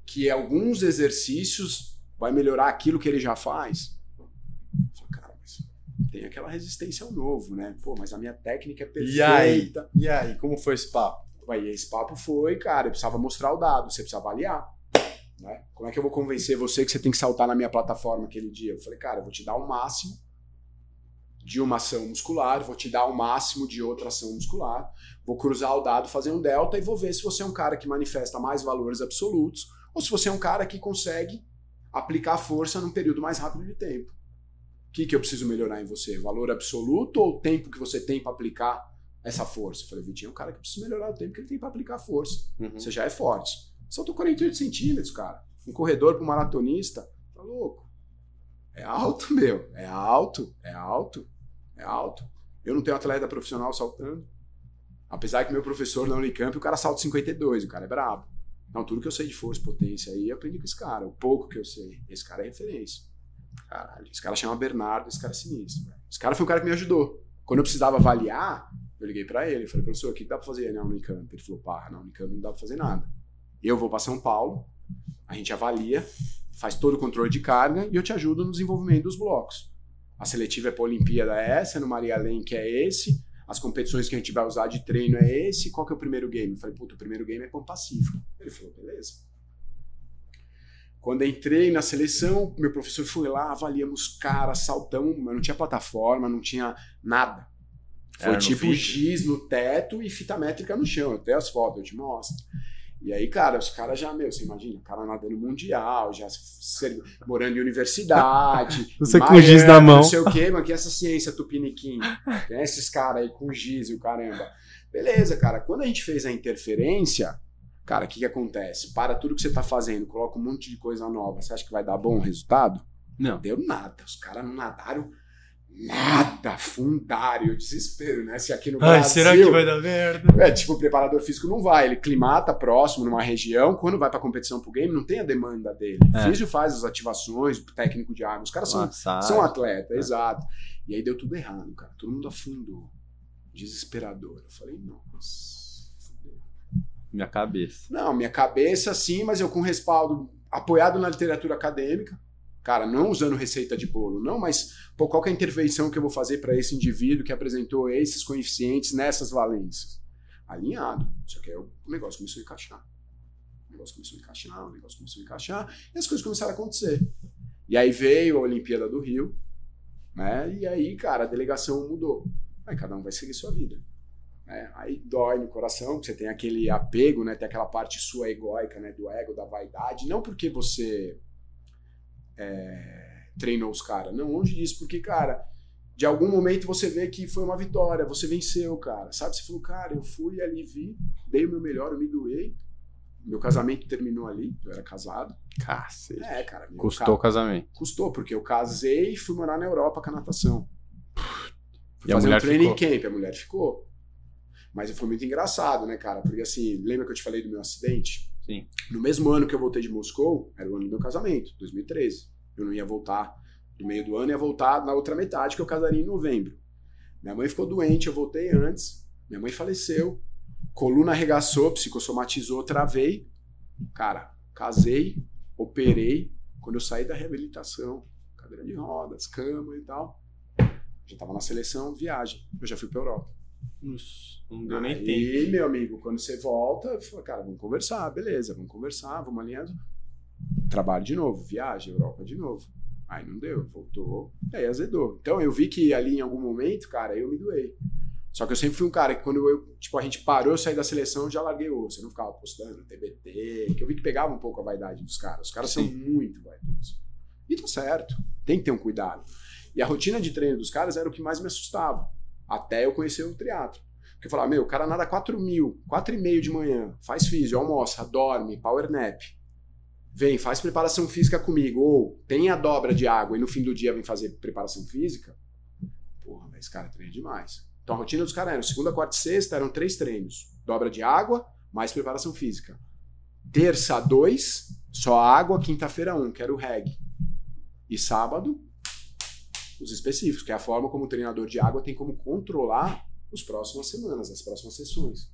que 0.07 0.31
alguns 0.31 0.83
exercícios 0.83 1.99
vai 2.16 2.31
melhorar 2.31 2.69
aquilo 2.69 2.99
que 2.99 3.09
ele 3.09 3.19
já 3.19 3.35
faz 3.35 3.99
tem 6.11 6.25
aquela 6.25 6.49
resistência 6.49 7.05
ao 7.05 7.12
novo, 7.12 7.55
né? 7.55 7.77
Pô, 7.83 7.95
mas 7.97 8.12
a 8.12 8.19
minha 8.19 8.33
técnica 8.33 8.83
é 8.83 8.87
perfeita. 8.87 9.16
E 9.16 9.23
aí? 9.23 9.73
E 9.95 10.09
aí, 10.09 10.35
como 10.37 10.57
foi 10.57 10.75
esse 10.75 10.91
papo? 10.91 11.29
Aí 11.49 11.69
esse 11.69 11.89
papo 11.89 12.16
foi, 12.16 12.57
cara, 12.57 12.89
eu 12.89 12.91
precisava 12.91 13.19
mostrar 13.19 13.53
o 13.53 13.57
dado, 13.57 13.91
você 13.91 14.03
precisa 14.03 14.19
avaliar. 14.19 14.69
Né? 15.41 15.64
Como 15.75 15.89
é 15.89 15.93
que 15.93 15.99
eu 15.99 16.03
vou 16.03 16.11
convencer 16.11 16.57
você 16.57 16.85
que 16.85 16.91
você 16.91 16.99
tem 16.99 17.12
que 17.12 17.16
saltar 17.16 17.47
na 17.47 17.55
minha 17.55 17.71
plataforma 17.71 18.25
aquele 18.25 18.51
dia? 18.51 18.73
Eu 18.73 18.81
falei, 18.81 18.99
cara, 18.99 19.21
eu 19.21 19.23
vou 19.23 19.33
te 19.33 19.45
dar 19.45 19.55
o 19.55 19.66
máximo 19.66 20.19
de 21.49 21.62
uma 21.62 21.76
ação 21.76 22.07
muscular, 22.07 22.62
vou 22.62 22.76
te 22.76 22.90
dar 22.90 23.07
o 23.07 23.16
máximo 23.16 23.66
de 23.66 23.82
outra 23.82 24.09
ação 24.09 24.34
muscular, 24.34 24.92
vou 25.24 25.38
cruzar 25.38 25.74
o 25.74 25.80
dado, 25.80 26.07
fazer 26.07 26.30
um 26.30 26.42
delta 26.42 26.76
e 26.76 26.82
vou 26.82 26.94
ver 26.94 27.11
se 27.14 27.22
você 27.22 27.42
é 27.42 27.46
um 27.46 27.55
cara 27.55 27.74
que 27.74 27.88
manifesta 27.88 28.38
mais 28.38 28.62
valores 28.62 29.01
absolutos 29.01 29.72
ou 29.94 30.03
se 30.03 30.11
você 30.11 30.28
é 30.28 30.32
um 30.32 30.38
cara 30.38 30.66
que 30.66 30.78
consegue 30.78 31.42
aplicar 31.90 32.36
força 32.36 32.82
num 32.82 32.90
período 32.90 33.22
mais 33.22 33.38
rápido 33.38 33.64
de 33.64 33.74
tempo. 33.74 34.12
O 34.90 34.92
que, 34.92 35.07
que 35.07 35.16
eu 35.16 35.20
preciso 35.20 35.49
melhorar 35.49 35.80
em 35.80 35.86
você? 35.86 36.18
Valor 36.18 36.51
absoluto 36.51 37.18
ou 37.18 37.36
o 37.36 37.40
tempo 37.40 37.70
que 37.70 37.78
você 37.78 37.99
tem 37.99 38.22
para 38.22 38.30
aplicar 38.30 38.86
essa 39.24 39.46
força? 39.46 39.84
Eu 39.84 39.88
falei, 39.88 40.05
Vitinho, 40.05 40.28
é 40.28 40.30
um 40.32 40.34
cara 40.34 40.53
que 40.53 40.59
precisa 40.59 40.86
melhorar 40.86 41.11
o 41.11 41.14
tempo 41.14 41.32
que 41.32 41.40
ele 41.40 41.49
tem 41.49 41.59
para 41.59 41.70
aplicar 41.70 41.99
força. 41.99 42.44
Uhum. 42.61 42.72
Você 42.72 42.90
já 42.90 43.07
é 43.07 43.11
forte. 43.11 43.72
Saltou 43.88 44.14
48 44.14 44.55
centímetros, 44.55 45.11
cara. 45.11 45.42
Um 45.66 45.72
corredor 45.72 46.16
para 46.16 46.22
um 46.22 46.26
maratonista, 46.26 47.11
tá 47.34 47.40
louco. 47.40 47.88
É 48.74 48.82
alto, 48.82 49.32
meu. 49.32 49.70
É 49.74 49.86
alto, 49.86 50.55
é 50.62 50.72
alto, 50.74 51.26
é 51.79 51.85
alto. 51.85 52.24
Eu 52.64 52.74
não 52.74 52.83
tenho 52.83 52.97
atleta 52.97 53.26
profissional 53.26 53.72
saltando. 53.72 54.26
Apesar 55.09 55.45
que 55.45 55.53
meu 55.53 55.62
professor 55.62 56.07
na 56.07 56.16
Unicamp, 56.16 56.57
o 56.57 56.61
cara 56.61 56.76
salta 56.76 57.01
52, 57.01 57.64
o 57.64 57.68
cara 57.68 57.87
é 57.87 57.89
brabo. 57.89 58.26
Não, 58.74 58.85
tudo 58.85 59.01
que 59.01 59.07
eu 59.07 59.12
sei 59.12 59.26
de 59.26 59.35
força, 59.35 59.62
potência 59.62 60.12
aí, 60.12 60.29
eu 60.29 60.37
aprendi 60.37 60.59
com 60.59 60.64
esse 60.64 60.76
cara. 60.76 61.07
O 61.07 61.12
pouco 61.12 61.49
que 61.49 61.59
eu 61.59 61.64
sei, 61.64 61.99
esse 62.09 62.22
cara 62.22 62.43
é 62.43 62.49
referência. 62.49 63.03
Caralho, 63.66 64.07
esse 64.11 64.20
cara 64.20 64.37
chama 64.37 64.55
Bernardo, 64.57 65.09
esse 65.09 65.20
cara 65.20 65.33
é 65.33 65.35
sinistro. 65.35 65.91
Esse 66.11 66.18
cara 66.18 66.35
foi 66.35 66.45
o 66.45 66.47
cara 66.47 66.61
que 66.61 66.66
me 66.66 66.72
ajudou. 66.72 67.24
Quando 67.45 67.61
eu 67.61 67.64
precisava 67.64 67.97
avaliar, 67.97 68.70
eu 69.01 69.07
liguei 69.07 69.24
para 69.24 69.49
ele. 69.51 69.66
Falei, 69.66 69.85
professor, 69.85 70.11
o 70.11 70.14
que, 70.14 70.24
dá 70.24 70.37
pra 70.37 70.47
fazer 70.47 70.70
na 70.72 70.83
Unicamp? 70.83 71.26
Ele 71.33 71.43
falou, 71.43 71.61
pá, 71.62 71.89
na 71.91 72.01
Unicamp 72.01 72.31
não 72.31 72.41
dá 72.41 72.51
pra 72.51 72.59
fazer 72.59 72.76
nada. 72.76 73.09
Eu 73.62 73.76
vou 73.76 73.89
para 73.89 73.99
São 73.99 74.20
Paulo, 74.20 74.66
a 75.26 75.35
gente 75.35 75.53
avalia, 75.53 76.07
faz 76.53 76.74
todo 76.74 76.95
o 76.95 76.99
controle 76.99 77.31
de 77.31 77.41
carga 77.41 77.87
e 77.87 77.97
eu 77.97 78.03
te 78.03 78.12
ajudo 78.12 78.45
no 78.45 78.51
desenvolvimento 78.51 79.05
dos 79.05 79.16
blocos. 79.16 79.72
A 80.19 80.25
seletiva 80.25 80.69
é 80.69 80.71
para 80.73 80.83
a 80.83 80.89
Olimpíada 80.89 81.41
é 81.41 81.61
essa, 81.61 81.79
no 81.79 81.87
Maria 81.87 82.16
Lenk 82.16 82.55
é 82.55 82.87
esse, 82.87 83.25
as 83.47 83.59
competições 83.59 84.09
que 84.09 84.14
a 84.14 84.19
gente 84.19 84.33
vai 84.33 84.45
usar 84.45 84.66
de 84.66 84.85
treino 84.85 85.16
é 85.16 85.49
esse, 85.49 85.71
qual 85.71 85.87
que 85.87 85.93
é 85.93 85.97
o 85.97 85.99
primeiro 85.99 86.29
game? 86.29 86.53
Eu 86.53 86.59
falei, 86.59 86.77
puta, 86.77 86.95
o 86.95 86.99
primeiro 86.99 87.25
game 87.25 87.45
é 87.45 87.49
Pão 87.49 87.64
Pacífico. 87.64 88.21
Ele 88.39 88.51
falou, 88.51 88.75
beleza. 88.75 89.27
Quando 91.01 91.25
entrei 91.25 91.71
na 91.71 91.81
seleção, 91.81 92.55
meu 92.59 92.73
professor 92.73 93.07
foi 93.07 93.29
lá, 93.29 93.53
avaliamos 93.53 94.19
cara, 94.21 94.55
saltão, 94.55 95.16
mas 95.19 95.35
não 95.35 95.41
tinha 95.41 95.55
plataforma, 95.55 96.29
não 96.29 96.41
tinha 96.41 96.77
nada. 97.03 97.49
Foi 98.19 98.27
Era 98.27 98.33
no 98.33 98.39
tipo 98.39 98.75
giz 98.75 99.25
no 99.25 99.49
teto 99.49 100.03
e 100.03 100.11
fita 100.11 100.37
métrica 100.37 100.77
no 100.77 100.85
chão. 100.85 101.14
Até 101.14 101.33
as 101.33 101.49
fotos 101.49 101.79
eu 101.79 101.85
te 101.85 101.97
mostro. 101.97 102.45
E 103.01 103.12
aí, 103.12 103.28
cara, 103.28 103.59
os 103.59 103.70
caras 103.70 103.99
já, 103.99 104.12
meu, 104.12 104.30
você 104.30 104.44
imagina, 104.44 104.78
o 104.78 104.82
cara 104.82 105.07
nadando 105.07 105.36
mundial, 105.36 106.12
já 106.12 106.26
ser- 106.28 107.01
morando 107.26 107.57
em 107.57 107.61
universidade. 107.61 108.94
Você 108.99 109.18
em 109.18 109.20
com 109.20 109.40
giz 109.40 109.64
na 109.64 109.80
mão. 109.80 109.96
Não 109.96 110.03
sei 110.03 110.18
o 110.18 110.24
quê, 110.30 110.51
mano, 110.51 110.64
que 110.64 110.72
é 110.72 110.74
essa 110.74 110.90
ciência 110.90 111.30
tupiniquim. 111.32 112.01
Tem 112.49 112.61
esses 112.61 112.90
caras 112.90 113.22
aí 113.22 113.28
com 113.28 113.53
giz 113.53 113.88
e 113.88 113.94
o 113.94 114.01
caramba. 114.01 114.44
Beleza, 114.92 115.36
cara, 115.36 115.61
quando 115.61 115.82
a 115.82 115.86
gente 115.86 116.03
fez 116.03 116.26
a 116.26 116.32
interferência, 116.32 117.38
cara, 117.86 118.05
o 118.05 118.09
que 118.09 118.18
que 118.18 118.24
acontece? 118.26 118.92
Para 118.92 119.14
tudo 119.14 119.34
que 119.36 119.42
você 119.42 119.53
tá 119.53 119.62
fazendo, 119.62 120.05
coloca 120.07 120.38
um 120.38 120.42
monte 120.42 120.68
de 120.70 120.76
coisa 120.76 121.09
nova, 121.09 121.40
você 121.40 121.53
acha 121.53 121.64
que 121.64 121.70
vai 121.72 121.84
dar 121.84 121.96
bom 121.99 122.18
resultado? 122.18 122.80
Não. 123.18 123.38
Deu 123.40 123.57
nada. 123.64 124.03
Os 124.05 124.16
caras 124.16 124.44
não 124.44 124.55
nadaram 124.55 125.11
nada. 125.87 126.57
Fundário, 126.59 127.57
desespero, 127.57 128.24
né? 128.24 128.39
Se 128.39 128.53
aqui 128.53 128.70
no 128.70 128.83
Ai, 128.83 128.99
Brasil... 129.01 129.11
será 129.11 129.37
que 129.37 129.51
vai 129.51 129.64
dar 129.64 129.81
merda? 129.81 130.43
É, 130.43 130.51
tipo, 130.51 130.72
o 130.72 130.79
preparador 130.79 131.20
físico 131.20 131.47
não 131.47 131.61
vai, 131.61 131.87
ele 131.87 131.97
climata 131.97 132.53
próximo 132.53 133.05
numa 133.05 133.22
região, 133.22 133.74
quando 133.74 133.99
vai 133.99 134.11
pra 134.11 134.18
competição 134.18 134.61
pro 134.61 134.72
game, 134.72 134.93
não 134.93 135.05
tem 135.05 135.20
a 135.20 135.24
demanda 135.24 135.72
dele. 135.74 135.99
É. 136.14 136.18
O 136.18 136.22
físio 136.31 136.47
faz 136.47 136.74
as 136.74 136.85
ativações, 136.85 137.59
o 137.59 137.66
técnico 137.74 138.14
de 138.14 138.24
água, 138.24 138.43
os 138.43 138.51
caras 138.51 138.70
são, 138.70 138.91
são 139.22 139.43
atletas, 139.43 139.97
É. 139.97 139.99
exato. 139.99 140.47
E 140.87 140.95
aí 140.95 141.03
deu 141.03 141.16
tudo 141.16 141.37
errado, 141.37 141.70
cara. 141.74 141.93
Todo 141.99 142.12
mundo 142.12 142.29
afundou. 142.29 142.91
Desesperador. 143.53 144.39
Eu 144.45 144.51
falei, 144.51 144.79
nossa. 144.79 145.91
fudeu. 145.99 146.39
minha 147.12 147.26
cabeça. 147.26 147.87
Não, 147.91 148.14
minha 148.14 148.31
cabeça 148.31 148.95
sim, 148.95 149.24
mas 149.24 149.41
eu 149.41 149.49
com 149.49 149.61
respaldo 149.61 150.31
apoiado 150.51 150.99
na 150.99 151.09
literatura 151.09 151.55
acadêmica. 151.55 152.18
Cara, 152.69 152.87
não 152.87 153.11
usando 153.11 153.35
receita 153.35 153.79
de 153.79 153.87
bolo, 153.87 154.23
não, 154.23 154.39
mas 154.39 154.75
pô, 154.95 155.09
qual 155.09 155.25
é 155.25 155.31
a 155.31 155.33
intervenção 155.33 155.91
que 155.91 155.97
eu 155.97 156.03
vou 156.03 156.11
fazer 156.11 156.37
para 156.37 156.55
esse 156.55 156.75
indivíduo 156.75 157.25
que 157.25 157.33
apresentou 157.33 157.89
esses 157.89 158.23
coeficientes 158.23 158.93
nessas 158.93 159.31
valências? 159.31 160.03
Alinhado. 160.47 161.11
Só 161.25 161.41
que 161.41 161.51
aí 161.51 161.57
o 161.57 161.71
negócio 161.87 162.19
começou 162.19 162.41
a 162.41 162.43
encaixar. 162.43 162.87
O 163.71 163.73
negócio 163.73 163.95
começou 163.95 164.19
a 164.19 164.21
encaixar, 164.21 164.66
o 164.66 164.71
negócio 164.71 164.99
começou 164.99 165.23
a 165.23 165.25
encaixar, 165.25 165.79
e 165.95 165.99
as 165.99 166.07
coisas 166.07 166.23
começaram 166.23 166.51
a 166.51 166.55
acontecer. 166.55 167.01
E 167.66 167.75
aí 167.75 167.91
veio 167.91 168.37
a 168.37 168.41
Olimpíada 168.43 168.87
do 168.87 169.01
Rio, 169.01 169.35
né? 170.14 170.55
E 170.55 170.66
aí, 170.66 170.95
cara, 170.95 171.25
a 171.25 171.27
delegação 171.27 171.89
mudou. 171.89 172.27
Aí 172.66 172.77
cada 172.77 172.95
um 172.95 173.03
vai 173.03 173.12
seguir 173.12 173.33
sua 173.33 173.51
vida. 173.51 173.81
né? 174.45 174.71
Aí 174.75 174.99
dói 175.07 175.39
no 175.39 175.49
coração, 175.49 175.95
porque 175.95 176.09
você 176.09 176.14
tem 176.14 176.29
aquele 176.29 176.69
apego, 176.69 177.25
né? 177.25 177.35
Tem 177.35 177.49
aquela 177.49 177.64
parte 177.64 177.99
sua 177.99 178.29
egóica, 178.29 178.79
né? 178.79 178.93
Do 178.93 179.09
ego, 179.09 179.33
da 179.33 179.47
vaidade. 179.47 180.07
Não 180.07 180.21
porque 180.21 180.51
você 180.51 181.19
é, 182.39 183.26
treinou 183.39 183.70
os 183.70 183.82
caras. 183.82 184.14
Não, 184.14 184.30
longe 184.32 184.55
disso, 184.55 184.78
porque, 184.78 185.01
cara, 185.01 185.45
de 185.97 186.07
algum 186.07 186.30
momento 186.30 186.66
você 186.66 186.89
vê 186.89 187.09
que 187.09 187.26
foi 187.26 187.43
uma 187.45 187.57
vitória, 187.57 188.05
você 188.07 188.26
venceu, 188.26 188.76
cara. 188.76 189.11
Sabe? 189.12 189.36
Você 189.36 189.43
falou, 189.45 189.61
cara, 189.61 189.95
eu 189.95 190.03
fui 190.03 190.41
ali, 190.41 190.62
vi, 190.64 190.97
dei 191.26 191.45
o 191.45 191.51
meu 191.51 191.61
melhor, 191.61 191.93
eu 191.93 191.99
me 191.99 192.09
doei. 192.09 192.57
Meu 193.24 193.41
casamento 193.41 193.86
terminou 193.86 194.26
ali, 194.26 194.57
eu 194.64 194.72
era 194.72 194.82
casado. 194.82 195.34
Cacete. 195.61 196.22
É, 196.22 196.43
cara. 196.45 196.68
Custou 196.76 197.14
o 197.14 197.18
casamento. 197.18 197.68
Custou, 197.74 198.12
porque 198.12 198.34
eu 198.34 198.41
casei 198.43 199.12
e 199.12 199.16
fui 199.16 199.34
morar 199.36 199.59
na 199.59 199.66
Europa 199.66 200.01
com 200.01 200.11
a 200.11 200.12
natação. 200.14 200.68
Fui 201.99 202.11
E 202.11 202.12
fazer 202.12 202.32
um 202.34 202.39
training 202.39 202.74
ficou? 202.76 202.91
camp, 202.91 203.05
a 203.05 203.11
mulher 203.11 203.34
ficou. 203.34 203.89
Mas 204.72 204.97
foi 204.97 205.09
muito 205.09 205.24
engraçado, 205.24 205.84
né, 205.84 205.97
cara? 205.97 206.22
Porque 206.22 206.41
assim, 206.41 206.80
lembra 206.84 207.05
que 207.05 207.11
eu 207.11 207.16
te 207.16 207.22
falei 207.22 207.43
do 207.43 207.49
meu 207.51 207.61
acidente? 207.61 208.28
Sim. 208.49 208.66
No 208.90 208.99
mesmo 208.99 209.30
ano 209.30 209.46
que 209.46 209.55
eu 209.55 209.59
voltei 209.59 209.82
de 209.82 209.90
Moscou, 209.90 210.51
era 210.57 210.70
o 210.70 210.76
ano 210.76 210.84
do 210.84 210.90
meu 210.90 210.99
casamento, 210.99 211.53
2013. 211.59 212.30
Eu 212.57 212.64
não 212.64 212.72
ia 212.72 212.84
voltar 212.84 213.36
no 213.78 213.86
meio 213.86 214.03
do 214.03 214.16
ano, 214.16 214.30
ia 214.30 214.38
voltar 214.38 214.86
na 214.86 214.94
outra 214.94 215.14
metade, 215.14 215.55
que 215.55 215.61
eu 215.61 215.66
casaria 215.66 216.01
em 216.01 216.07
novembro. 216.07 216.59
Minha 217.22 217.34
mãe 217.34 217.46
ficou 217.46 217.66
doente, 217.66 218.07
eu 218.07 218.14
voltei 218.14 218.51
antes. 218.51 219.07
Minha 219.28 219.38
mãe 219.38 219.53
faleceu. 219.53 220.22
Coluna 220.72 221.12
arregaçou, 221.12 221.70
psicossomatizou, 221.72 222.62
travei. 222.62 223.30
Cara, 223.94 224.34
casei, 224.55 225.22
operei. 225.55 226.32
Quando 226.59 226.76
eu 226.76 226.80
saí 226.80 227.05
da 227.05 227.14
reabilitação, 227.14 228.07
cadeira 228.34 228.64
de 228.64 228.72
rodas, 228.72 229.26
cama 229.26 229.76
e 229.76 229.82
tal, 229.82 230.22
já 231.07 231.18
tava 231.18 231.34
na 231.34 231.40
seleção, 231.40 231.94
viagem. 231.94 232.40
Eu 232.59 232.66
já 232.66 232.78
fui 232.78 232.88
pra 232.88 233.01
Europa. 233.01 233.38
Não 234.51 234.67
deu 234.67 234.81
nem 234.81 234.97
tempo. 234.97 235.11
Aí, 235.11 235.51
meu 235.51 235.67
amigo, 235.67 235.99
quando 235.99 236.19
você 236.19 236.39
volta, 236.41 236.89
eu 236.89 237.01
falo, 237.01 237.23
cara, 237.23 237.43
vamos 237.43 237.61
conversar, 237.61 238.11
beleza, 238.11 238.55
vamos 238.55 238.71
conversar, 238.71 239.23
vamos 239.23 239.41
alinhando. 239.41 239.73
Trabalho 240.69 241.05
de 241.05 241.17
novo, 241.17 241.43
viagem, 241.45 241.93
Europa 241.93 242.25
de 242.25 242.35
novo. 242.35 242.67
Aí 243.09 243.27
não 243.27 243.39
deu, 243.39 243.67
voltou, 243.69 244.33
aí 244.53 244.67
azedou. 244.67 245.19
Então 245.21 245.41
eu 245.41 245.51
vi 245.51 245.69
que 245.69 245.95
ali 245.95 246.19
em 246.19 246.21
algum 246.21 246.41
momento, 246.41 246.89
cara, 246.89 247.17
eu 247.17 247.31
me 247.31 247.39
doei. 247.39 247.75
Só 248.33 248.47
que 248.47 248.53
eu 248.53 248.57
sempre 248.57 248.77
fui 248.77 248.87
um 248.87 248.91
cara 248.91 249.15
que 249.15 249.25
quando 249.25 249.49
eu, 249.49 249.77
tipo, 249.81 249.99
a 249.99 250.03
gente 250.03 250.21
parou, 250.21 250.53
eu 250.53 250.59
saí 250.59 250.75
da 250.75 250.85
seleção, 250.85 251.25
eu 251.25 251.31
já 251.31 251.41
larguei 251.41 251.71
o 251.71 251.85
osso. 251.85 252.01
Eu 252.01 252.05
não 252.05 252.11
ficava 252.11 252.33
postando 252.33 252.85
TBT, 252.85 253.75
que 253.77 253.83
eu 253.83 253.87
vi 253.89 253.97
que 253.97 254.03
pegava 254.03 254.33
um 254.33 254.39
pouco 254.39 254.61
a 254.61 254.65
vaidade 254.65 255.03
dos 255.03 255.17
caras. 255.17 255.49
Os 255.49 255.53
caras 255.53 255.71
são 255.71 255.83
Sim. 255.83 255.95
muito 255.95 256.41
vaidosos. 256.43 257.01
E 257.49 257.57
tá 257.57 257.67
certo, 257.67 258.15
tem 258.45 258.59
que 258.59 258.65
ter 258.65 258.71
um 258.71 258.79
cuidado. 258.79 259.25
E 259.75 259.83
a 259.83 259.87
rotina 259.87 260.21
de 260.21 260.31
treino 260.33 260.59
dos 260.59 260.71
caras 260.71 260.97
era 260.97 261.09
o 261.09 261.13
que 261.13 261.23
mais 261.23 261.41
me 261.41 261.47
assustava. 261.47 262.09
Até 262.49 262.86
eu 262.86 262.94
conhecer 262.94 263.24
o 263.24 263.34
triatlo. 263.34 263.82
Porque 264.14 264.26
eu 264.26 264.30
falava, 264.30 264.49
meu, 264.49 264.62
o 264.62 264.66
cara 264.66 264.86
nada 264.86 265.07
4 265.07 265.38
mil, 265.38 265.80
4 265.86 266.14
e 266.14 266.18
meio 266.18 266.40
de 266.40 266.51
manhã, 266.51 266.96
faz 267.01 267.28
físio, 267.28 267.59
almoça, 267.59 268.05
dorme, 268.05 268.57
power 268.57 268.90
nap. 268.90 269.20
Vem, 270.12 270.36
faz 270.36 270.61
preparação 270.61 271.07
física 271.07 271.38
comigo. 271.38 271.80
Ou 271.80 272.20
tem 272.26 272.51
a 272.51 272.57
dobra 272.57 272.92
de 272.92 273.07
água 273.07 273.36
e 273.36 273.40
no 273.40 273.46
fim 273.46 273.62
do 273.62 273.72
dia 273.72 273.92
vem 273.92 274.03
fazer 274.03 274.30
preparação 274.40 274.84
física. 274.86 275.36
Porra, 276.24 276.59
esse 276.59 276.70
cara 276.70 276.88
treina 276.88 277.12
demais. 277.12 277.64
Então 277.84 277.94
a 277.94 277.99
rotina 277.99 278.24
dos 278.24 278.32
caras 278.32 278.55
era 278.55 278.62
segunda, 278.62 278.92
quarta 278.92 279.16
e 279.16 279.20
sexta, 279.20 279.55
eram 279.55 279.68
três 279.68 279.96
treinos. 279.96 280.53
Dobra 280.64 280.90
de 280.90 281.03
água, 281.03 281.46
mais 281.72 281.92
preparação 281.92 282.34
física. 282.34 282.78
Terça, 283.53 284.01
dois, 284.01 284.66
só 284.92 285.20
água, 285.20 285.61
quinta-feira, 285.61 286.14
um, 286.14 286.32
que 286.32 286.42
era 286.42 286.53
o 286.53 286.57
reg. 286.57 286.99
E 287.88 287.96
sábado, 287.96 288.61
os 289.81 289.93
específicos, 289.93 290.43
que 290.43 290.53
é 290.53 290.55
a 290.55 290.59
forma 290.59 290.89
como 290.89 291.05
o 291.05 291.09
treinador 291.09 291.47
de 291.47 291.61
água 291.61 291.83
tem 291.83 291.95
como 291.95 292.16
controlar 292.16 293.07
as 293.33 293.43
próximas 293.43 293.89
semanas, 293.89 294.31
as 294.31 294.43
próximas 294.43 294.74
sessões. 294.74 295.31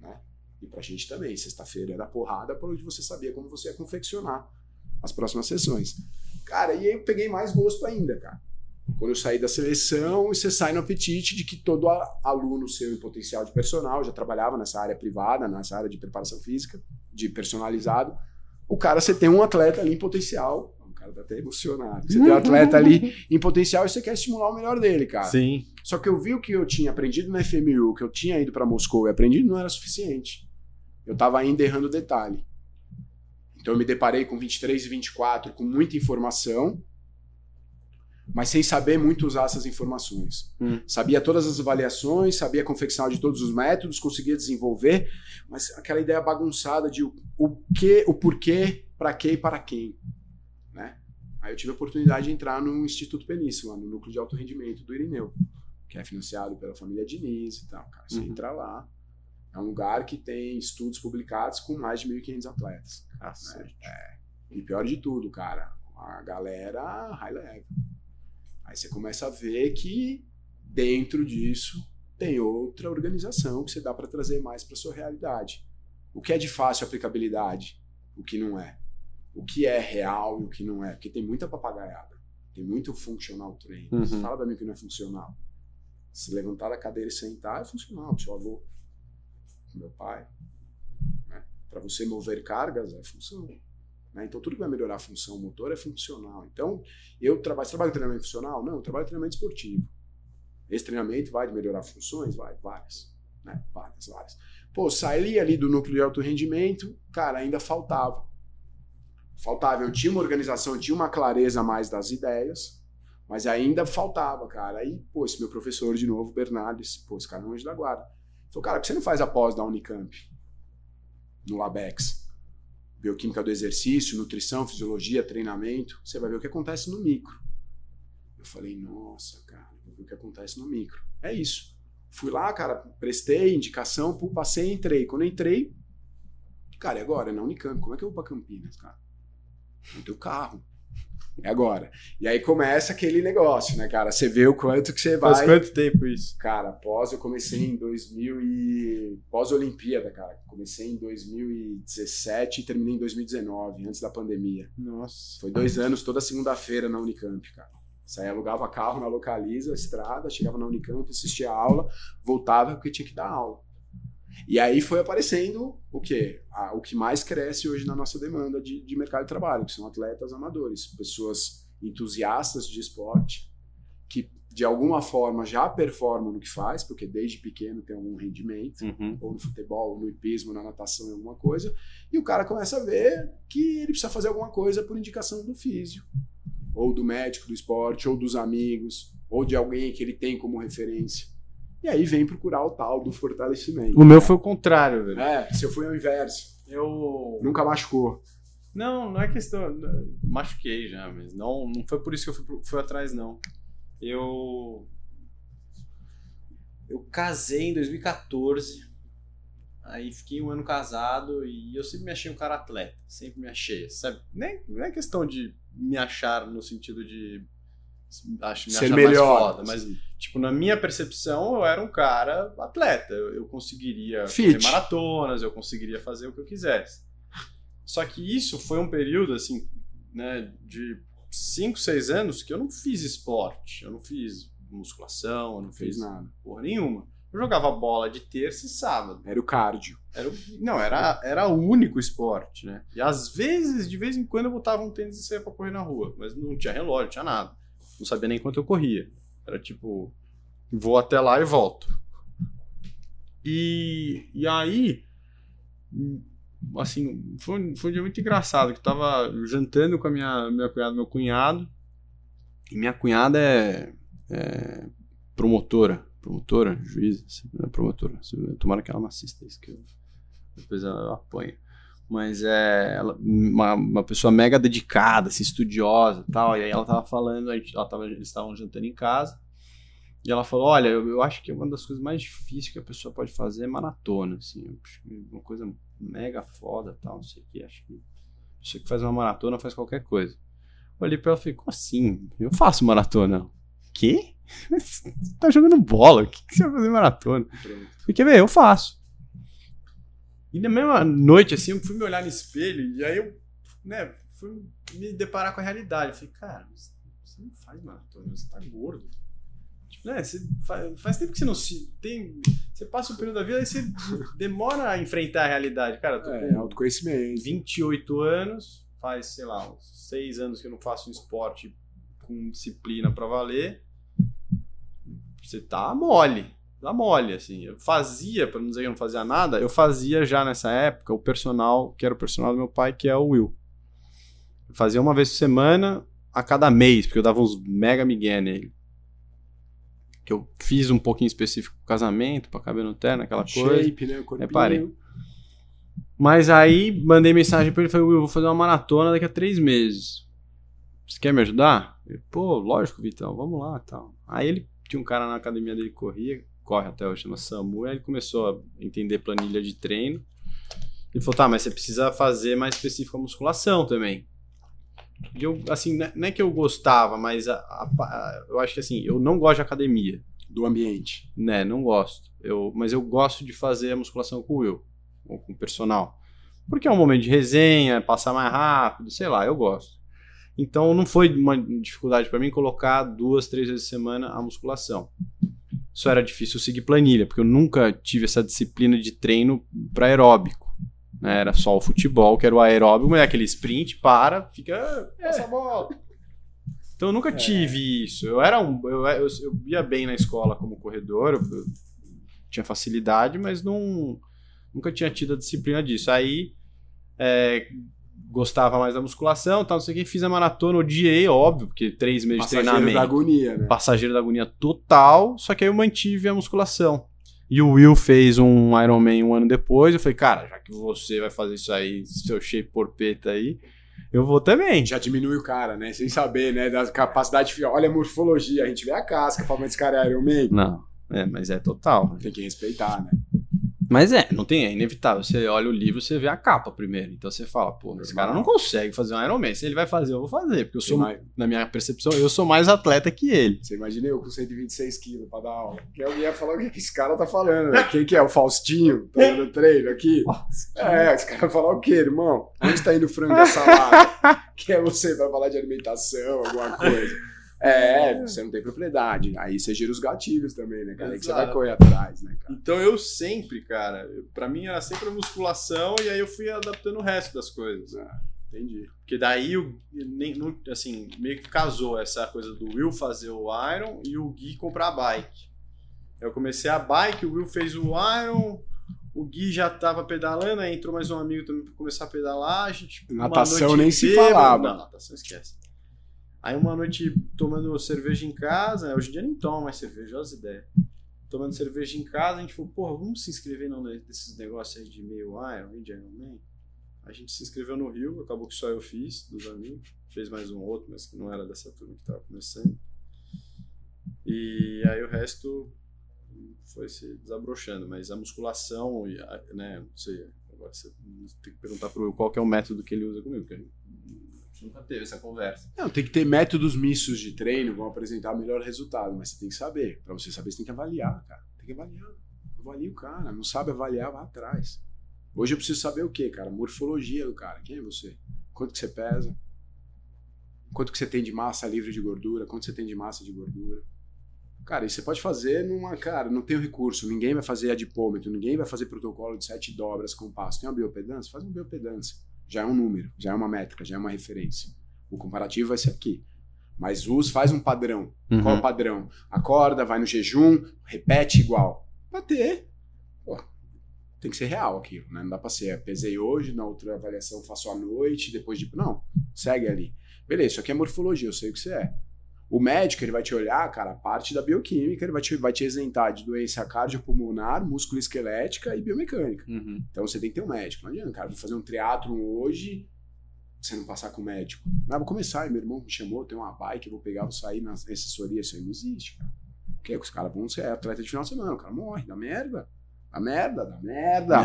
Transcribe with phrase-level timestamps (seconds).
[0.00, 0.20] Né?
[0.62, 4.50] E pra gente também, sexta-feira era porrada, por onde você sabia como você ia confeccionar
[5.02, 5.96] as próximas sessões.
[6.44, 8.40] Cara, e aí eu peguei mais gosto ainda, cara.
[8.98, 11.88] Quando eu saí da seleção, você sai no apetite de que todo
[12.22, 16.38] aluno seu em potencial de personal, já trabalhava nessa área privada, nessa área de preparação
[16.38, 16.80] física,
[17.12, 18.16] de personalizado.
[18.68, 20.75] O cara, você tem um atleta ali em potencial.
[21.06, 22.06] Cara tá até emocionado.
[22.06, 25.26] Você tem um atleta ali em potencial e você quer estimular o melhor dele, cara.
[25.26, 25.64] Sim.
[25.84, 28.52] Só que eu vi o que eu tinha aprendido na FMU, que eu tinha ido
[28.52, 30.48] para Moscou e aprendido, não era suficiente.
[31.06, 32.44] Eu tava ainda errando detalhe.
[33.60, 36.82] Então eu me deparei com 23 e 24 com muita informação,
[38.34, 40.52] mas sem saber muito usar essas informações.
[40.60, 40.80] Hum.
[40.86, 45.08] Sabia todas as avaliações, sabia a confecção de todos os métodos, conseguia desenvolver,
[45.48, 49.96] mas aquela ideia bagunçada de o, o que, o porquê, para quê e para quem?
[51.46, 54.82] Aí eu tive a oportunidade de entrar no Instituto Península, no núcleo de alto rendimento
[54.82, 55.32] do Irineu,
[55.88, 57.88] que é financiado pela família Diniz e tal.
[57.88, 58.24] Cara, você Uhum.
[58.24, 58.88] entra lá,
[59.54, 63.06] é um lugar que tem estudos publicados com mais de 1.500 atletas.
[63.20, 63.76] Cacete.
[64.50, 67.64] E pior de tudo, cara, a galera high level.
[68.64, 70.26] Aí você começa a ver que
[70.64, 71.88] dentro disso
[72.18, 75.64] tem outra organização que você dá para trazer mais para sua realidade.
[76.12, 77.80] O que é de fácil aplicabilidade,
[78.16, 78.76] o que não é.
[79.36, 82.16] O que é real e o que não é, porque tem muita papagaiada.
[82.54, 83.90] Tem muito funcional training.
[83.92, 84.06] Uhum.
[84.06, 85.36] Você fala pra mim que não é funcional.
[86.10, 88.14] Se levantar da cadeira e sentar é funcional.
[88.14, 88.62] Pro seu avô,
[89.70, 90.26] pro meu pai.
[91.28, 91.44] Né?
[91.68, 93.46] Para você mover cargas é função.
[94.14, 94.24] Né?
[94.24, 96.46] Então tudo que vai melhorar a função motor é funcional.
[96.46, 96.82] Então,
[97.20, 98.64] eu trabalho, você trabalha em treinamento funcional?
[98.64, 99.86] Não, eu trabalho em treinamento esportivo.
[100.70, 102.34] Esse treinamento vai melhorar funções?
[102.34, 103.14] Vai, várias.
[103.44, 103.62] Né?
[103.74, 104.38] Várias, várias.
[104.72, 108.25] Pô, saí ali do núcleo de alto rendimento, cara, ainda faltava.
[109.36, 112.82] Faltava, eu tinha uma organização, eu tinha uma clareza mais das ideias,
[113.28, 114.78] mas ainda faltava, cara.
[114.78, 118.06] Aí, pô, esse meu professor de novo, Bernardes, pô, esse cara é anjo da guarda.
[118.50, 120.16] Falou, cara, por que você não faz a pós da Unicamp?
[121.48, 122.26] No Labex.
[122.98, 126.00] Bioquímica do exercício, nutrição, fisiologia, treinamento.
[126.02, 127.38] Você vai ver o que acontece no micro.
[128.38, 131.04] Eu falei, nossa, cara, vou ver o que acontece no micro.
[131.22, 131.76] É isso.
[132.08, 135.04] Fui lá, cara, prestei indicação, passei, entrei.
[135.04, 135.76] Quando entrei,
[136.80, 137.30] cara, e agora?
[137.30, 137.78] É na Unicamp.
[137.80, 138.98] Como é que eu vou pra Campinas, cara?
[139.94, 140.62] Não tenho carro.
[141.42, 141.90] É agora.
[142.18, 144.10] E aí começa aquele negócio, né, cara?
[144.10, 145.34] Você vê o quanto que você vai.
[145.34, 146.36] Faz quanto tempo isso?
[146.38, 150.38] Cara, pós eu comecei em 2000 e pós-Olimpíada, cara.
[150.46, 154.70] Comecei em 2017 e terminei em 2019, antes da pandemia.
[154.78, 155.38] Nossa.
[155.40, 157.70] Foi dois anos toda segunda-feira na Unicamp, cara.
[158.06, 161.88] Saía, alugava carro na Localiza, estrada, chegava na Unicamp, assistia a aula,
[162.24, 163.60] voltava porque tinha que dar aula.
[164.46, 166.42] E aí foi aparecendo o quê?
[166.52, 169.72] Ah, o que mais cresce hoje na nossa demanda de, de mercado de trabalho, que
[169.72, 173.50] são atletas amadores, pessoas entusiastas de esporte,
[174.08, 178.82] que de alguma forma já performam no que faz, porque desde pequeno tem algum rendimento,
[178.84, 179.18] Uhum.
[179.20, 181.74] ou no futebol, ou no hipismo, na natação, alguma coisa,
[182.12, 185.54] e o cara começa a ver que ele precisa fazer alguma coisa por indicação do
[185.54, 186.02] físio,
[186.74, 190.58] ou do médico do esporte, ou dos amigos, ou de alguém que ele tem como
[190.58, 191.26] referência.
[191.86, 193.96] E aí vem procurar o tal do fortalecimento.
[193.96, 195.20] O meu foi o contrário, velho.
[195.20, 196.60] É, se eu fui ao inverso.
[196.66, 197.38] Eu.
[197.40, 198.24] Nunca machucou.
[198.74, 199.72] Não, não é questão.
[200.20, 203.38] Machuquei já, mas não, não foi por isso que eu fui, fui atrás, não.
[204.02, 204.88] Eu.
[206.88, 208.84] Eu casei em 2014.
[209.84, 212.98] Aí fiquei um ano casado e eu sempre me achei um cara atleta.
[213.06, 214.20] Sempre me achei, sabe?
[214.34, 217.46] Nem, não é questão de me achar no sentido de.
[218.42, 219.56] Acho, me Ser achar melhor.
[219.56, 223.12] mais foda, mas Tipo, na minha percepção, eu era um cara atleta.
[223.12, 224.54] Eu, eu conseguiria Fit.
[224.54, 227.04] correr maratonas, eu conseguiria fazer o que eu quisesse.
[227.84, 229.68] Só que isso foi um período, assim,
[230.12, 231.00] né, de
[231.30, 233.84] 5, 6 anos que eu não fiz esporte.
[233.84, 236.26] Eu não fiz musculação, eu não fez fiz nada.
[236.42, 237.06] porra nenhuma.
[237.32, 239.20] Eu jogava bola de terça e sábado.
[239.26, 239.98] Era o cardio.
[240.14, 242.82] Era, não, era, era o único esporte, né?
[242.94, 245.70] E às vezes, de vez em quando, eu botava um tênis e saía pra correr
[245.70, 246.14] na rua.
[246.16, 247.54] Mas não tinha relógio, não tinha nada.
[247.98, 249.10] Não sabia nem quanto eu corria.
[249.46, 250.12] Era tipo,
[250.70, 251.88] vou até lá e volto.
[253.44, 255.04] E, e aí,
[256.78, 260.50] assim, foi, um- foi um dia muito engraçado, que eu tava jantando com a minha,
[260.50, 261.68] minha cunhada, meu cunhado,
[262.70, 263.92] e minha cunhada é,
[264.30, 264.86] é
[265.36, 267.24] promotora, promotora, juíza,
[267.54, 268.18] não é promotora,
[268.58, 269.80] tomara que ela não assista isso, que eu,
[270.56, 271.54] depois ela apanha.
[272.08, 276.56] Mas é ela- uma, uma pessoa mega dedicada, assim, estudiosa e tal.
[276.56, 279.38] E aí ela tava falando, a gente, ela tava, eles estavam jantando em casa.
[280.24, 282.82] E ela falou: Olha, eu, eu acho que uma das coisas mais difíceis que a
[282.82, 284.36] pessoa pode fazer é maratona.
[284.36, 284.76] Assim,
[285.32, 287.62] uma coisa mega foda tal, não sei o que.
[287.64, 288.00] Acho que
[288.60, 290.36] pessoa que faz uma maratona faz qualquer coisa.
[290.98, 292.28] Olhei pra ela e falei: Como assim?
[292.38, 293.48] Eu faço maratona.
[293.94, 294.34] Quê?
[294.78, 296.22] Você tá jogando bola?
[296.22, 297.44] O que, que você vai fazer maratona?
[297.44, 297.86] Pronto.
[298.08, 298.38] E quer ver?
[298.38, 299.00] Eu faço.
[300.56, 303.38] E na mesma noite, assim, eu fui me olhar no espelho e aí eu,
[303.84, 306.12] né, fui me deparar com a realidade.
[306.12, 309.06] Eu falei, cara, você não faz maratona, você tá gordo.
[309.86, 311.92] Tipo, né, você faz, faz tempo que você não se.
[312.00, 312.40] Tem,
[312.72, 313.84] você passa um período da vida e você
[314.38, 316.00] demora a enfrentar a realidade.
[316.00, 317.42] Cara, eu tô É, com autoconhecimento.
[317.42, 321.76] 28 anos, faz, sei lá, uns 6 anos que eu não faço um esporte
[322.22, 323.82] com disciplina pra valer.
[325.42, 326.50] Você tá mole.
[326.80, 327.64] Tá mole, assim.
[327.64, 331.12] Eu fazia, pra não dizer que eu não fazia nada, eu fazia já nessa época
[331.12, 333.56] o personal, que era o personal do meu pai, que é o Will.
[334.68, 338.40] Eu fazia uma vez por semana, a cada mês, porque eu dava uns mega migué
[338.40, 338.72] nele.
[340.24, 343.82] Que eu fiz um pouquinho específico pro casamento, pra caber no terno, aquela coisa.
[343.82, 344.24] Shape, né?
[344.26, 344.34] O.
[344.34, 344.92] Reparei.
[346.18, 349.24] Mas aí mandei mensagem pra ele e falei, Will, eu vou fazer uma maratona daqui
[349.24, 350.26] a três meses.
[351.06, 352.00] Você quer me ajudar?
[352.06, 354.14] Ele, Pô, lógico, Vitão, vamos lá tal.
[354.26, 357.84] Aí ele tinha um cara na academia dele que corria, corre até hoje, chama Samu,
[357.84, 358.46] aí ele começou
[358.78, 360.22] a entender planilha de treino.
[361.14, 364.26] Ele falou, tá, mas você precisa fazer mais específico a musculação também.
[365.34, 368.58] E eu, assim, não é- não é que eu gostava, mas a- a- a- eu
[368.60, 371.30] acho que assim, eu não gosto de academia Do ambiente.
[371.36, 372.30] né, não gosto.
[372.42, 374.84] Eu, mas eu gosto de fazer a musculação com o Will,
[375.26, 376.18] ou com o personal.
[376.68, 379.96] Porque é um momento de resenha, passar mais rápido, sei lá, eu gosto.
[380.58, 385.08] Então não foi uma dificuldade para mim colocar duas, três vezes por semana a musculação.
[385.96, 390.66] Só era difícil seguir planilha, porque eu nunca tive essa disciplina de treino para aeróbico.
[391.22, 391.40] Né?
[391.40, 394.76] Era só o futebol, que era o aeróbico, mas é aquele sprint, para, fica.
[395.18, 395.88] Passa a bola.
[396.94, 398.26] Então eu nunca tive isso.
[398.26, 398.78] Eu era um.
[398.84, 401.64] Eu, eu, eu ia bem na escola como corredor, eu, eu
[402.50, 404.20] tinha facilidade, mas não
[404.74, 406.10] nunca tinha tido a disciplina disso.
[406.10, 406.52] Aí
[407.18, 407.68] é,
[408.30, 411.90] gostava mais da musculação, tal, não sei o que, fiz a maratona, odiei, óbvio, porque
[411.90, 412.98] três meses Passageiro de treinamento.
[412.98, 413.66] da agonia, né?
[413.66, 417.06] Passageiro da agonia total, só que aí eu mantive a musculação.
[417.48, 421.20] E o Will fez um Ironman um ano depois, eu falei, cara, já que você
[421.20, 423.58] vai fazer isso aí, seu shape porpeta aí,
[424.12, 424.84] eu vou também.
[424.84, 425.92] Já diminui o cara, né?
[425.92, 426.70] Sem saber, né?
[426.70, 427.54] Da capacidade.
[427.64, 430.48] Olha a morfologia, a gente vê a casca, fala, mas esse cara é Iron Man.
[430.50, 432.16] Não, é, mas é total.
[432.20, 433.10] Tem que respeitar, né?
[433.90, 435.22] Mas é, não tem, é inevitável.
[435.22, 437.12] Você olha o livro, você vê a capa primeiro.
[437.12, 439.54] Então você fala, pô, esse cara não consegue fazer um Ironman.
[439.54, 440.64] Se ele vai fazer, eu vou fazer.
[440.64, 440.98] Porque eu sou,
[441.36, 443.58] na minha percepção, eu sou mais atleta que ele.
[443.62, 445.78] Você imagina eu com 126 quilos pra dar aula.
[445.94, 447.84] Que alguém ia falar o que, que esse cara tá falando, né?
[447.90, 448.22] Quem que é?
[448.22, 449.08] O Faustinho?
[449.08, 450.24] Tá dando treino aqui?
[450.76, 452.48] É, esse cara vai falar o quê, irmão?
[452.62, 454.42] Onde tá indo o frango e salada?
[454.56, 457.35] Quem é você pra falar de alimentação, alguma coisa?
[457.60, 459.36] É, você não tem propriedade.
[459.38, 461.12] Aí você gira os gatilhos também, né, cara?
[461.12, 462.52] Aí que você vai correr atrás, né, cara?
[462.52, 466.50] Então eu sempre, cara, eu- pra mim era sempre a musculação e aí eu fui
[466.50, 467.94] adaptando o resto das coisas.
[468.52, 468.88] Entendi.
[469.00, 470.34] Porque daí, o, nem,
[470.70, 474.88] assim, meio que casou essa coisa do Will fazer o Iron e o Gui comprar
[474.88, 475.48] a bike.
[476.20, 477.88] Eu comecei a bike, o Will fez o
[478.22, 478.62] Iron,
[479.14, 482.64] o Gui já tava pedalando, aí entrou mais um amigo também pra começar a pedalar.
[482.66, 484.62] A gente, uma Natação noite nem se bêbado- falava.
[484.68, 485.54] Não, natação esquece.
[486.46, 490.22] Aí uma noite tomando cerveja em casa, hoje em dia nem tomo mais cerveja, olha
[490.22, 490.64] as ideias.
[491.28, 494.88] Tomando cerveja em casa, a gente falou, porra, vamos se inscrever não nesses negócios aí
[494.88, 496.40] de meio Iron, de Ironman?
[497.04, 499.92] A gente se inscreveu no Rio, acabou que só eu fiz, dos amigos.
[500.14, 502.78] Fez mais um outro, mas que não era dessa turma que tava começando.
[504.24, 505.68] E aí o resto
[506.62, 509.04] foi se desabrochando, mas a musculação,
[509.52, 510.92] né, não sei, agora você
[511.42, 513.66] tem que perguntar pro Will qual que é o método que ele usa comigo, porque
[514.64, 515.70] nunca teve essa conversa.
[515.76, 519.48] Não, tem que ter métodos mistos de treino vão apresentar melhor resultado, mas você tem
[519.48, 520.00] que saber.
[520.04, 521.42] Pra você saber, você tem que avaliar, cara.
[521.58, 522.08] Tem que avaliar.
[522.58, 523.32] Avalia o cara.
[523.32, 524.82] Não sabe avaliar, vai atrás.
[525.34, 526.50] Hoje eu preciso saber o quê, cara?
[526.50, 527.60] Morfologia do cara.
[527.60, 528.16] Quem é você?
[528.54, 529.36] Quanto que você pesa?
[530.72, 532.46] Quanto que você tem de massa livre de gordura?
[532.46, 533.82] Quanto você tem de massa de gordura?
[534.64, 535.96] Cara, isso você pode fazer numa.
[535.96, 537.08] Cara, não tem recurso.
[537.08, 540.60] Ninguém vai fazer adipômetro, ninguém vai fazer protocolo de sete dobras com passo.
[540.60, 541.30] Tem uma biopedância?
[541.30, 542.16] Faz uma biopedância.
[542.48, 544.70] Já é um número, já é uma métrica, já é uma referência.
[545.10, 546.24] O comparativo vai ser aqui.
[546.78, 548.12] Mas us faz um padrão.
[548.30, 548.42] Uhum.
[548.42, 549.08] Qual é o padrão?
[549.30, 551.88] Acorda, vai no jejum, repete igual.
[552.10, 552.68] Pra ter.
[553.24, 553.42] Pô,
[554.20, 555.22] tem que ser real aquilo, né?
[555.22, 555.82] Não dá pra ser.
[555.82, 558.70] Pesei hoje, na outra avaliação faço à noite, depois de.
[558.74, 559.02] Não,
[559.34, 559.94] segue ali.
[560.28, 561.94] Beleza, isso aqui é morfologia, eu sei o que você é.
[562.48, 565.52] O médico, ele vai te olhar, cara, a parte da bioquímica, ele vai te, vai
[565.52, 569.44] te isentar de doença cardiopulmonar, musculoesquelética e biomecânica.
[569.48, 569.84] Uhum.
[569.90, 570.84] Então você tem que ter um médico.
[570.84, 572.88] Não adianta, cara, vou fazer um triatlon hoje,
[573.60, 574.62] você não passar com o médico.
[574.86, 577.60] Não, vou começar, meu irmão me chamou, tem uma bike, eu vou pegar, vou sair
[577.60, 579.30] na assessoria, isso aí não existe, cara.
[579.76, 582.68] Porque os caras vão ser atleta de final de semana, o cara morre, dá merda.
[583.12, 584.36] Dá merda, dá merda,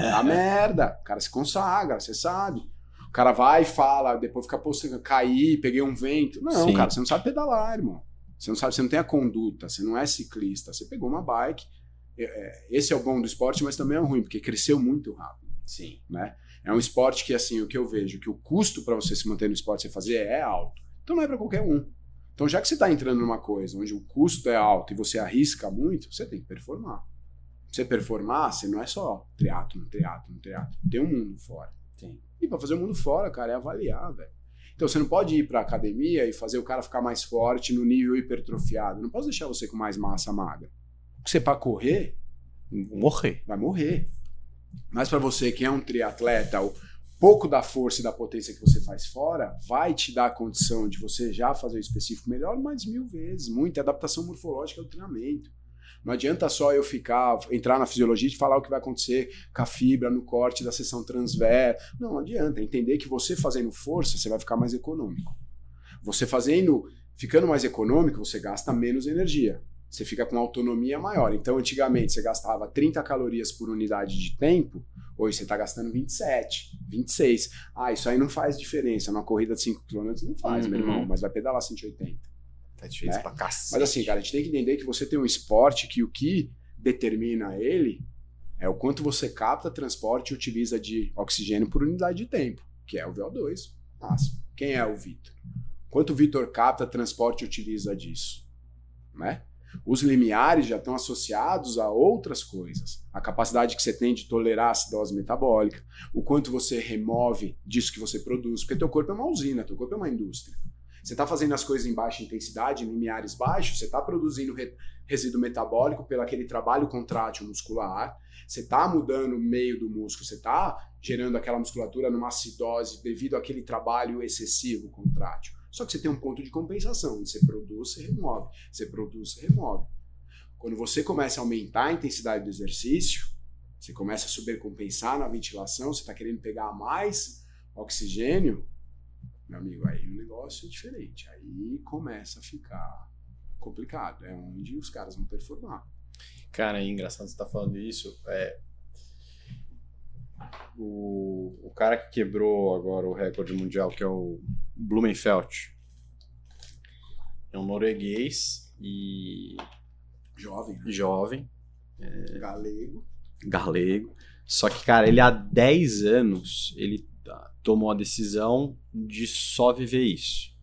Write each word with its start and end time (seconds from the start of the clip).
dá 0.00 0.22
merda. 0.22 0.98
O 1.00 1.04
cara 1.04 1.20
se 1.20 1.28
consagra, 1.28 1.98
você 1.98 2.14
sabe. 2.14 2.62
O 3.10 3.12
cara 3.12 3.32
vai 3.32 3.62
e 3.62 3.64
fala, 3.64 4.14
depois 4.14 4.46
fica 4.46 4.56
postando, 4.56 5.00
caí, 5.00 5.56
peguei 5.56 5.82
um 5.82 5.92
vento. 5.92 6.40
Não, 6.40 6.68
Sim. 6.68 6.74
cara, 6.74 6.88
você 6.88 7.00
não 7.00 7.06
sabe 7.06 7.24
pedalar, 7.24 7.76
irmão. 7.76 8.02
Você 8.38 8.50
não 8.52 8.56
sabe, 8.56 8.72
você 8.72 8.82
não 8.82 8.88
tem 8.88 9.00
a 9.00 9.04
conduta, 9.04 9.68
você 9.68 9.82
não 9.82 9.98
é 9.98 10.06
ciclista. 10.06 10.72
Você 10.72 10.84
pegou 10.84 11.08
uma 11.08 11.20
bike. 11.20 11.66
é, 12.16 12.22
é, 12.22 12.66
Esse 12.70 12.92
é 12.92 12.96
o 12.96 13.02
bom 13.02 13.20
do 13.20 13.26
esporte, 13.26 13.64
mas 13.64 13.74
também 13.74 13.98
é 13.98 14.00
ruim, 14.00 14.22
porque 14.22 14.38
cresceu 14.38 14.78
muito 14.78 15.12
rápido 15.12 15.52
Sim. 15.64 16.00
né? 16.08 16.36
É 16.64 16.72
um 16.72 16.78
esporte 16.78 17.24
que, 17.24 17.34
assim, 17.34 17.60
o 17.60 17.66
que 17.66 17.76
eu 17.76 17.86
vejo, 17.86 18.20
que 18.20 18.30
o 18.30 18.34
custo 18.34 18.84
para 18.84 18.94
você 18.94 19.16
se 19.16 19.26
manter 19.26 19.48
no 19.48 19.54
esporte, 19.54 19.82
você 19.82 19.88
fazer, 19.88 20.16
é 20.26 20.40
alto. 20.40 20.80
Então 21.02 21.16
não 21.16 21.22
é 21.22 21.26
para 21.26 21.36
qualquer 21.36 21.62
um. 21.62 21.84
Então, 22.32 22.48
já 22.48 22.60
que 22.60 22.68
você 22.68 22.74
está 22.74 22.90
entrando 22.92 23.20
numa 23.20 23.38
coisa 23.38 23.76
onde 23.76 23.92
o 23.92 24.00
custo 24.02 24.48
é 24.48 24.56
alto 24.56 24.92
e 24.92 24.96
você 24.96 25.18
arrisca 25.18 25.68
muito, 25.68 26.12
você 26.12 26.24
tem 26.24 26.40
que 26.40 26.46
performar. 26.46 27.04
Você 27.70 27.84
performar, 27.84 28.52
você 28.52 28.68
não 28.68 28.80
é 28.80 28.86
só 28.86 29.26
triatlo, 29.36 29.84
triatlo, 29.86 30.34
triatlo. 30.40 30.78
Tem 30.88 31.00
um 31.00 31.08
mundo 31.08 31.38
fora. 31.38 31.72
Tem. 32.00 32.18
E 32.40 32.48
para 32.48 32.58
fazer 32.58 32.74
o 32.74 32.78
mundo 32.78 32.94
fora, 32.94 33.30
cara, 33.30 33.52
é 33.52 33.54
avaliar, 33.54 34.12
velho. 34.12 34.30
Então 34.74 34.88
você 34.88 34.98
não 34.98 35.06
pode 35.06 35.34
ir 35.34 35.46
pra 35.46 35.60
academia 35.60 36.26
e 36.26 36.32
fazer 36.32 36.56
o 36.58 36.62
cara 36.62 36.82
ficar 36.82 37.02
mais 37.02 37.22
forte 37.22 37.72
no 37.74 37.84
nível 37.84 38.16
hipertrofiado. 38.16 39.00
Não 39.00 39.10
posso 39.10 39.28
deixar 39.28 39.46
você 39.46 39.68
com 39.68 39.76
mais 39.76 39.96
massa 39.96 40.32
magra. 40.32 40.70
Porque 41.16 41.30
você 41.30 41.40
para 41.40 41.56
correr, 41.58 42.16
Morrer. 42.70 43.42
vai 43.46 43.58
morrer. 43.58 44.08
Mas 44.90 45.08
para 45.08 45.18
você 45.18 45.52
que 45.52 45.64
é 45.64 45.70
um 45.70 45.80
triatleta, 45.80 46.62
o 46.62 46.72
pouco 47.18 47.46
da 47.46 47.62
força 47.62 48.00
e 48.00 48.02
da 48.04 48.12
potência 48.12 48.54
que 48.54 48.60
você 48.60 48.80
faz 48.80 49.06
fora 49.06 49.54
vai 49.68 49.92
te 49.92 50.14
dar 50.14 50.26
a 50.26 50.30
condição 50.30 50.88
de 50.88 50.98
você 50.98 51.30
já 51.32 51.52
fazer 51.52 51.76
o 51.76 51.80
específico 51.80 52.30
melhor 52.30 52.56
mais 52.58 52.86
mil 52.86 53.06
vezes. 53.06 53.48
Muita 53.50 53.82
adaptação 53.82 54.24
morfológica 54.24 54.80
do 54.82 54.88
treinamento. 54.88 55.50
Não 56.04 56.12
adianta 56.14 56.48
só 56.48 56.72
eu 56.72 56.82
ficar, 56.82 57.38
entrar 57.50 57.78
na 57.78 57.86
fisiologia 57.86 58.28
e 58.28 58.34
falar 58.36 58.56
o 58.56 58.62
que 58.62 58.70
vai 58.70 58.78
acontecer 58.78 59.28
com 59.54 59.62
a 59.62 59.66
fibra 59.66 60.08
no 60.10 60.22
corte 60.22 60.64
da 60.64 60.72
seção 60.72 61.04
transversa. 61.04 61.78
Não, 62.00 62.12
não 62.14 62.18
adianta. 62.20 62.60
Entender 62.62 62.96
que 62.98 63.08
você 63.08 63.36
fazendo 63.36 63.70
força, 63.70 64.16
você 64.16 64.28
vai 64.28 64.38
ficar 64.38 64.56
mais 64.56 64.72
econômico. 64.72 65.30
Você 66.02 66.26
fazendo, 66.26 66.84
ficando 67.14 67.46
mais 67.46 67.64
econômico, 67.64 68.18
você 68.24 68.40
gasta 68.40 68.72
menos 68.72 69.06
energia. 69.06 69.62
Você 69.90 70.04
fica 70.04 70.24
com 70.24 70.38
autonomia 70.38 70.98
maior. 71.00 71.34
Então, 71.34 71.58
antigamente, 71.58 72.12
você 72.12 72.22
gastava 72.22 72.66
30 72.68 73.02
calorias 73.02 73.50
por 73.50 73.68
unidade 73.68 74.16
de 74.16 74.36
tempo, 74.38 74.86
hoje 75.18 75.36
você 75.36 75.42
está 75.42 75.56
gastando 75.56 75.92
27, 75.92 76.78
26. 76.88 77.50
Ah, 77.74 77.92
isso 77.92 78.08
aí 78.08 78.16
não 78.16 78.28
faz 78.28 78.56
diferença. 78.56 79.10
Numa 79.10 79.24
corrida 79.24 79.52
de 79.54 79.60
5 79.62 79.84
km 79.88 80.12
não 80.22 80.36
faz, 80.36 80.66
meu 80.68 80.78
Uhum. 80.78 80.86
irmão, 80.86 81.06
mas 81.06 81.20
vai 81.20 81.28
pedalar 81.30 81.60
180. 81.60 82.16
Tá 82.80 82.86
difícil 82.86 83.14
Né? 83.14 83.22
pra 83.22 83.32
cacete. 83.32 83.72
Mas 83.72 83.82
assim, 83.82 84.04
cara, 84.04 84.18
a 84.18 84.22
gente 84.22 84.32
tem 84.32 84.42
que 84.42 84.48
entender 84.48 84.76
que 84.76 84.84
você 84.84 85.04
tem 85.04 85.18
um 85.18 85.24
esporte 85.24 85.86
que 85.86 86.02
o 86.02 86.08
que 86.08 86.50
determina 86.78 87.56
ele 87.56 88.02
é 88.58 88.68
o 88.68 88.74
quanto 88.74 89.02
você 89.02 89.28
capta, 89.28 89.70
transporte 89.70 90.30
e 90.30 90.34
utiliza 90.34 90.80
de 90.80 91.12
oxigênio 91.14 91.68
por 91.68 91.82
unidade 91.82 92.18
de 92.18 92.26
tempo, 92.26 92.62
que 92.86 92.98
é 92.98 93.06
o 93.06 93.12
VO2 93.12 93.72
máximo. 94.00 94.40
Quem 94.56 94.72
é 94.72 94.84
o 94.84 94.96
Vitor? 94.96 95.34
Quanto 95.90 96.12
o 96.12 96.16
Vitor 96.16 96.50
capta, 96.50 96.86
transporte 96.86 97.44
utiliza 97.44 97.94
disso? 97.94 98.46
Né? 99.14 99.42
Os 99.84 100.02
limiares 100.02 100.66
já 100.66 100.76
estão 100.76 100.94
associados 100.94 101.78
a 101.78 101.88
outras 101.90 102.42
coisas. 102.42 103.02
A 103.12 103.20
capacidade 103.20 103.76
que 103.76 103.82
você 103.82 103.92
tem 103.92 104.14
de 104.14 104.26
tolerar 104.26 104.68
a 104.68 104.70
acidose 104.70 105.14
metabólica, 105.14 105.82
o 106.12 106.22
quanto 106.22 106.50
você 106.50 106.78
remove 106.78 107.56
disso 107.64 107.92
que 107.92 108.00
você 108.00 108.18
produz, 108.18 108.62
porque 108.62 108.76
teu 108.76 108.88
corpo 108.88 109.12
é 109.12 109.14
uma 109.14 109.28
usina, 109.28 109.64
teu 109.64 109.76
corpo 109.76 109.94
é 109.94 109.96
uma 109.96 110.08
indústria. 110.08 110.56
Você 111.02 111.14
está 111.14 111.26
fazendo 111.26 111.54
as 111.54 111.64
coisas 111.64 111.86
em 111.86 111.94
baixa 111.94 112.22
intensidade, 112.22 112.84
em 112.84 112.90
limiares 112.90 113.34
baixos, 113.34 113.78
você 113.78 113.86
está 113.86 114.00
produzindo 114.00 114.54
re 114.54 114.74
resíduo 115.06 115.40
metabólico 115.40 116.04
pelo 116.04 116.22
aquele 116.22 116.44
trabalho 116.44 116.86
contrátil 116.86 117.44
muscular, 117.44 118.16
você 118.46 118.60
está 118.60 118.86
mudando 118.86 119.34
o 119.34 119.40
meio 119.40 119.76
do 119.80 119.90
músculo, 119.90 120.24
você 120.24 120.36
está 120.36 120.78
gerando 121.02 121.36
aquela 121.36 121.58
musculatura 121.58 122.08
numa 122.08 122.28
acidose 122.28 123.02
devido 123.02 123.34
àquele 123.34 123.62
trabalho 123.62 124.22
excessivo 124.22 124.88
contrátil. 124.88 125.52
Só 125.70 125.84
que 125.84 125.92
você 125.92 125.98
tem 125.98 126.10
um 126.10 126.18
ponto 126.18 126.42
de 126.42 126.50
compensação. 126.50 127.24
Você 127.24 127.44
produz, 127.44 127.92
você 127.92 128.02
remove. 128.02 128.50
Você 128.70 128.86
produz, 128.86 129.34
você 129.34 129.46
remove. 129.46 129.86
Quando 130.58 130.76
você 130.76 131.02
começa 131.02 131.40
a 131.40 131.42
aumentar 131.42 131.86
a 131.86 131.92
intensidade 131.92 132.44
do 132.44 132.50
exercício, 132.50 133.26
você 133.78 133.92
começa 133.92 134.26
a 134.26 134.28
supercompensar 134.28 135.18
na 135.18 135.26
ventilação, 135.26 135.92
você 135.92 136.00
está 136.00 136.12
querendo 136.12 136.40
pegar 136.40 136.72
mais 136.72 137.46
oxigênio, 137.74 138.68
meu 139.50 139.58
amigo, 139.58 139.88
aí 139.88 140.08
o 140.08 140.14
negócio 140.14 140.66
é 140.66 140.70
diferente. 140.70 141.28
Aí 141.28 141.80
começa 141.84 142.38
a 142.38 142.42
ficar 142.42 143.10
complicado. 143.58 144.24
É 144.24 144.32
onde 144.32 144.76
os 144.76 144.88
caras 144.88 145.16
vão 145.16 145.26
performar. 145.26 145.84
Cara, 146.52 146.80
é 146.80 146.86
engraçado 146.86 147.26
você 147.26 147.34
estar 147.34 147.46
tá 147.46 147.50
falando 147.50 147.76
isso. 147.78 148.20
É, 148.28 148.60
o, 150.76 151.58
o 151.62 151.70
cara 151.74 151.96
que 151.96 152.10
quebrou 152.10 152.74
agora 152.76 153.06
o 153.06 153.12
recorde 153.12 153.52
mundial, 153.52 153.90
que 153.90 154.02
é 154.02 154.06
o 154.06 154.40
Blumenfeld, 154.76 155.76
é 157.52 157.58
um 157.58 157.66
norueguês 157.66 158.72
e. 158.80 159.56
Jovem. 160.36 160.78
Né? 160.78 160.92
Jovem. 160.92 161.50
É, 161.98 162.38
galego. 162.38 163.06
Galego. 163.44 164.14
Só 164.46 164.68
que, 164.68 164.84
cara, 164.84 165.08
ele 165.08 165.20
há 165.20 165.30
10 165.30 166.04
anos 166.04 166.74
ele 166.76 167.08
tomou 167.62 167.90
a 167.90 167.94
decisão 167.94 168.76
de 168.92 169.26
só 169.26 169.72
viver 169.72 170.02
isso. 170.02 170.54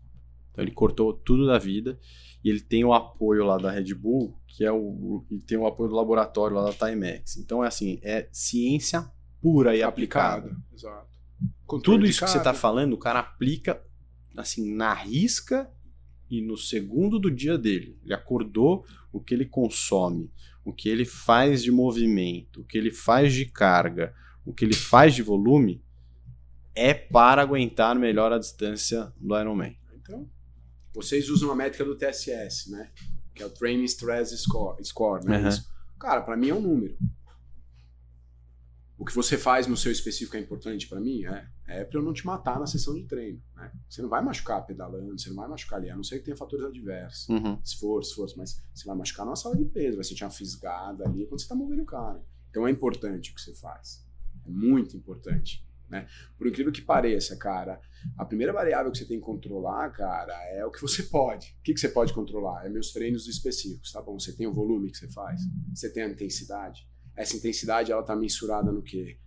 Então 0.52 0.64
ele 0.64 0.72
cortou 0.72 1.14
tudo 1.14 1.46
da 1.46 1.58
vida 1.58 2.00
e 2.44 2.50
ele 2.50 2.62
tem 2.62 2.84
o 2.84 2.94
apoio 2.94 3.46
lá 3.46 3.58
da 3.58 3.72
Red 3.72 3.94
Bull, 3.94 4.40
que 4.48 4.64
é 4.64 4.72
o 4.72 5.26
e 5.30 5.40
tem 5.40 5.58
o 5.58 5.68
apoio 5.68 5.90
do 5.90 5.96
laboratório 5.96 6.58
lá 6.58 6.72
da 6.72 6.74
Timex. 6.74 7.38
Então 7.38 7.64
é 7.64 7.68
assim, 7.68 8.00
é 8.02 8.28
ciência 8.32 9.12
pura 9.42 9.76
e 9.76 9.84
aplicada. 9.84 10.48
aplicada. 10.48 10.64
Exato. 10.74 11.18
Controle 11.66 12.00
Tudo 12.00 12.10
isso 12.10 12.24
que 12.24 12.30
você 12.32 12.38
está 12.38 12.54
falando, 12.54 12.94
o 12.94 12.98
cara 12.98 13.20
aplica 13.20 13.82
assim 14.36 14.74
na 14.74 14.94
risca 14.94 15.70
e 16.30 16.42
no 16.42 16.58
segundo 16.58 17.20
do 17.20 17.30
dia 17.30 17.58
dele. 17.58 17.98
Ele 18.04 18.14
acordou, 18.14 18.86
o 19.12 19.20
que 19.20 19.34
ele 19.34 19.46
consome, 19.46 20.32
o 20.64 20.74
que 20.74 20.90
ele 20.90 21.06
faz 21.06 21.64
de 21.64 21.72
movimento, 21.72 22.62
o 22.62 22.64
que 22.64 22.78
ele 22.78 22.92
faz 22.92 23.34
de 23.34 23.46
carga, 23.46 24.14
o 24.46 24.54
que 24.54 24.66
ele 24.66 24.76
faz 24.76 25.16
de 25.16 25.22
volume 25.22 25.84
é 26.78 26.94
para 26.94 27.42
aguentar 27.42 27.98
melhor 27.98 28.32
a 28.32 28.38
distância 28.38 29.12
do 29.18 29.38
Ironman. 29.38 29.76
Então, 29.96 30.30
vocês 30.94 31.28
usam 31.28 31.52
a 31.52 31.56
métrica 31.56 31.84
do 31.84 31.96
TSS, 31.96 32.70
né? 32.70 32.92
Que 33.34 33.42
é 33.42 33.46
o 33.46 33.50
Training 33.50 33.84
Stress 33.86 34.38
Score, 34.38 34.84
score 34.86 35.26
né? 35.26 35.50
Uhum. 35.50 35.58
Cara, 36.00 36.22
para 36.22 36.38
mim 36.38 36.50
é 36.50 36.54
um 36.54 36.62
número. 36.62 36.96
O 38.96 39.04
que 39.06 39.14
você 39.14 39.38
faz 39.38 39.66
no 39.68 39.76
seu 39.76 39.92
específico 39.92 40.38
é 40.38 40.40
importante 40.40 40.88
para 40.88 41.00
mim? 41.00 41.26
É. 41.26 41.48
É 41.68 41.84
para 41.84 42.00
eu 42.00 42.04
não 42.04 42.14
te 42.14 42.26
matar 42.26 42.60
na 42.60 42.66
sessão 42.66 42.94
de 42.94 43.04
treino. 43.04 43.42
Né? 43.56 43.72
Você 43.90 44.02
não 44.02 44.10
vai 44.10 44.24
machucar 44.24 44.66
pedalando, 44.66 45.20
você 45.20 45.30
não 45.30 45.36
vai 45.36 45.48
machucar 45.48 45.80
ali, 45.80 45.90
a 45.90 45.96
não 45.96 46.04
ser 46.04 46.20
que 46.20 46.26
tenha 46.26 46.38
fatores 46.38 46.66
adversos. 46.66 47.28
Uhum. 47.28 47.60
Esforço, 47.64 48.12
esforço, 48.12 48.38
mas 48.38 48.62
você 48.74 48.86
vai 48.86 48.96
machucar 48.96 49.26
numa 49.26 49.36
sala 49.36 49.56
de 49.58 49.66
peso, 49.66 49.98
vai 49.98 50.04
sentir 50.04 50.24
uma 50.24 50.30
fisgada 50.30 51.04
ali 51.06 51.26
quando 51.26 51.40
você 51.40 51.46
está 51.46 51.56
movendo 51.56 51.82
o 51.82 51.86
cara. 51.86 52.24
Então 52.50 52.68
é 52.68 52.72
importante 52.72 53.32
o 53.32 53.36
que 53.36 53.42
você 53.42 53.54
faz. 53.54 54.06
É 54.46 54.50
muito 54.50 54.96
importante. 54.96 55.67
Né? 55.90 56.08
Por 56.38 56.48
incrível 56.48 56.72
que 56.72 56.82
pareça, 56.82 57.38
cara, 57.38 57.80
a 58.18 58.26
primeira 58.26 58.52
variável 58.52 58.92
que 58.92 58.98
você 58.98 59.06
tem 59.06 59.20
que 59.20 59.26
controlar, 59.26 59.90
cara, 59.92 60.34
é 60.52 60.66
o 60.66 60.72
que 60.72 60.82
você 60.82 61.04
pode. 61.04 61.56
O 61.60 61.64
que, 61.64 61.74
que 61.74 61.80
você 61.80 61.90
pode 61.90 62.14
controlar? 62.14 62.66
É 62.66 62.70
meus 62.70 62.92
treinos 62.92 63.28
específicos, 63.28 63.92
tá 63.92 64.02
bom? 64.02 64.20
Você 64.20 64.34
tem 64.34 64.48
o 64.48 64.54
volume 64.54 64.92
que 64.92 64.98
você 64.98 65.08
faz, 65.08 65.42
você 65.74 65.92
tem 65.92 66.04
a 66.04 66.10
intensidade, 66.10 66.88
essa 67.18 67.36
intensidade 67.36 67.92
ela 67.92 68.02
está 68.02 68.16
mensurada 68.16 68.72
no 68.72 68.84
quê? 68.84 69.18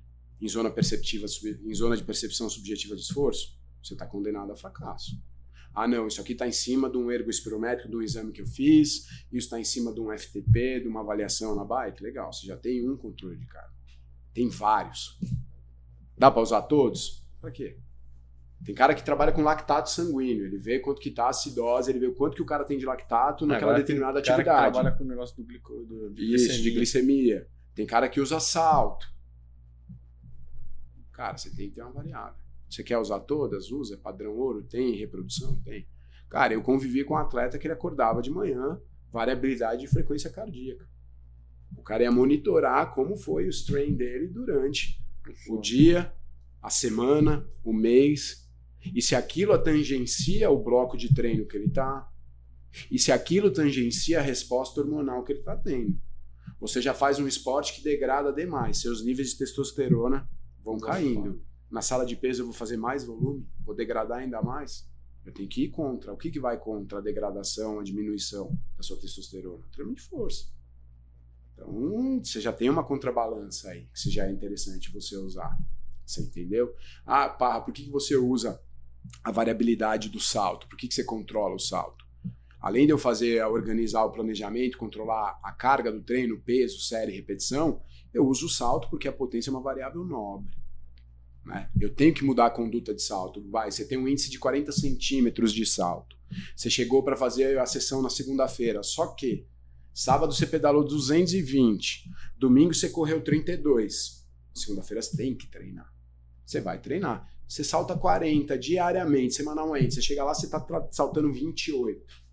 Em 0.40 0.48
zona 0.48 0.70
perceptiva, 0.70 1.26
em 1.64 1.74
zona 1.74 1.96
de 1.96 2.04
percepção 2.04 2.48
subjetiva 2.48 2.94
de 2.94 3.02
esforço, 3.02 3.58
você 3.82 3.94
está 3.94 4.06
condenado 4.06 4.52
a 4.52 4.56
fracasso. 4.56 5.20
Ah, 5.74 5.86
não, 5.86 6.06
isso 6.06 6.20
aqui 6.20 6.32
está 6.32 6.46
em 6.46 6.52
cima 6.52 6.88
de 6.88 6.96
um 6.96 7.10
ergo 7.10 7.30
espirométrico, 7.30 7.88
de 7.88 7.96
um 7.96 8.02
exame 8.02 8.32
que 8.32 8.40
eu 8.40 8.46
fiz, 8.46 9.06
isso 9.32 9.46
está 9.46 9.58
em 9.58 9.64
cima 9.64 9.92
de 9.92 10.00
um 10.00 10.16
FTP, 10.16 10.80
de 10.80 10.88
uma 10.88 11.00
avaliação 11.00 11.54
na 11.54 11.64
bike. 11.64 12.02
Legal, 12.02 12.32
você 12.32 12.46
já 12.46 12.56
tem 12.56 12.88
um 12.88 12.96
controle 12.96 13.36
de 13.36 13.46
carga. 13.46 13.72
Tem 14.32 14.48
vários. 14.48 15.18
Dá 16.20 16.30
para 16.30 16.42
usar 16.42 16.60
todos? 16.60 17.26
Para 17.40 17.50
quê? 17.50 17.78
Tem 18.62 18.74
cara 18.74 18.94
que 18.94 19.02
trabalha 19.02 19.32
com 19.32 19.40
lactato 19.40 19.88
sanguíneo, 19.88 20.44
ele 20.44 20.58
vê 20.58 20.78
quanto 20.78 21.00
que 21.00 21.10
tá 21.10 21.24
a 21.24 21.28
acidose, 21.30 21.90
ele 21.90 21.98
vê 21.98 22.10
quanto 22.10 22.36
que 22.36 22.42
o 22.42 22.44
cara 22.44 22.62
tem 22.62 22.76
de 22.76 22.84
lactato 22.84 23.46
naquela 23.46 23.70
Agora 23.70 23.82
determinada 23.82 24.18
atividade. 24.18 24.44
Cara 24.44 24.66
que 24.66 24.72
trabalha 24.74 24.94
com 24.94 25.04
o 25.04 25.06
negócio 25.06 25.34
do, 25.34 25.42
glico, 25.42 25.72
do 25.86 26.10
de 26.10 26.22
Isso, 26.22 26.44
glicemia. 26.44 26.62
de 26.62 26.70
glicemia. 26.72 27.48
Tem 27.74 27.86
cara 27.86 28.06
que 28.06 28.20
usa 28.20 28.38
salto. 28.38 29.10
Cara, 31.10 31.38
você 31.38 31.48
tem 31.48 31.70
que 31.70 31.76
ter 31.76 31.82
uma 31.82 31.92
variável. 31.92 32.38
Você 32.68 32.84
quer 32.84 32.98
usar 32.98 33.20
todas? 33.20 33.70
Usa. 33.70 33.96
Padrão 33.96 34.36
ouro? 34.36 34.62
Tem. 34.62 34.94
Reprodução? 34.96 35.58
Tem. 35.64 35.88
Cara, 36.28 36.52
eu 36.52 36.62
convivi 36.62 37.02
com 37.02 37.14
um 37.14 37.16
atleta 37.16 37.58
que 37.58 37.66
ele 37.66 37.72
acordava 37.72 38.20
de 38.20 38.30
manhã, 38.30 38.78
variabilidade 39.10 39.80
de 39.80 39.88
frequência 39.88 40.28
cardíaca. 40.28 40.86
O 41.78 41.82
cara 41.82 42.02
ia 42.02 42.12
monitorar 42.12 42.92
como 42.94 43.16
foi 43.16 43.46
o 43.46 43.48
strain 43.48 43.94
dele 43.94 44.28
durante 44.28 44.99
o 45.48 45.60
dia, 45.60 46.12
a 46.62 46.70
semana, 46.70 47.46
o 47.64 47.72
mês, 47.72 48.48
e 48.94 49.02
se 49.02 49.14
aquilo 49.14 49.56
tangencia 49.58 50.50
o 50.50 50.62
bloco 50.62 50.96
de 50.96 51.12
treino 51.14 51.46
que 51.46 51.56
ele 51.56 51.66
está, 51.66 52.08
e 52.90 52.98
se 52.98 53.10
aquilo 53.12 53.50
tangencia 53.50 54.20
a 54.20 54.22
resposta 54.22 54.80
hormonal 54.80 55.24
que 55.24 55.32
ele 55.32 55.40
está 55.40 55.56
tendo 55.56 56.00
você 56.60 56.82
já 56.82 56.92
faz 56.92 57.18
um 57.18 57.26
esporte 57.26 57.74
que 57.74 57.82
degrada 57.82 58.30
demais. 58.32 58.80
Seus 58.80 59.02
níveis 59.02 59.30
de 59.30 59.38
testosterona 59.38 60.28
vão 60.62 60.78
caindo. 60.78 61.42
Na 61.70 61.80
sala 61.80 62.04
de 62.04 62.14
peso 62.14 62.42
eu 62.42 62.46
vou 62.46 62.54
fazer 62.54 62.76
mais 62.76 63.04
volume, 63.04 63.48
vou 63.64 63.74
degradar 63.74 64.18
ainda 64.18 64.42
mais. 64.42 64.86
Eu 65.24 65.32
tenho 65.32 65.48
que 65.48 65.64
ir 65.64 65.70
contra. 65.70 66.12
O 66.12 66.16
que, 66.16 66.30
que 66.30 66.38
vai 66.38 66.58
contra 66.58 66.98
a 66.98 67.00
degradação, 67.00 67.80
a 67.80 67.82
diminuição 67.82 68.58
da 68.76 68.82
sua 68.82 68.98
testosterona? 68.98 69.64
Treino 69.72 69.94
de 69.94 70.02
força. 70.02 70.46
Então, 71.60 72.24
você 72.24 72.40
já 72.40 72.52
tem 72.52 72.70
uma 72.70 72.84
contrabalança 72.84 73.70
aí, 73.70 73.86
que 73.94 74.10
já 74.10 74.26
é 74.26 74.30
interessante 74.30 74.92
você 74.92 75.16
usar. 75.16 75.56
Você 76.04 76.22
entendeu? 76.22 76.74
Ah, 77.06 77.28
Parra, 77.28 77.60
por 77.60 77.72
que, 77.72 77.88
você 77.90 78.16
usa 78.16 78.60
a 79.22 79.30
variabilidade 79.30 80.08
do 80.08 80.20
salto? 80.20 80.68
Por 80.68 80.76
que, 80.76 80.90
você 80.90 81.04
controla 81.04 81.54
o 81.54 81.60
salto? 81.60 82.10
além 82.60 82.84
de 82.84 82.92
eu 82.92 82.98
fazer, 82.98 83.42
organizar 83.46 84.04
o 84.04 84.12
planejamento, 84.12 84.76
controlar 84.76 85.40
a 85.42 85.50
carga 85.50 85.90
do 85.90 86.02
treino, 86.02 86.38
peso, 86.38 86.80
série, 86.80 87.12
repetição, 87.12 87.80
eu 88.12 88.26
uso 88.26 88.46
o 88.46 88.50
salto 88.50 88.88
porque 88.90 89.08
a 89.08 89.12
potência 89.12 89.50
é 89.50 89.52
uma 89.52 89.62
variável 89.62 90.04
nobre. 90.04 90.54
Né? 91.44 91.70
Eu 91.80 91.94
tenho 91.94 92.12
que 92.12 92.24
mudar 92.24 92.46
a 92.46 92.50
conduta 92.50 92.94
de 92.94 93.02
salto. 93.02 93.42
Vai, 93.50 93.70
você 93.70 93.86
tem 93.86 93.96
um 93.96 94.06
índice 94.06 94.30
de 94.30 94.38
40 94.38 94.72
centímetros 94.72 95.52
de 95.52 95.64
salto. 95.64 96.16
Você 96.54 96.68
chegou 96.68 97.02
para 97.02 97.16
fazer 97.16 97.58
a 97.58 97.66
sessão 97.66 98.02
na 98.02 98.10
segunda-feira, 98.10 98.82
só 98.82 99.06
que 99.08 99.46
sábado 99.94 100.32
você 100.32 100.46
pedalou 100.46 100.84
220, 100.84 102.10
domingo 102.38 102.74
você 102.74 102.88
correu 102.88 103.20
32. 103.20 104.26
Segunda-feira 104.54 105.02
você 105.02 105.16
tem 105.16 105.34
que 105.34 105.46
treinar. 105.46 105.92
Você 106.44 106.60
vai 106.60 106.80
treinar. 106.80 107.28
Você 107.46 107.64
salta 107.64 107.96
40 107.96 108.56
diariamente, 108.58 109.34
semanalmente. 109.34 109.94
Você 109.94 110.02
chega 110.02 110.24
lá, 110.24 110.34
você 110.34 110.46
está 110.46 110.64
saltando 110.90 111.32
28 111.32 112.30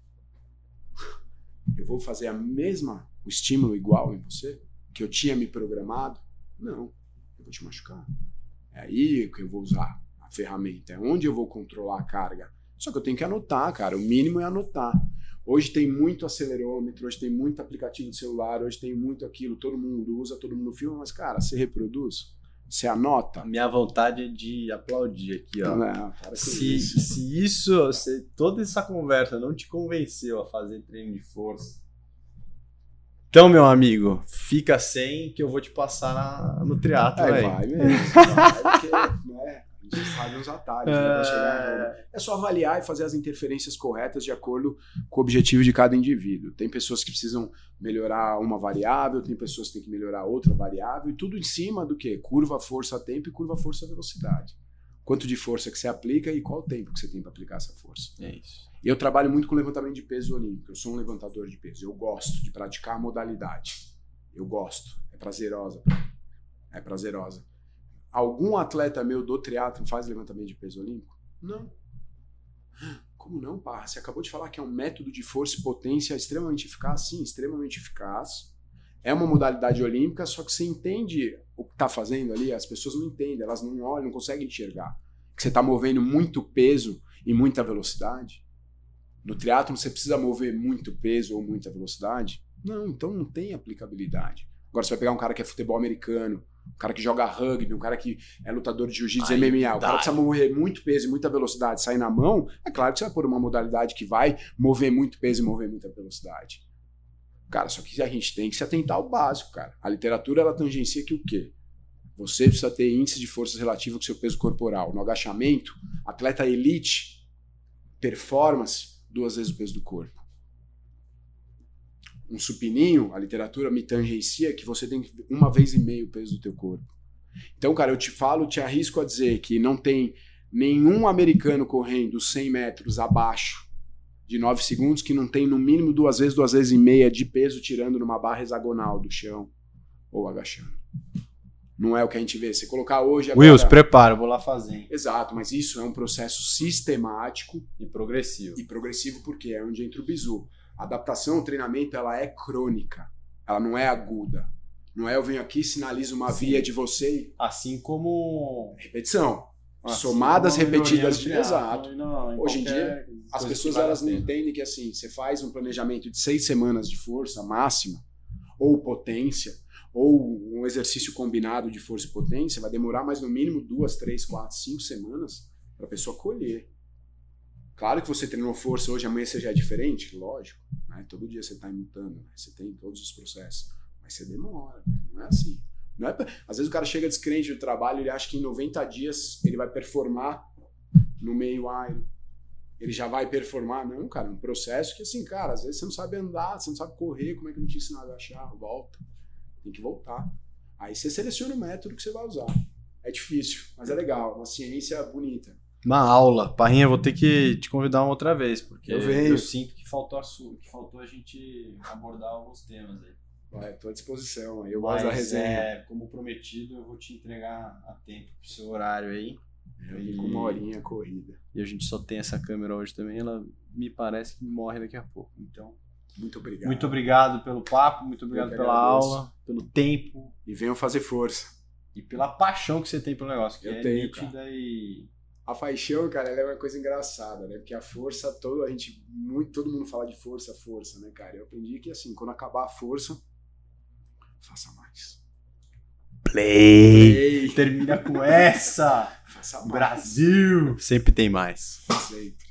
eu 1.78 1.86
vou 1.86 2.00
fazer 2.00 2.28
a 2.28 2.34
mesma, 2.34 3.08
o 3.26 3.30
estímulo 3.30 3.76
igual 3.76 4.14
em 4.14 4.20
você, 4.20 4.62
que 4.94 5.04
eu 5.04 5.10
tinha 5.10 5.36
me 5.36 5.48
programado? 5.48 6.20
Não, 6.58 6.92
eu 7.38 7.44
vou 7.44 7.50
te 7.50 7.64
machucar. 7.64 8.06
É 8.74 8.82
aí 8.82 9.30
que 9.32 9.42
eu 9.42 9.50
vou 9.50 9.62
usar 9.62 10.02
a 10.22 10.30
ferramenta, 10.30 10.94
é 10.94 11.00
onde 11.00 11.28
eu 11.28 11.34
vou 11.34 11.48
controlar 11.48 12.00
a 12.00 12.04
carga. 12.04 12.52
Só 12.78 12.92
que 12.92 12.98
eu 12.98 13.02
tenho 13.02 13.18
que 13.18 13.24
anotar, 13.24 13.72
cara, 13.74 13.98
o 13.98 14.00
mínimo 14.00 14.40
é 14.40 14.44
anotar. 14.44 14.94
Hoje 15.50 15.70
tem 15.70 15.90
muito 15.90 16.26
acelerômetro, 16.26 17.08
hoje 17.08 17.18
tem 17.18 17.30
muito 17.30 17.62
aplicativo 17.62 18.10
de 18.10 18.18
celular, 18.18 18.62
hoje 18.62 18.78
tem 18.78 18.94
muito 18.94 19.26
aquilo, 19.26 19.56
todo 19.56 19.78
mundo 19.78 20.20
usa, 20.20 20.36
todo 20.36 20.54
mundo 20.54 20.74
filma, 20.74 20.98
mas, 20.98 21.10
cara, 21.10 21.40
você 21.40 21.56
reproduz? 21.56 22.36
Você 22.70 22.86
anota? 22.86 23.46
Minha 23.46 23.66
vontade 23.66 24.24
é 24.24 24.28
de 24.28 24.70
aplaudir 24.74 25.36
aqui, 25.36 25.64
ó. 25.64 25.74
Não, 25.74 26.14
se, 26.34 26.76
isso. 26.76 27.00
se 27.00 27.42
isso, 27.42 27.94
se 27.94 28.24
toda 28.36 28.62
essa 28.62 28.82
conversa 28.82 29.40
não 29.40 29.56
te 29.56 29.70
convenceu 29.70 30.42
a 30.42 30.46
fazer 30.46 30.82
treino 30.82 31.14
de 31.14 31.24
força, 31.24 31.82
então, 33.30 33.50
meu 33.50 33.66
amigo, 33.66 34.22
fica 34.26 34.80
sem 34.80 35.32
que 35.34 35.44
eu 35.44 35.50
vou 35.50 35.60
te 35.60 35.70
passar 35.70 36.14
na, 36.14 36.66
no 36.66 36.80
triatlo 36.80 37.26
é, 37.26 37.42
vai 37.42 37.68
mesmo. 37.68 37.98
vai, 38.34 38.64
porque, 38.64 38.88
né, 39.92 40.04
gente 40.04 40.16
sabe 40.16 40.36
os 40.36 40.48
atalhos. 40.48 40.94
Né, 40.94 41.02
pra 41.02 41.24
chegar 41.24 42.08
é 42.14 42.20
só 42.20 42.36
avaliar 42.36 42.80
e 42.80 42.86
fazer 42.86 43.04
as 43.04 43.14
interferências 43.14 43.78
corretas 43.78 44.24
de 44.24 44.32
acordo 44.32 44.78
com 45.10 45.22
o 45.22 45.24
objetivo 45.24 45.64
de 45.64 45.72
cada 45.72 45.96
indivíduo. 45.96 46.52
Tem 46.52 46.70
pessoas 46.70 47.04
que 47.04 47.12
precisam 47.12 47.52
melhorar 47.80 48.40
uma 48.40 48.58
variável, 48.58 49.22
tem 49.22 49.36
pessoas 49.36 49.68
que 49.68 49.74
têm 49.76 49.84
que 49.84 49.90
melhorar 49.90 50.26
outra 50.26 50.54
variável, 50.54 51.10
e 51.10 51.14
tudo 51.14 51.38
em 51.38 51.44
cima 51.44 51.86
do 51.86 51.96
que? 51.96 52.18
Curva, 52.18 52.60
força, 52.60 53.00
tempo 53.00 53.30
e 53.30 53.32
curva, 53.32 53.56
força, 53.56 53.88
velocidade. 53.88 54.56
Quanto 55.06 55.26
de 55.26 55.38
força 55.38 55.72
que 55.72 55.78
você 55.78 55.88
aplica 55.88 56.32
e 56.32 56.42
qual 56.42 56.62
tempo 56.64 56.92
que 56.92 57.00
você 57.00 57.08
tem 57.08 57.22
para 57.22 57.32
aplicar 57.32 57.56
essa 57.56 57.74
força. 57.74 58.12
É 58.20 58.36
isso. 58.36 58.68
Eu 58.84 58.96
trabalho 58.96 59.30
muito 59.30 59.48
com 59.48 59.56
levantamento 59.56 59.96
de 59.96 60.02
peso 60.02 60.36
olímpico. 60.36 60.72
Eu 60.72 60.76
sou 60.76 60.94
um 60.94 60.96
levantador 60.98 61.48
de 61.48 61.58
peso. 61.58 61.86
Eu 61.86 61.94
gosto 61.94 62.44
de 62.44 62.52
praticar 62.52 62.96
a 62.98 63.00
modalidade. 63.00 63.96
Eu 64.36 64.46
gosto. 64.46 65.00
É 65.14 65.18
prazerosa. 65.18 65.82
É 66.72 66.82
prazerosa. 66.82 67.44
Algum 68.12 68.58
atleta 68.58 69.04
meu 69.04 69.26
do 69.26 69.40
triatlo 69.40 69.86
faz 69.88 70.08
levantamento 70.08 70.48
de 70.48 70.56
peso 70.56 70.80
olímpico? 70.80 71.18
Não. 71.42 71.72
Como 73.18 73.42
não, 73.42 73.60
Parra? 73.60 73.88
Você 73.88 74.00
acabou 74.00 74.22
de 74.22 74.30
falar 74.30 74.50
que 74.50 74.60
é 74.60 74.64
um 74.64 74.72
método 74.72 75.12
de 75.12 75.22
força 75.22 75.58
e 75.60 75.64
potência 75.64 76.16
extremamente 76.16 76.68
eficaz? 76.68 77.10
Sim, 77.10 77.22
extremamente 77.22 77.78
eficaz. 77.78 78.56
É 79.04 79.14
uma 79.14 79.28
modalidade 79.28 79.84
olímpica, 79.84 80.26
só 80.26 80.44
que 80.44 80.52
você 80.52 80.66
entende 80.66 81.38
o 81.56 81.64
que 81.66 81.74
está 81.74 81.90
fazendo 81.90 82.34
ali, 82.34 82.54
as 82.54 82.66
pessoas 82.66 82.96
não 82.96 83.08
entendem, 83.08 83.42
elas 83.42 83.62
não 83.62 83.82
olham, 83.82 84.06
não 84.06 84.12
conseguem 84.12 84.48
enxergar. 84.48 84.98
Que 85.36 85.42
você 85.42 85.48
está 85.48 85.62
movendo 85.62 86.02
muito 86.02 86.42
peso 86.42 87.02
e 87.26 87.34
muita 87.34 87.64
velocidade. 87.64 88.44
No 89.24 89.36
triatlo 89.36 89.76
você 89.76 89.90
precisa 89.90 90.18
mover 90.18 90.54
muito 90.54 90.96
peso 90.96 91.36
ou 91.36 91.44
muita 91.44 91.72
velocidade? 91.72 92.44
Não, 92.64 92.88
então 92.88 93.12
não 93.12 93.26
tem 93.26 93.54
aplicabilidade. 93.54 94.48
Agora 94.70 94.86
você 94.86 94.92
vai 94.92 95.00
pegar 95.00 95.12
um 95.12 95.18
cara 95.18 95.34
que 95.34 95.42
é 95.42 95.46
futebol 95.46 95.78
americano, 95.78 96.44
um 96.68 96.78
cara 96.78 96.94
que 96.94 97.02
joga 97.02 97.26
rugby, 97.26 97.74
um 97.74 97.80
cara 97.80 97.98
que 97.98 98.18
é 98.46 98.52
lutador 98.52 98.88
de 98.88 98.94
jiu-jitsu 98.94 99.34
MMA, 99.34 99.76
o 99.76 99.80
cara 99.80 99.94
precisa 99.96 100.16
mover 100.16 100.54
muito 100.54 100.84
peso 100.84 101.08
e 101.08 101.10
muita 101.10 101.30
velocidade, 101.30 101.82
sair 101.82 101.98
na 101.98 102.10
mão, 102.10 102.48
é 102.66 102.72
claro 102.72 102.94
que 102.94 103.00
você 103.00 103.06
vai 103.06 103.14
pôr 103.14 103.26
uma 103.26 103.40
modalidade 103.40 103.96
que 103.96 104.06
vai 104.06 104.38
mover 104.58 104.92
muito 104.92 105.20
peso 105.20 105.42
e 105.42 105.46
mover 105.46 105.70
muita 105.70 105.90
velocidade. 105.90 106.62
Cara, 107.50 107.70
só 107.70 107.82
que 107.82 108.02
a 108.02 108.08
gente 108.08 108.36
tem 108.36 108.50
que 108.50 108.56
se 108.56 108.64
atentar 108.64 108.98
ao 108.98 109.10
básico, 109.10 109.52
cara. 109.52 109.74
A 109.82 109.90
literatura 109.90 110.42
ela 110.42 110.54
tangencia 110.54 111.04
que 111.06 111.14
o 111.14 111.24
quê? 111.24 111.54
Você 112.18 112.46
precisa 112.46 112.70
ter 112.70 112.94
índice 112.94 113.20
de 113.20 113.28
forças 113.28 113.60
relativa 113.60 113.98
com 113.98 114.04
seu 114.04 114.16
peso 114.16 114.38
corporal. 114.38 114.94
No 114.94 115.02
agachamento, 115.02 115.74
atleta 116.06 116.46
elite, 116.46 117.26
performance, 118.02 119.02
duas 119.10 119.38
vezes 119.38 119.54
o 119.54 119.58
peso 119.58 119.76
do 119.76 119.82
corpo 119.82 120.17
um 122.30 122.38
supininho, 122.38 123.14
a 123.14 123.20
literatura 123.20 123.72
me 123.72 123.84
tangencia 123.84 124.54
que 124.54 124.66
você 124.66 124.88
tem 124.88 125.04
uma 125.30 125.52
vez 125.52 125.74
e 125.74 125.80
meio 125.80 126.06
o 126.06 126.10
peso 126.10 126.36
do 126.36 126.42
teu 126.42 126.54
corpo. 126.54 126.86
Então, 127.58 127.74
cara, 127.74 127.92
eu 127.92 127.98
te 127.98 128.12
falo, 128.12 128.48
te 128.48 128.60
arrisco 128.60 129.00
a 129.00 129.06
dizer 129.06 129.40
que 129.40 129.60
não 129.60 129.78
tem 129.78 130.14
nenhum 130.52 131.08
americano 131.08 131.66
correndo 131.66 132.20
100 132.20 132.50
metros 132.50 133.00
abaixo 133.00 133.68
de 134.28 134.38
9 134.38 134.62
segundos 134.62 135.02
que 135.02 135.14
não 135.14 135.28
tem 135.28 135.48
no 135.48 135.58
mínimo 135.58 135.94
duas 135.94 136.20
vezes, 136.20 136.34
duas 136.34 136.52
vezes 136.52 136.72
e 136.72 136.78
meia 136.78 137.10
de 137.10 137.24
peso 137.26 137.62
tirando 137.62 137.98
numa 137.98 138.20
barra 138.20 138.42
hexagonal 138.42 139.00
do 139.00 139.10
chão 139.10 139.50
ou 140.12 140.28
agachando. 140.28 140.78
Não 141.78 141.96
é 141.96 142.04
o 142.04 142.08
que 142.08 142.18
a 142.18 142.20
gente 142.20 142.38
vê. 142.40 142.52
Se 142.54 142.68
colocar 142.68 143.04
hoje. 143.04 143.32
Agora... 143.32 143.48
Wills, 143.48 143.64
prepara, 143.68 144.16
vou 144.16 144.26
lá 144.26 144.40
fazer. 144.40 144.88
Exato, 144.90 145.36
mas 145.36 145.52
isso 145.52 145.80
é 145.80 145.84
um 145.84 145.94
processo 145.94 146.42
sistemático. 146.42 147.64
E 147.80 147.86
progressivo. 147.86 148.60
E 148.60 148.64
progressivo 148.64 149.22
porque 149.22 149.54
é 149.54 149.64
onde 149.64 149.84
entra 149.84 150.02
o 150.02 150.06
bizu. 150.06 150.48
A 150.78 150.84
adaptação, 150.84 151.40
o 151.40 151.44
treinamento, 151.44 151.96
ela 151.96 152.20
é 152.20 152.28
crônica. 152.28 153.10
Ela 153.48 153.60
não 153.60 153.78
é 153.78 153.88
aguda. 153.88 154.48
Não 154.96 155.08
é 155.08 155.16
eu 155.16 155.24
venho 155.24 155.42
aqui, 155.42 155.64
sinalizo 155.64 156.16
uma 156.16 156.32
Sim. 156.32 156.48
via 156.48 156.62
de 156.62 156.72
você. 156.72 157.32
Assim 157.38 157.80
como. 157.80 158.76
Repetição. 158.78 159.48
Assim 159.84 160.02
Somadas 160.02 160.56
repetidas 160.56 161.20
de. 161.20 161.32
Exato. 161.32 161.96
Não, 161.96 162.40
Hoje 162.40 162.60
em 162.60 162.64
dia, 162.64 163.08
as 163.32 163.46
pessoas 163.46 163.76
elas 163.78 164.02
não 164.02 164.12
entendem 164.12 164.52
que 164.52 164.62
assim, 164.62 164.94
você 164.94 165.10
faz 165.10 165.44
um 165.44 165.52
planejamento 165.52 166.10
de 166.10 166.18
seis 166.20 166.46
semanas 166.46 166.90
de 166.90 166.98
força 166.98 167.44
máxima, 167.44 168.04
ou 168.60 168.80
potência, 168.82 169.54
ou 169.94 170.40
um 170.52 170.66
exercício 170.66 171.14
combinado 171.14 171.72
de 171.72 171.80
força 171.80 172.08
e 172.08 172.12
potência, 172.12 172.62
vai 172.62 172.72
demorar 172.72 173.04
mais 173.04 173.22
no 173.22 173.30
mínimo 173.30 173.62
duas, 173.62 173.96
três, 173.96 174.26
quatro, 174.26 174.56
cinco 174.56 174.82
semanas 174.82 175.50
para 175.78 175.86
a 175.86 175.90
pessoa 175.90 176.18
colher. 176.18 176.70
Claro 177.78 178.02
que 178.02 178.08
você 178.08 178.28
treinou 178.28 178.56
força 178.56 178.92
hoje, 178.92 179.06
amanhã 179.06 179.24
você 179.24 179.40
já 179.40 179.52
é 179.52 179.54
diferente, 179.54 180.18
lógico. 180.18 180.60
Né? 180.90 181.06
Todo 181.08 181.28
dia 181.28 181.44
você 181.44 181.54
está 181.54 181.70
imitando, 181.70 182.16
né? 182.16 182.32
você 182.36 182.50
tem 182.52 182.74
todos 182.74 183.00
os 183.00 183.12
processos. 183.12 183.72
Mas 184.02 184.16
você 184.16 184.26
demora, 184.26 184.82
né? 184.86 184.94
não 185.14 185.22
é 185.22 185.28
assim. 185.28 185.62
Não 185.96 186.10
é 186.10 186.14
pra... 186.14 186.26
Às 186.48 186.58
vezes 186.58 186.70
o 186.70 186.74
cara 186.74 186.86
chega 186.86 187.08
descrente 187.08 187.54
do 187.54 187.60
trabalho, 187.60 188.00
ele 188.00 188.10
acha 188.10 188.28
que 188.28 188.38
em 188.38 188.42
90 188.42 188.84
dias 188.86 189.46
ele 189.46 189.56
vai 189.56 189.70
performar 189.70 190.44
no 191.22 191.36
meio 191.36 191.66
Iron. 191.86 192.04
Ele 192.80 192.92
já 192.92 193.08
vai 193.08 193.30
performar. 193.30 193.88
Não, 193.88 194.08
cara, 194.10 194.28
é 194.28 194.32
um 194.32 194.38
processo 194.38 194.96
que 194.96 195.04
assim, 195.04 195.24
cara, 195.24 195.54
às 195.54 195.62
vezes 195.62 195.78
você 195.80 195.86
não 195.86 195.92
sabe 195.92 196.18
andar, 196.18 196.60
você 196.60 196.72
não 196.72 196.78
sabe 196.78 196.98
correr, 196.98 197.36
como 197.36 197.50
é 197.50 197.54
que 197.54 197.60
não 197.60 197.68
te 197.68 197.78
ensino 197.78 198.00
a 198.00 198.04
agachar? 198.04 198.56
Volta. 198.56 198.98
Tem 199.64 199.72
que 199.72 199.82
voltar. 199.82 200.28
Aí 200.80 200.96
você 200.96 201.12
seleciona 201.12 201.54
o 201.54 201.58
método 201.58 201.96
que 201.96 202.02
você 202.02 202.12
vai 202.12 202.26
usar. 202.26 202.48
É 203.04 203.12
difícil, 203.12 203.66
mas 203.78 203.92
é 203.92 203.94
legal, 203.94 204.36
uma 204.36 204.48
ciência 204.48 205.02
bonita 205.04 205.56
uma 205.86 206.00
aula. 206.00 206.54
Parrinha, 206.54 206.88
vou 206.88 206.98
ter 206.98 207.14
que 207.14 207.58
te 207.58 207.70
convidar 207.70 208.02
uma 208.02 208.10
outra 208.10 208.34
vez, 208.34 208.62
porque 208.62 208.94
eu, 208.94 209.00
eu 209.00 209.38
sinto 209.38 209.76
que 209.76 209.88
faltou, 209.88 210.20
a 210.20 210.24
sua, 210.24 210.56
que 210.58 210.70
faltou 210.70 211.00
a 211.00 211.06
gente 211.06 211.76
abordar 211.80 212.30
alguns 212.30 212.62
temas 212.62 213.02
aí. 213.04 213.18
Vai, 213.52 213.72
estou 213.72 213.90
à 213.90 213.94
disposição. 213.94 214.68
Eu 214.68 214.82
gosto 214.82 215.06
da 215.06 215.12
resenha. 215.12 215.60
É, 215.60 215.76
como 215.88 216.08
prometido, 216.08 216.76
eu 216.76 216.84
vou 216.84 216.98
te 216.98 217.14
entregar 217.14 217.82
a 217.88 217.94
tempo 218.06 218.30
pro 218.40 218.50
seu 218.50 218.70
horário 218.70 219.10
aí. 219.10 219.38
Eu 219.90 220.00
e... 220.00 220.16
com 220.18 220.26
uma 220.26 220.42
horinha 220.42 220.82
corrida. 220.82 221.40
E 221.56 221.62
a 221.62 221.66
gente 221.66 221.86
só 221.86 222.00
tem 222.00 222.20
essa 222.20 222.40
câmera 222.40 222.76
hoje 222.76 222.94
também, 222.94 223.20
ela 223.20 223.46
me 223.74 223.90
parece 223.90 224.38
que 224.38 224.46
morre 224.46 224.80
daqui 224.80 224.98
a 224.98 225.04
pouco. 225.04 225.32
Então. 225.40 225.74
Muito 226.18 226.40
obrigado. 226.40 226.68
Muito 226.68 226.86
obrigado 226.86 227.44
pelo 227.44 227.62
papo, 227.62 228.04
muito 228.04 228.26
obrigado 228.26 228.50
pela 228.50 228.76
aula, 228.76 229.32
pelo 229.46 229.62
tempo. 229.62 230.34
E 230.46 230.54
venham 230.54 230.76
fazer 230.76 231.00
força. 231.00 231.56
E 231.96 232.02
pela 232.02 232.28
paixão 232.28 232.82
que 232.82 232.90
você 232.90 233.00
tem 233.00 233.16
pelo 233.16 233.30
negócio, 233.30 233.62
que 233.62 233.68
eu 233.68 233.74
é 233.74 233.82
tenho, 233.82 234.04
nítida 234.08 234.32
cara. 234.32 234.50
e 234.50 235.08
a 235.48 235.56
paixão, 235.56 236.10
cara, 236.10 236.30
ela 236.30 236.42
é 236.42 236.46
uma 236.46 236.60
coisa 236.60 236.78
engraçada, 236.78 237.48
né? 237.48 237.58
Porque 237.58 237.74
a 237.74 237.82
força, 237.82 238.34
todo, 238.34 238.66
a 238.66 238.70
gente, 238.70 239.02
muito, 239.08 239.54
todo 239.54 239.72
mundo 239.72 239.86
fala 239.86 240.06
de 240.06 240.14
força, 240.14 240.54
força, 240.54 241.00
né, 241.00 241.10
cara? 241.12 241.38
Eu 241.38 241.46
aprendi 241.46 241.80
que, 241.80 241.90
assim, 241.90 242.14
quando 242.14 242.32
acabar 242.32 242.66
a 242.66 242.70
força, 242.70 243.18
faça 244.46 244.70
mais. 244.74 245.24
Play! 246.22 247.14
Play. 247.14 247.50
Termina 247.54 247.98
com 247.98 248.22
essa! 248.22 249.22
Faça 249.26 249.60
mais. 249.60 249.72
Brasil! 249.72 250.78
Sempre 250.80 251.14
tem 251.14 251.30
mais. 251.30 251.86
Sempre. 252.10 252.47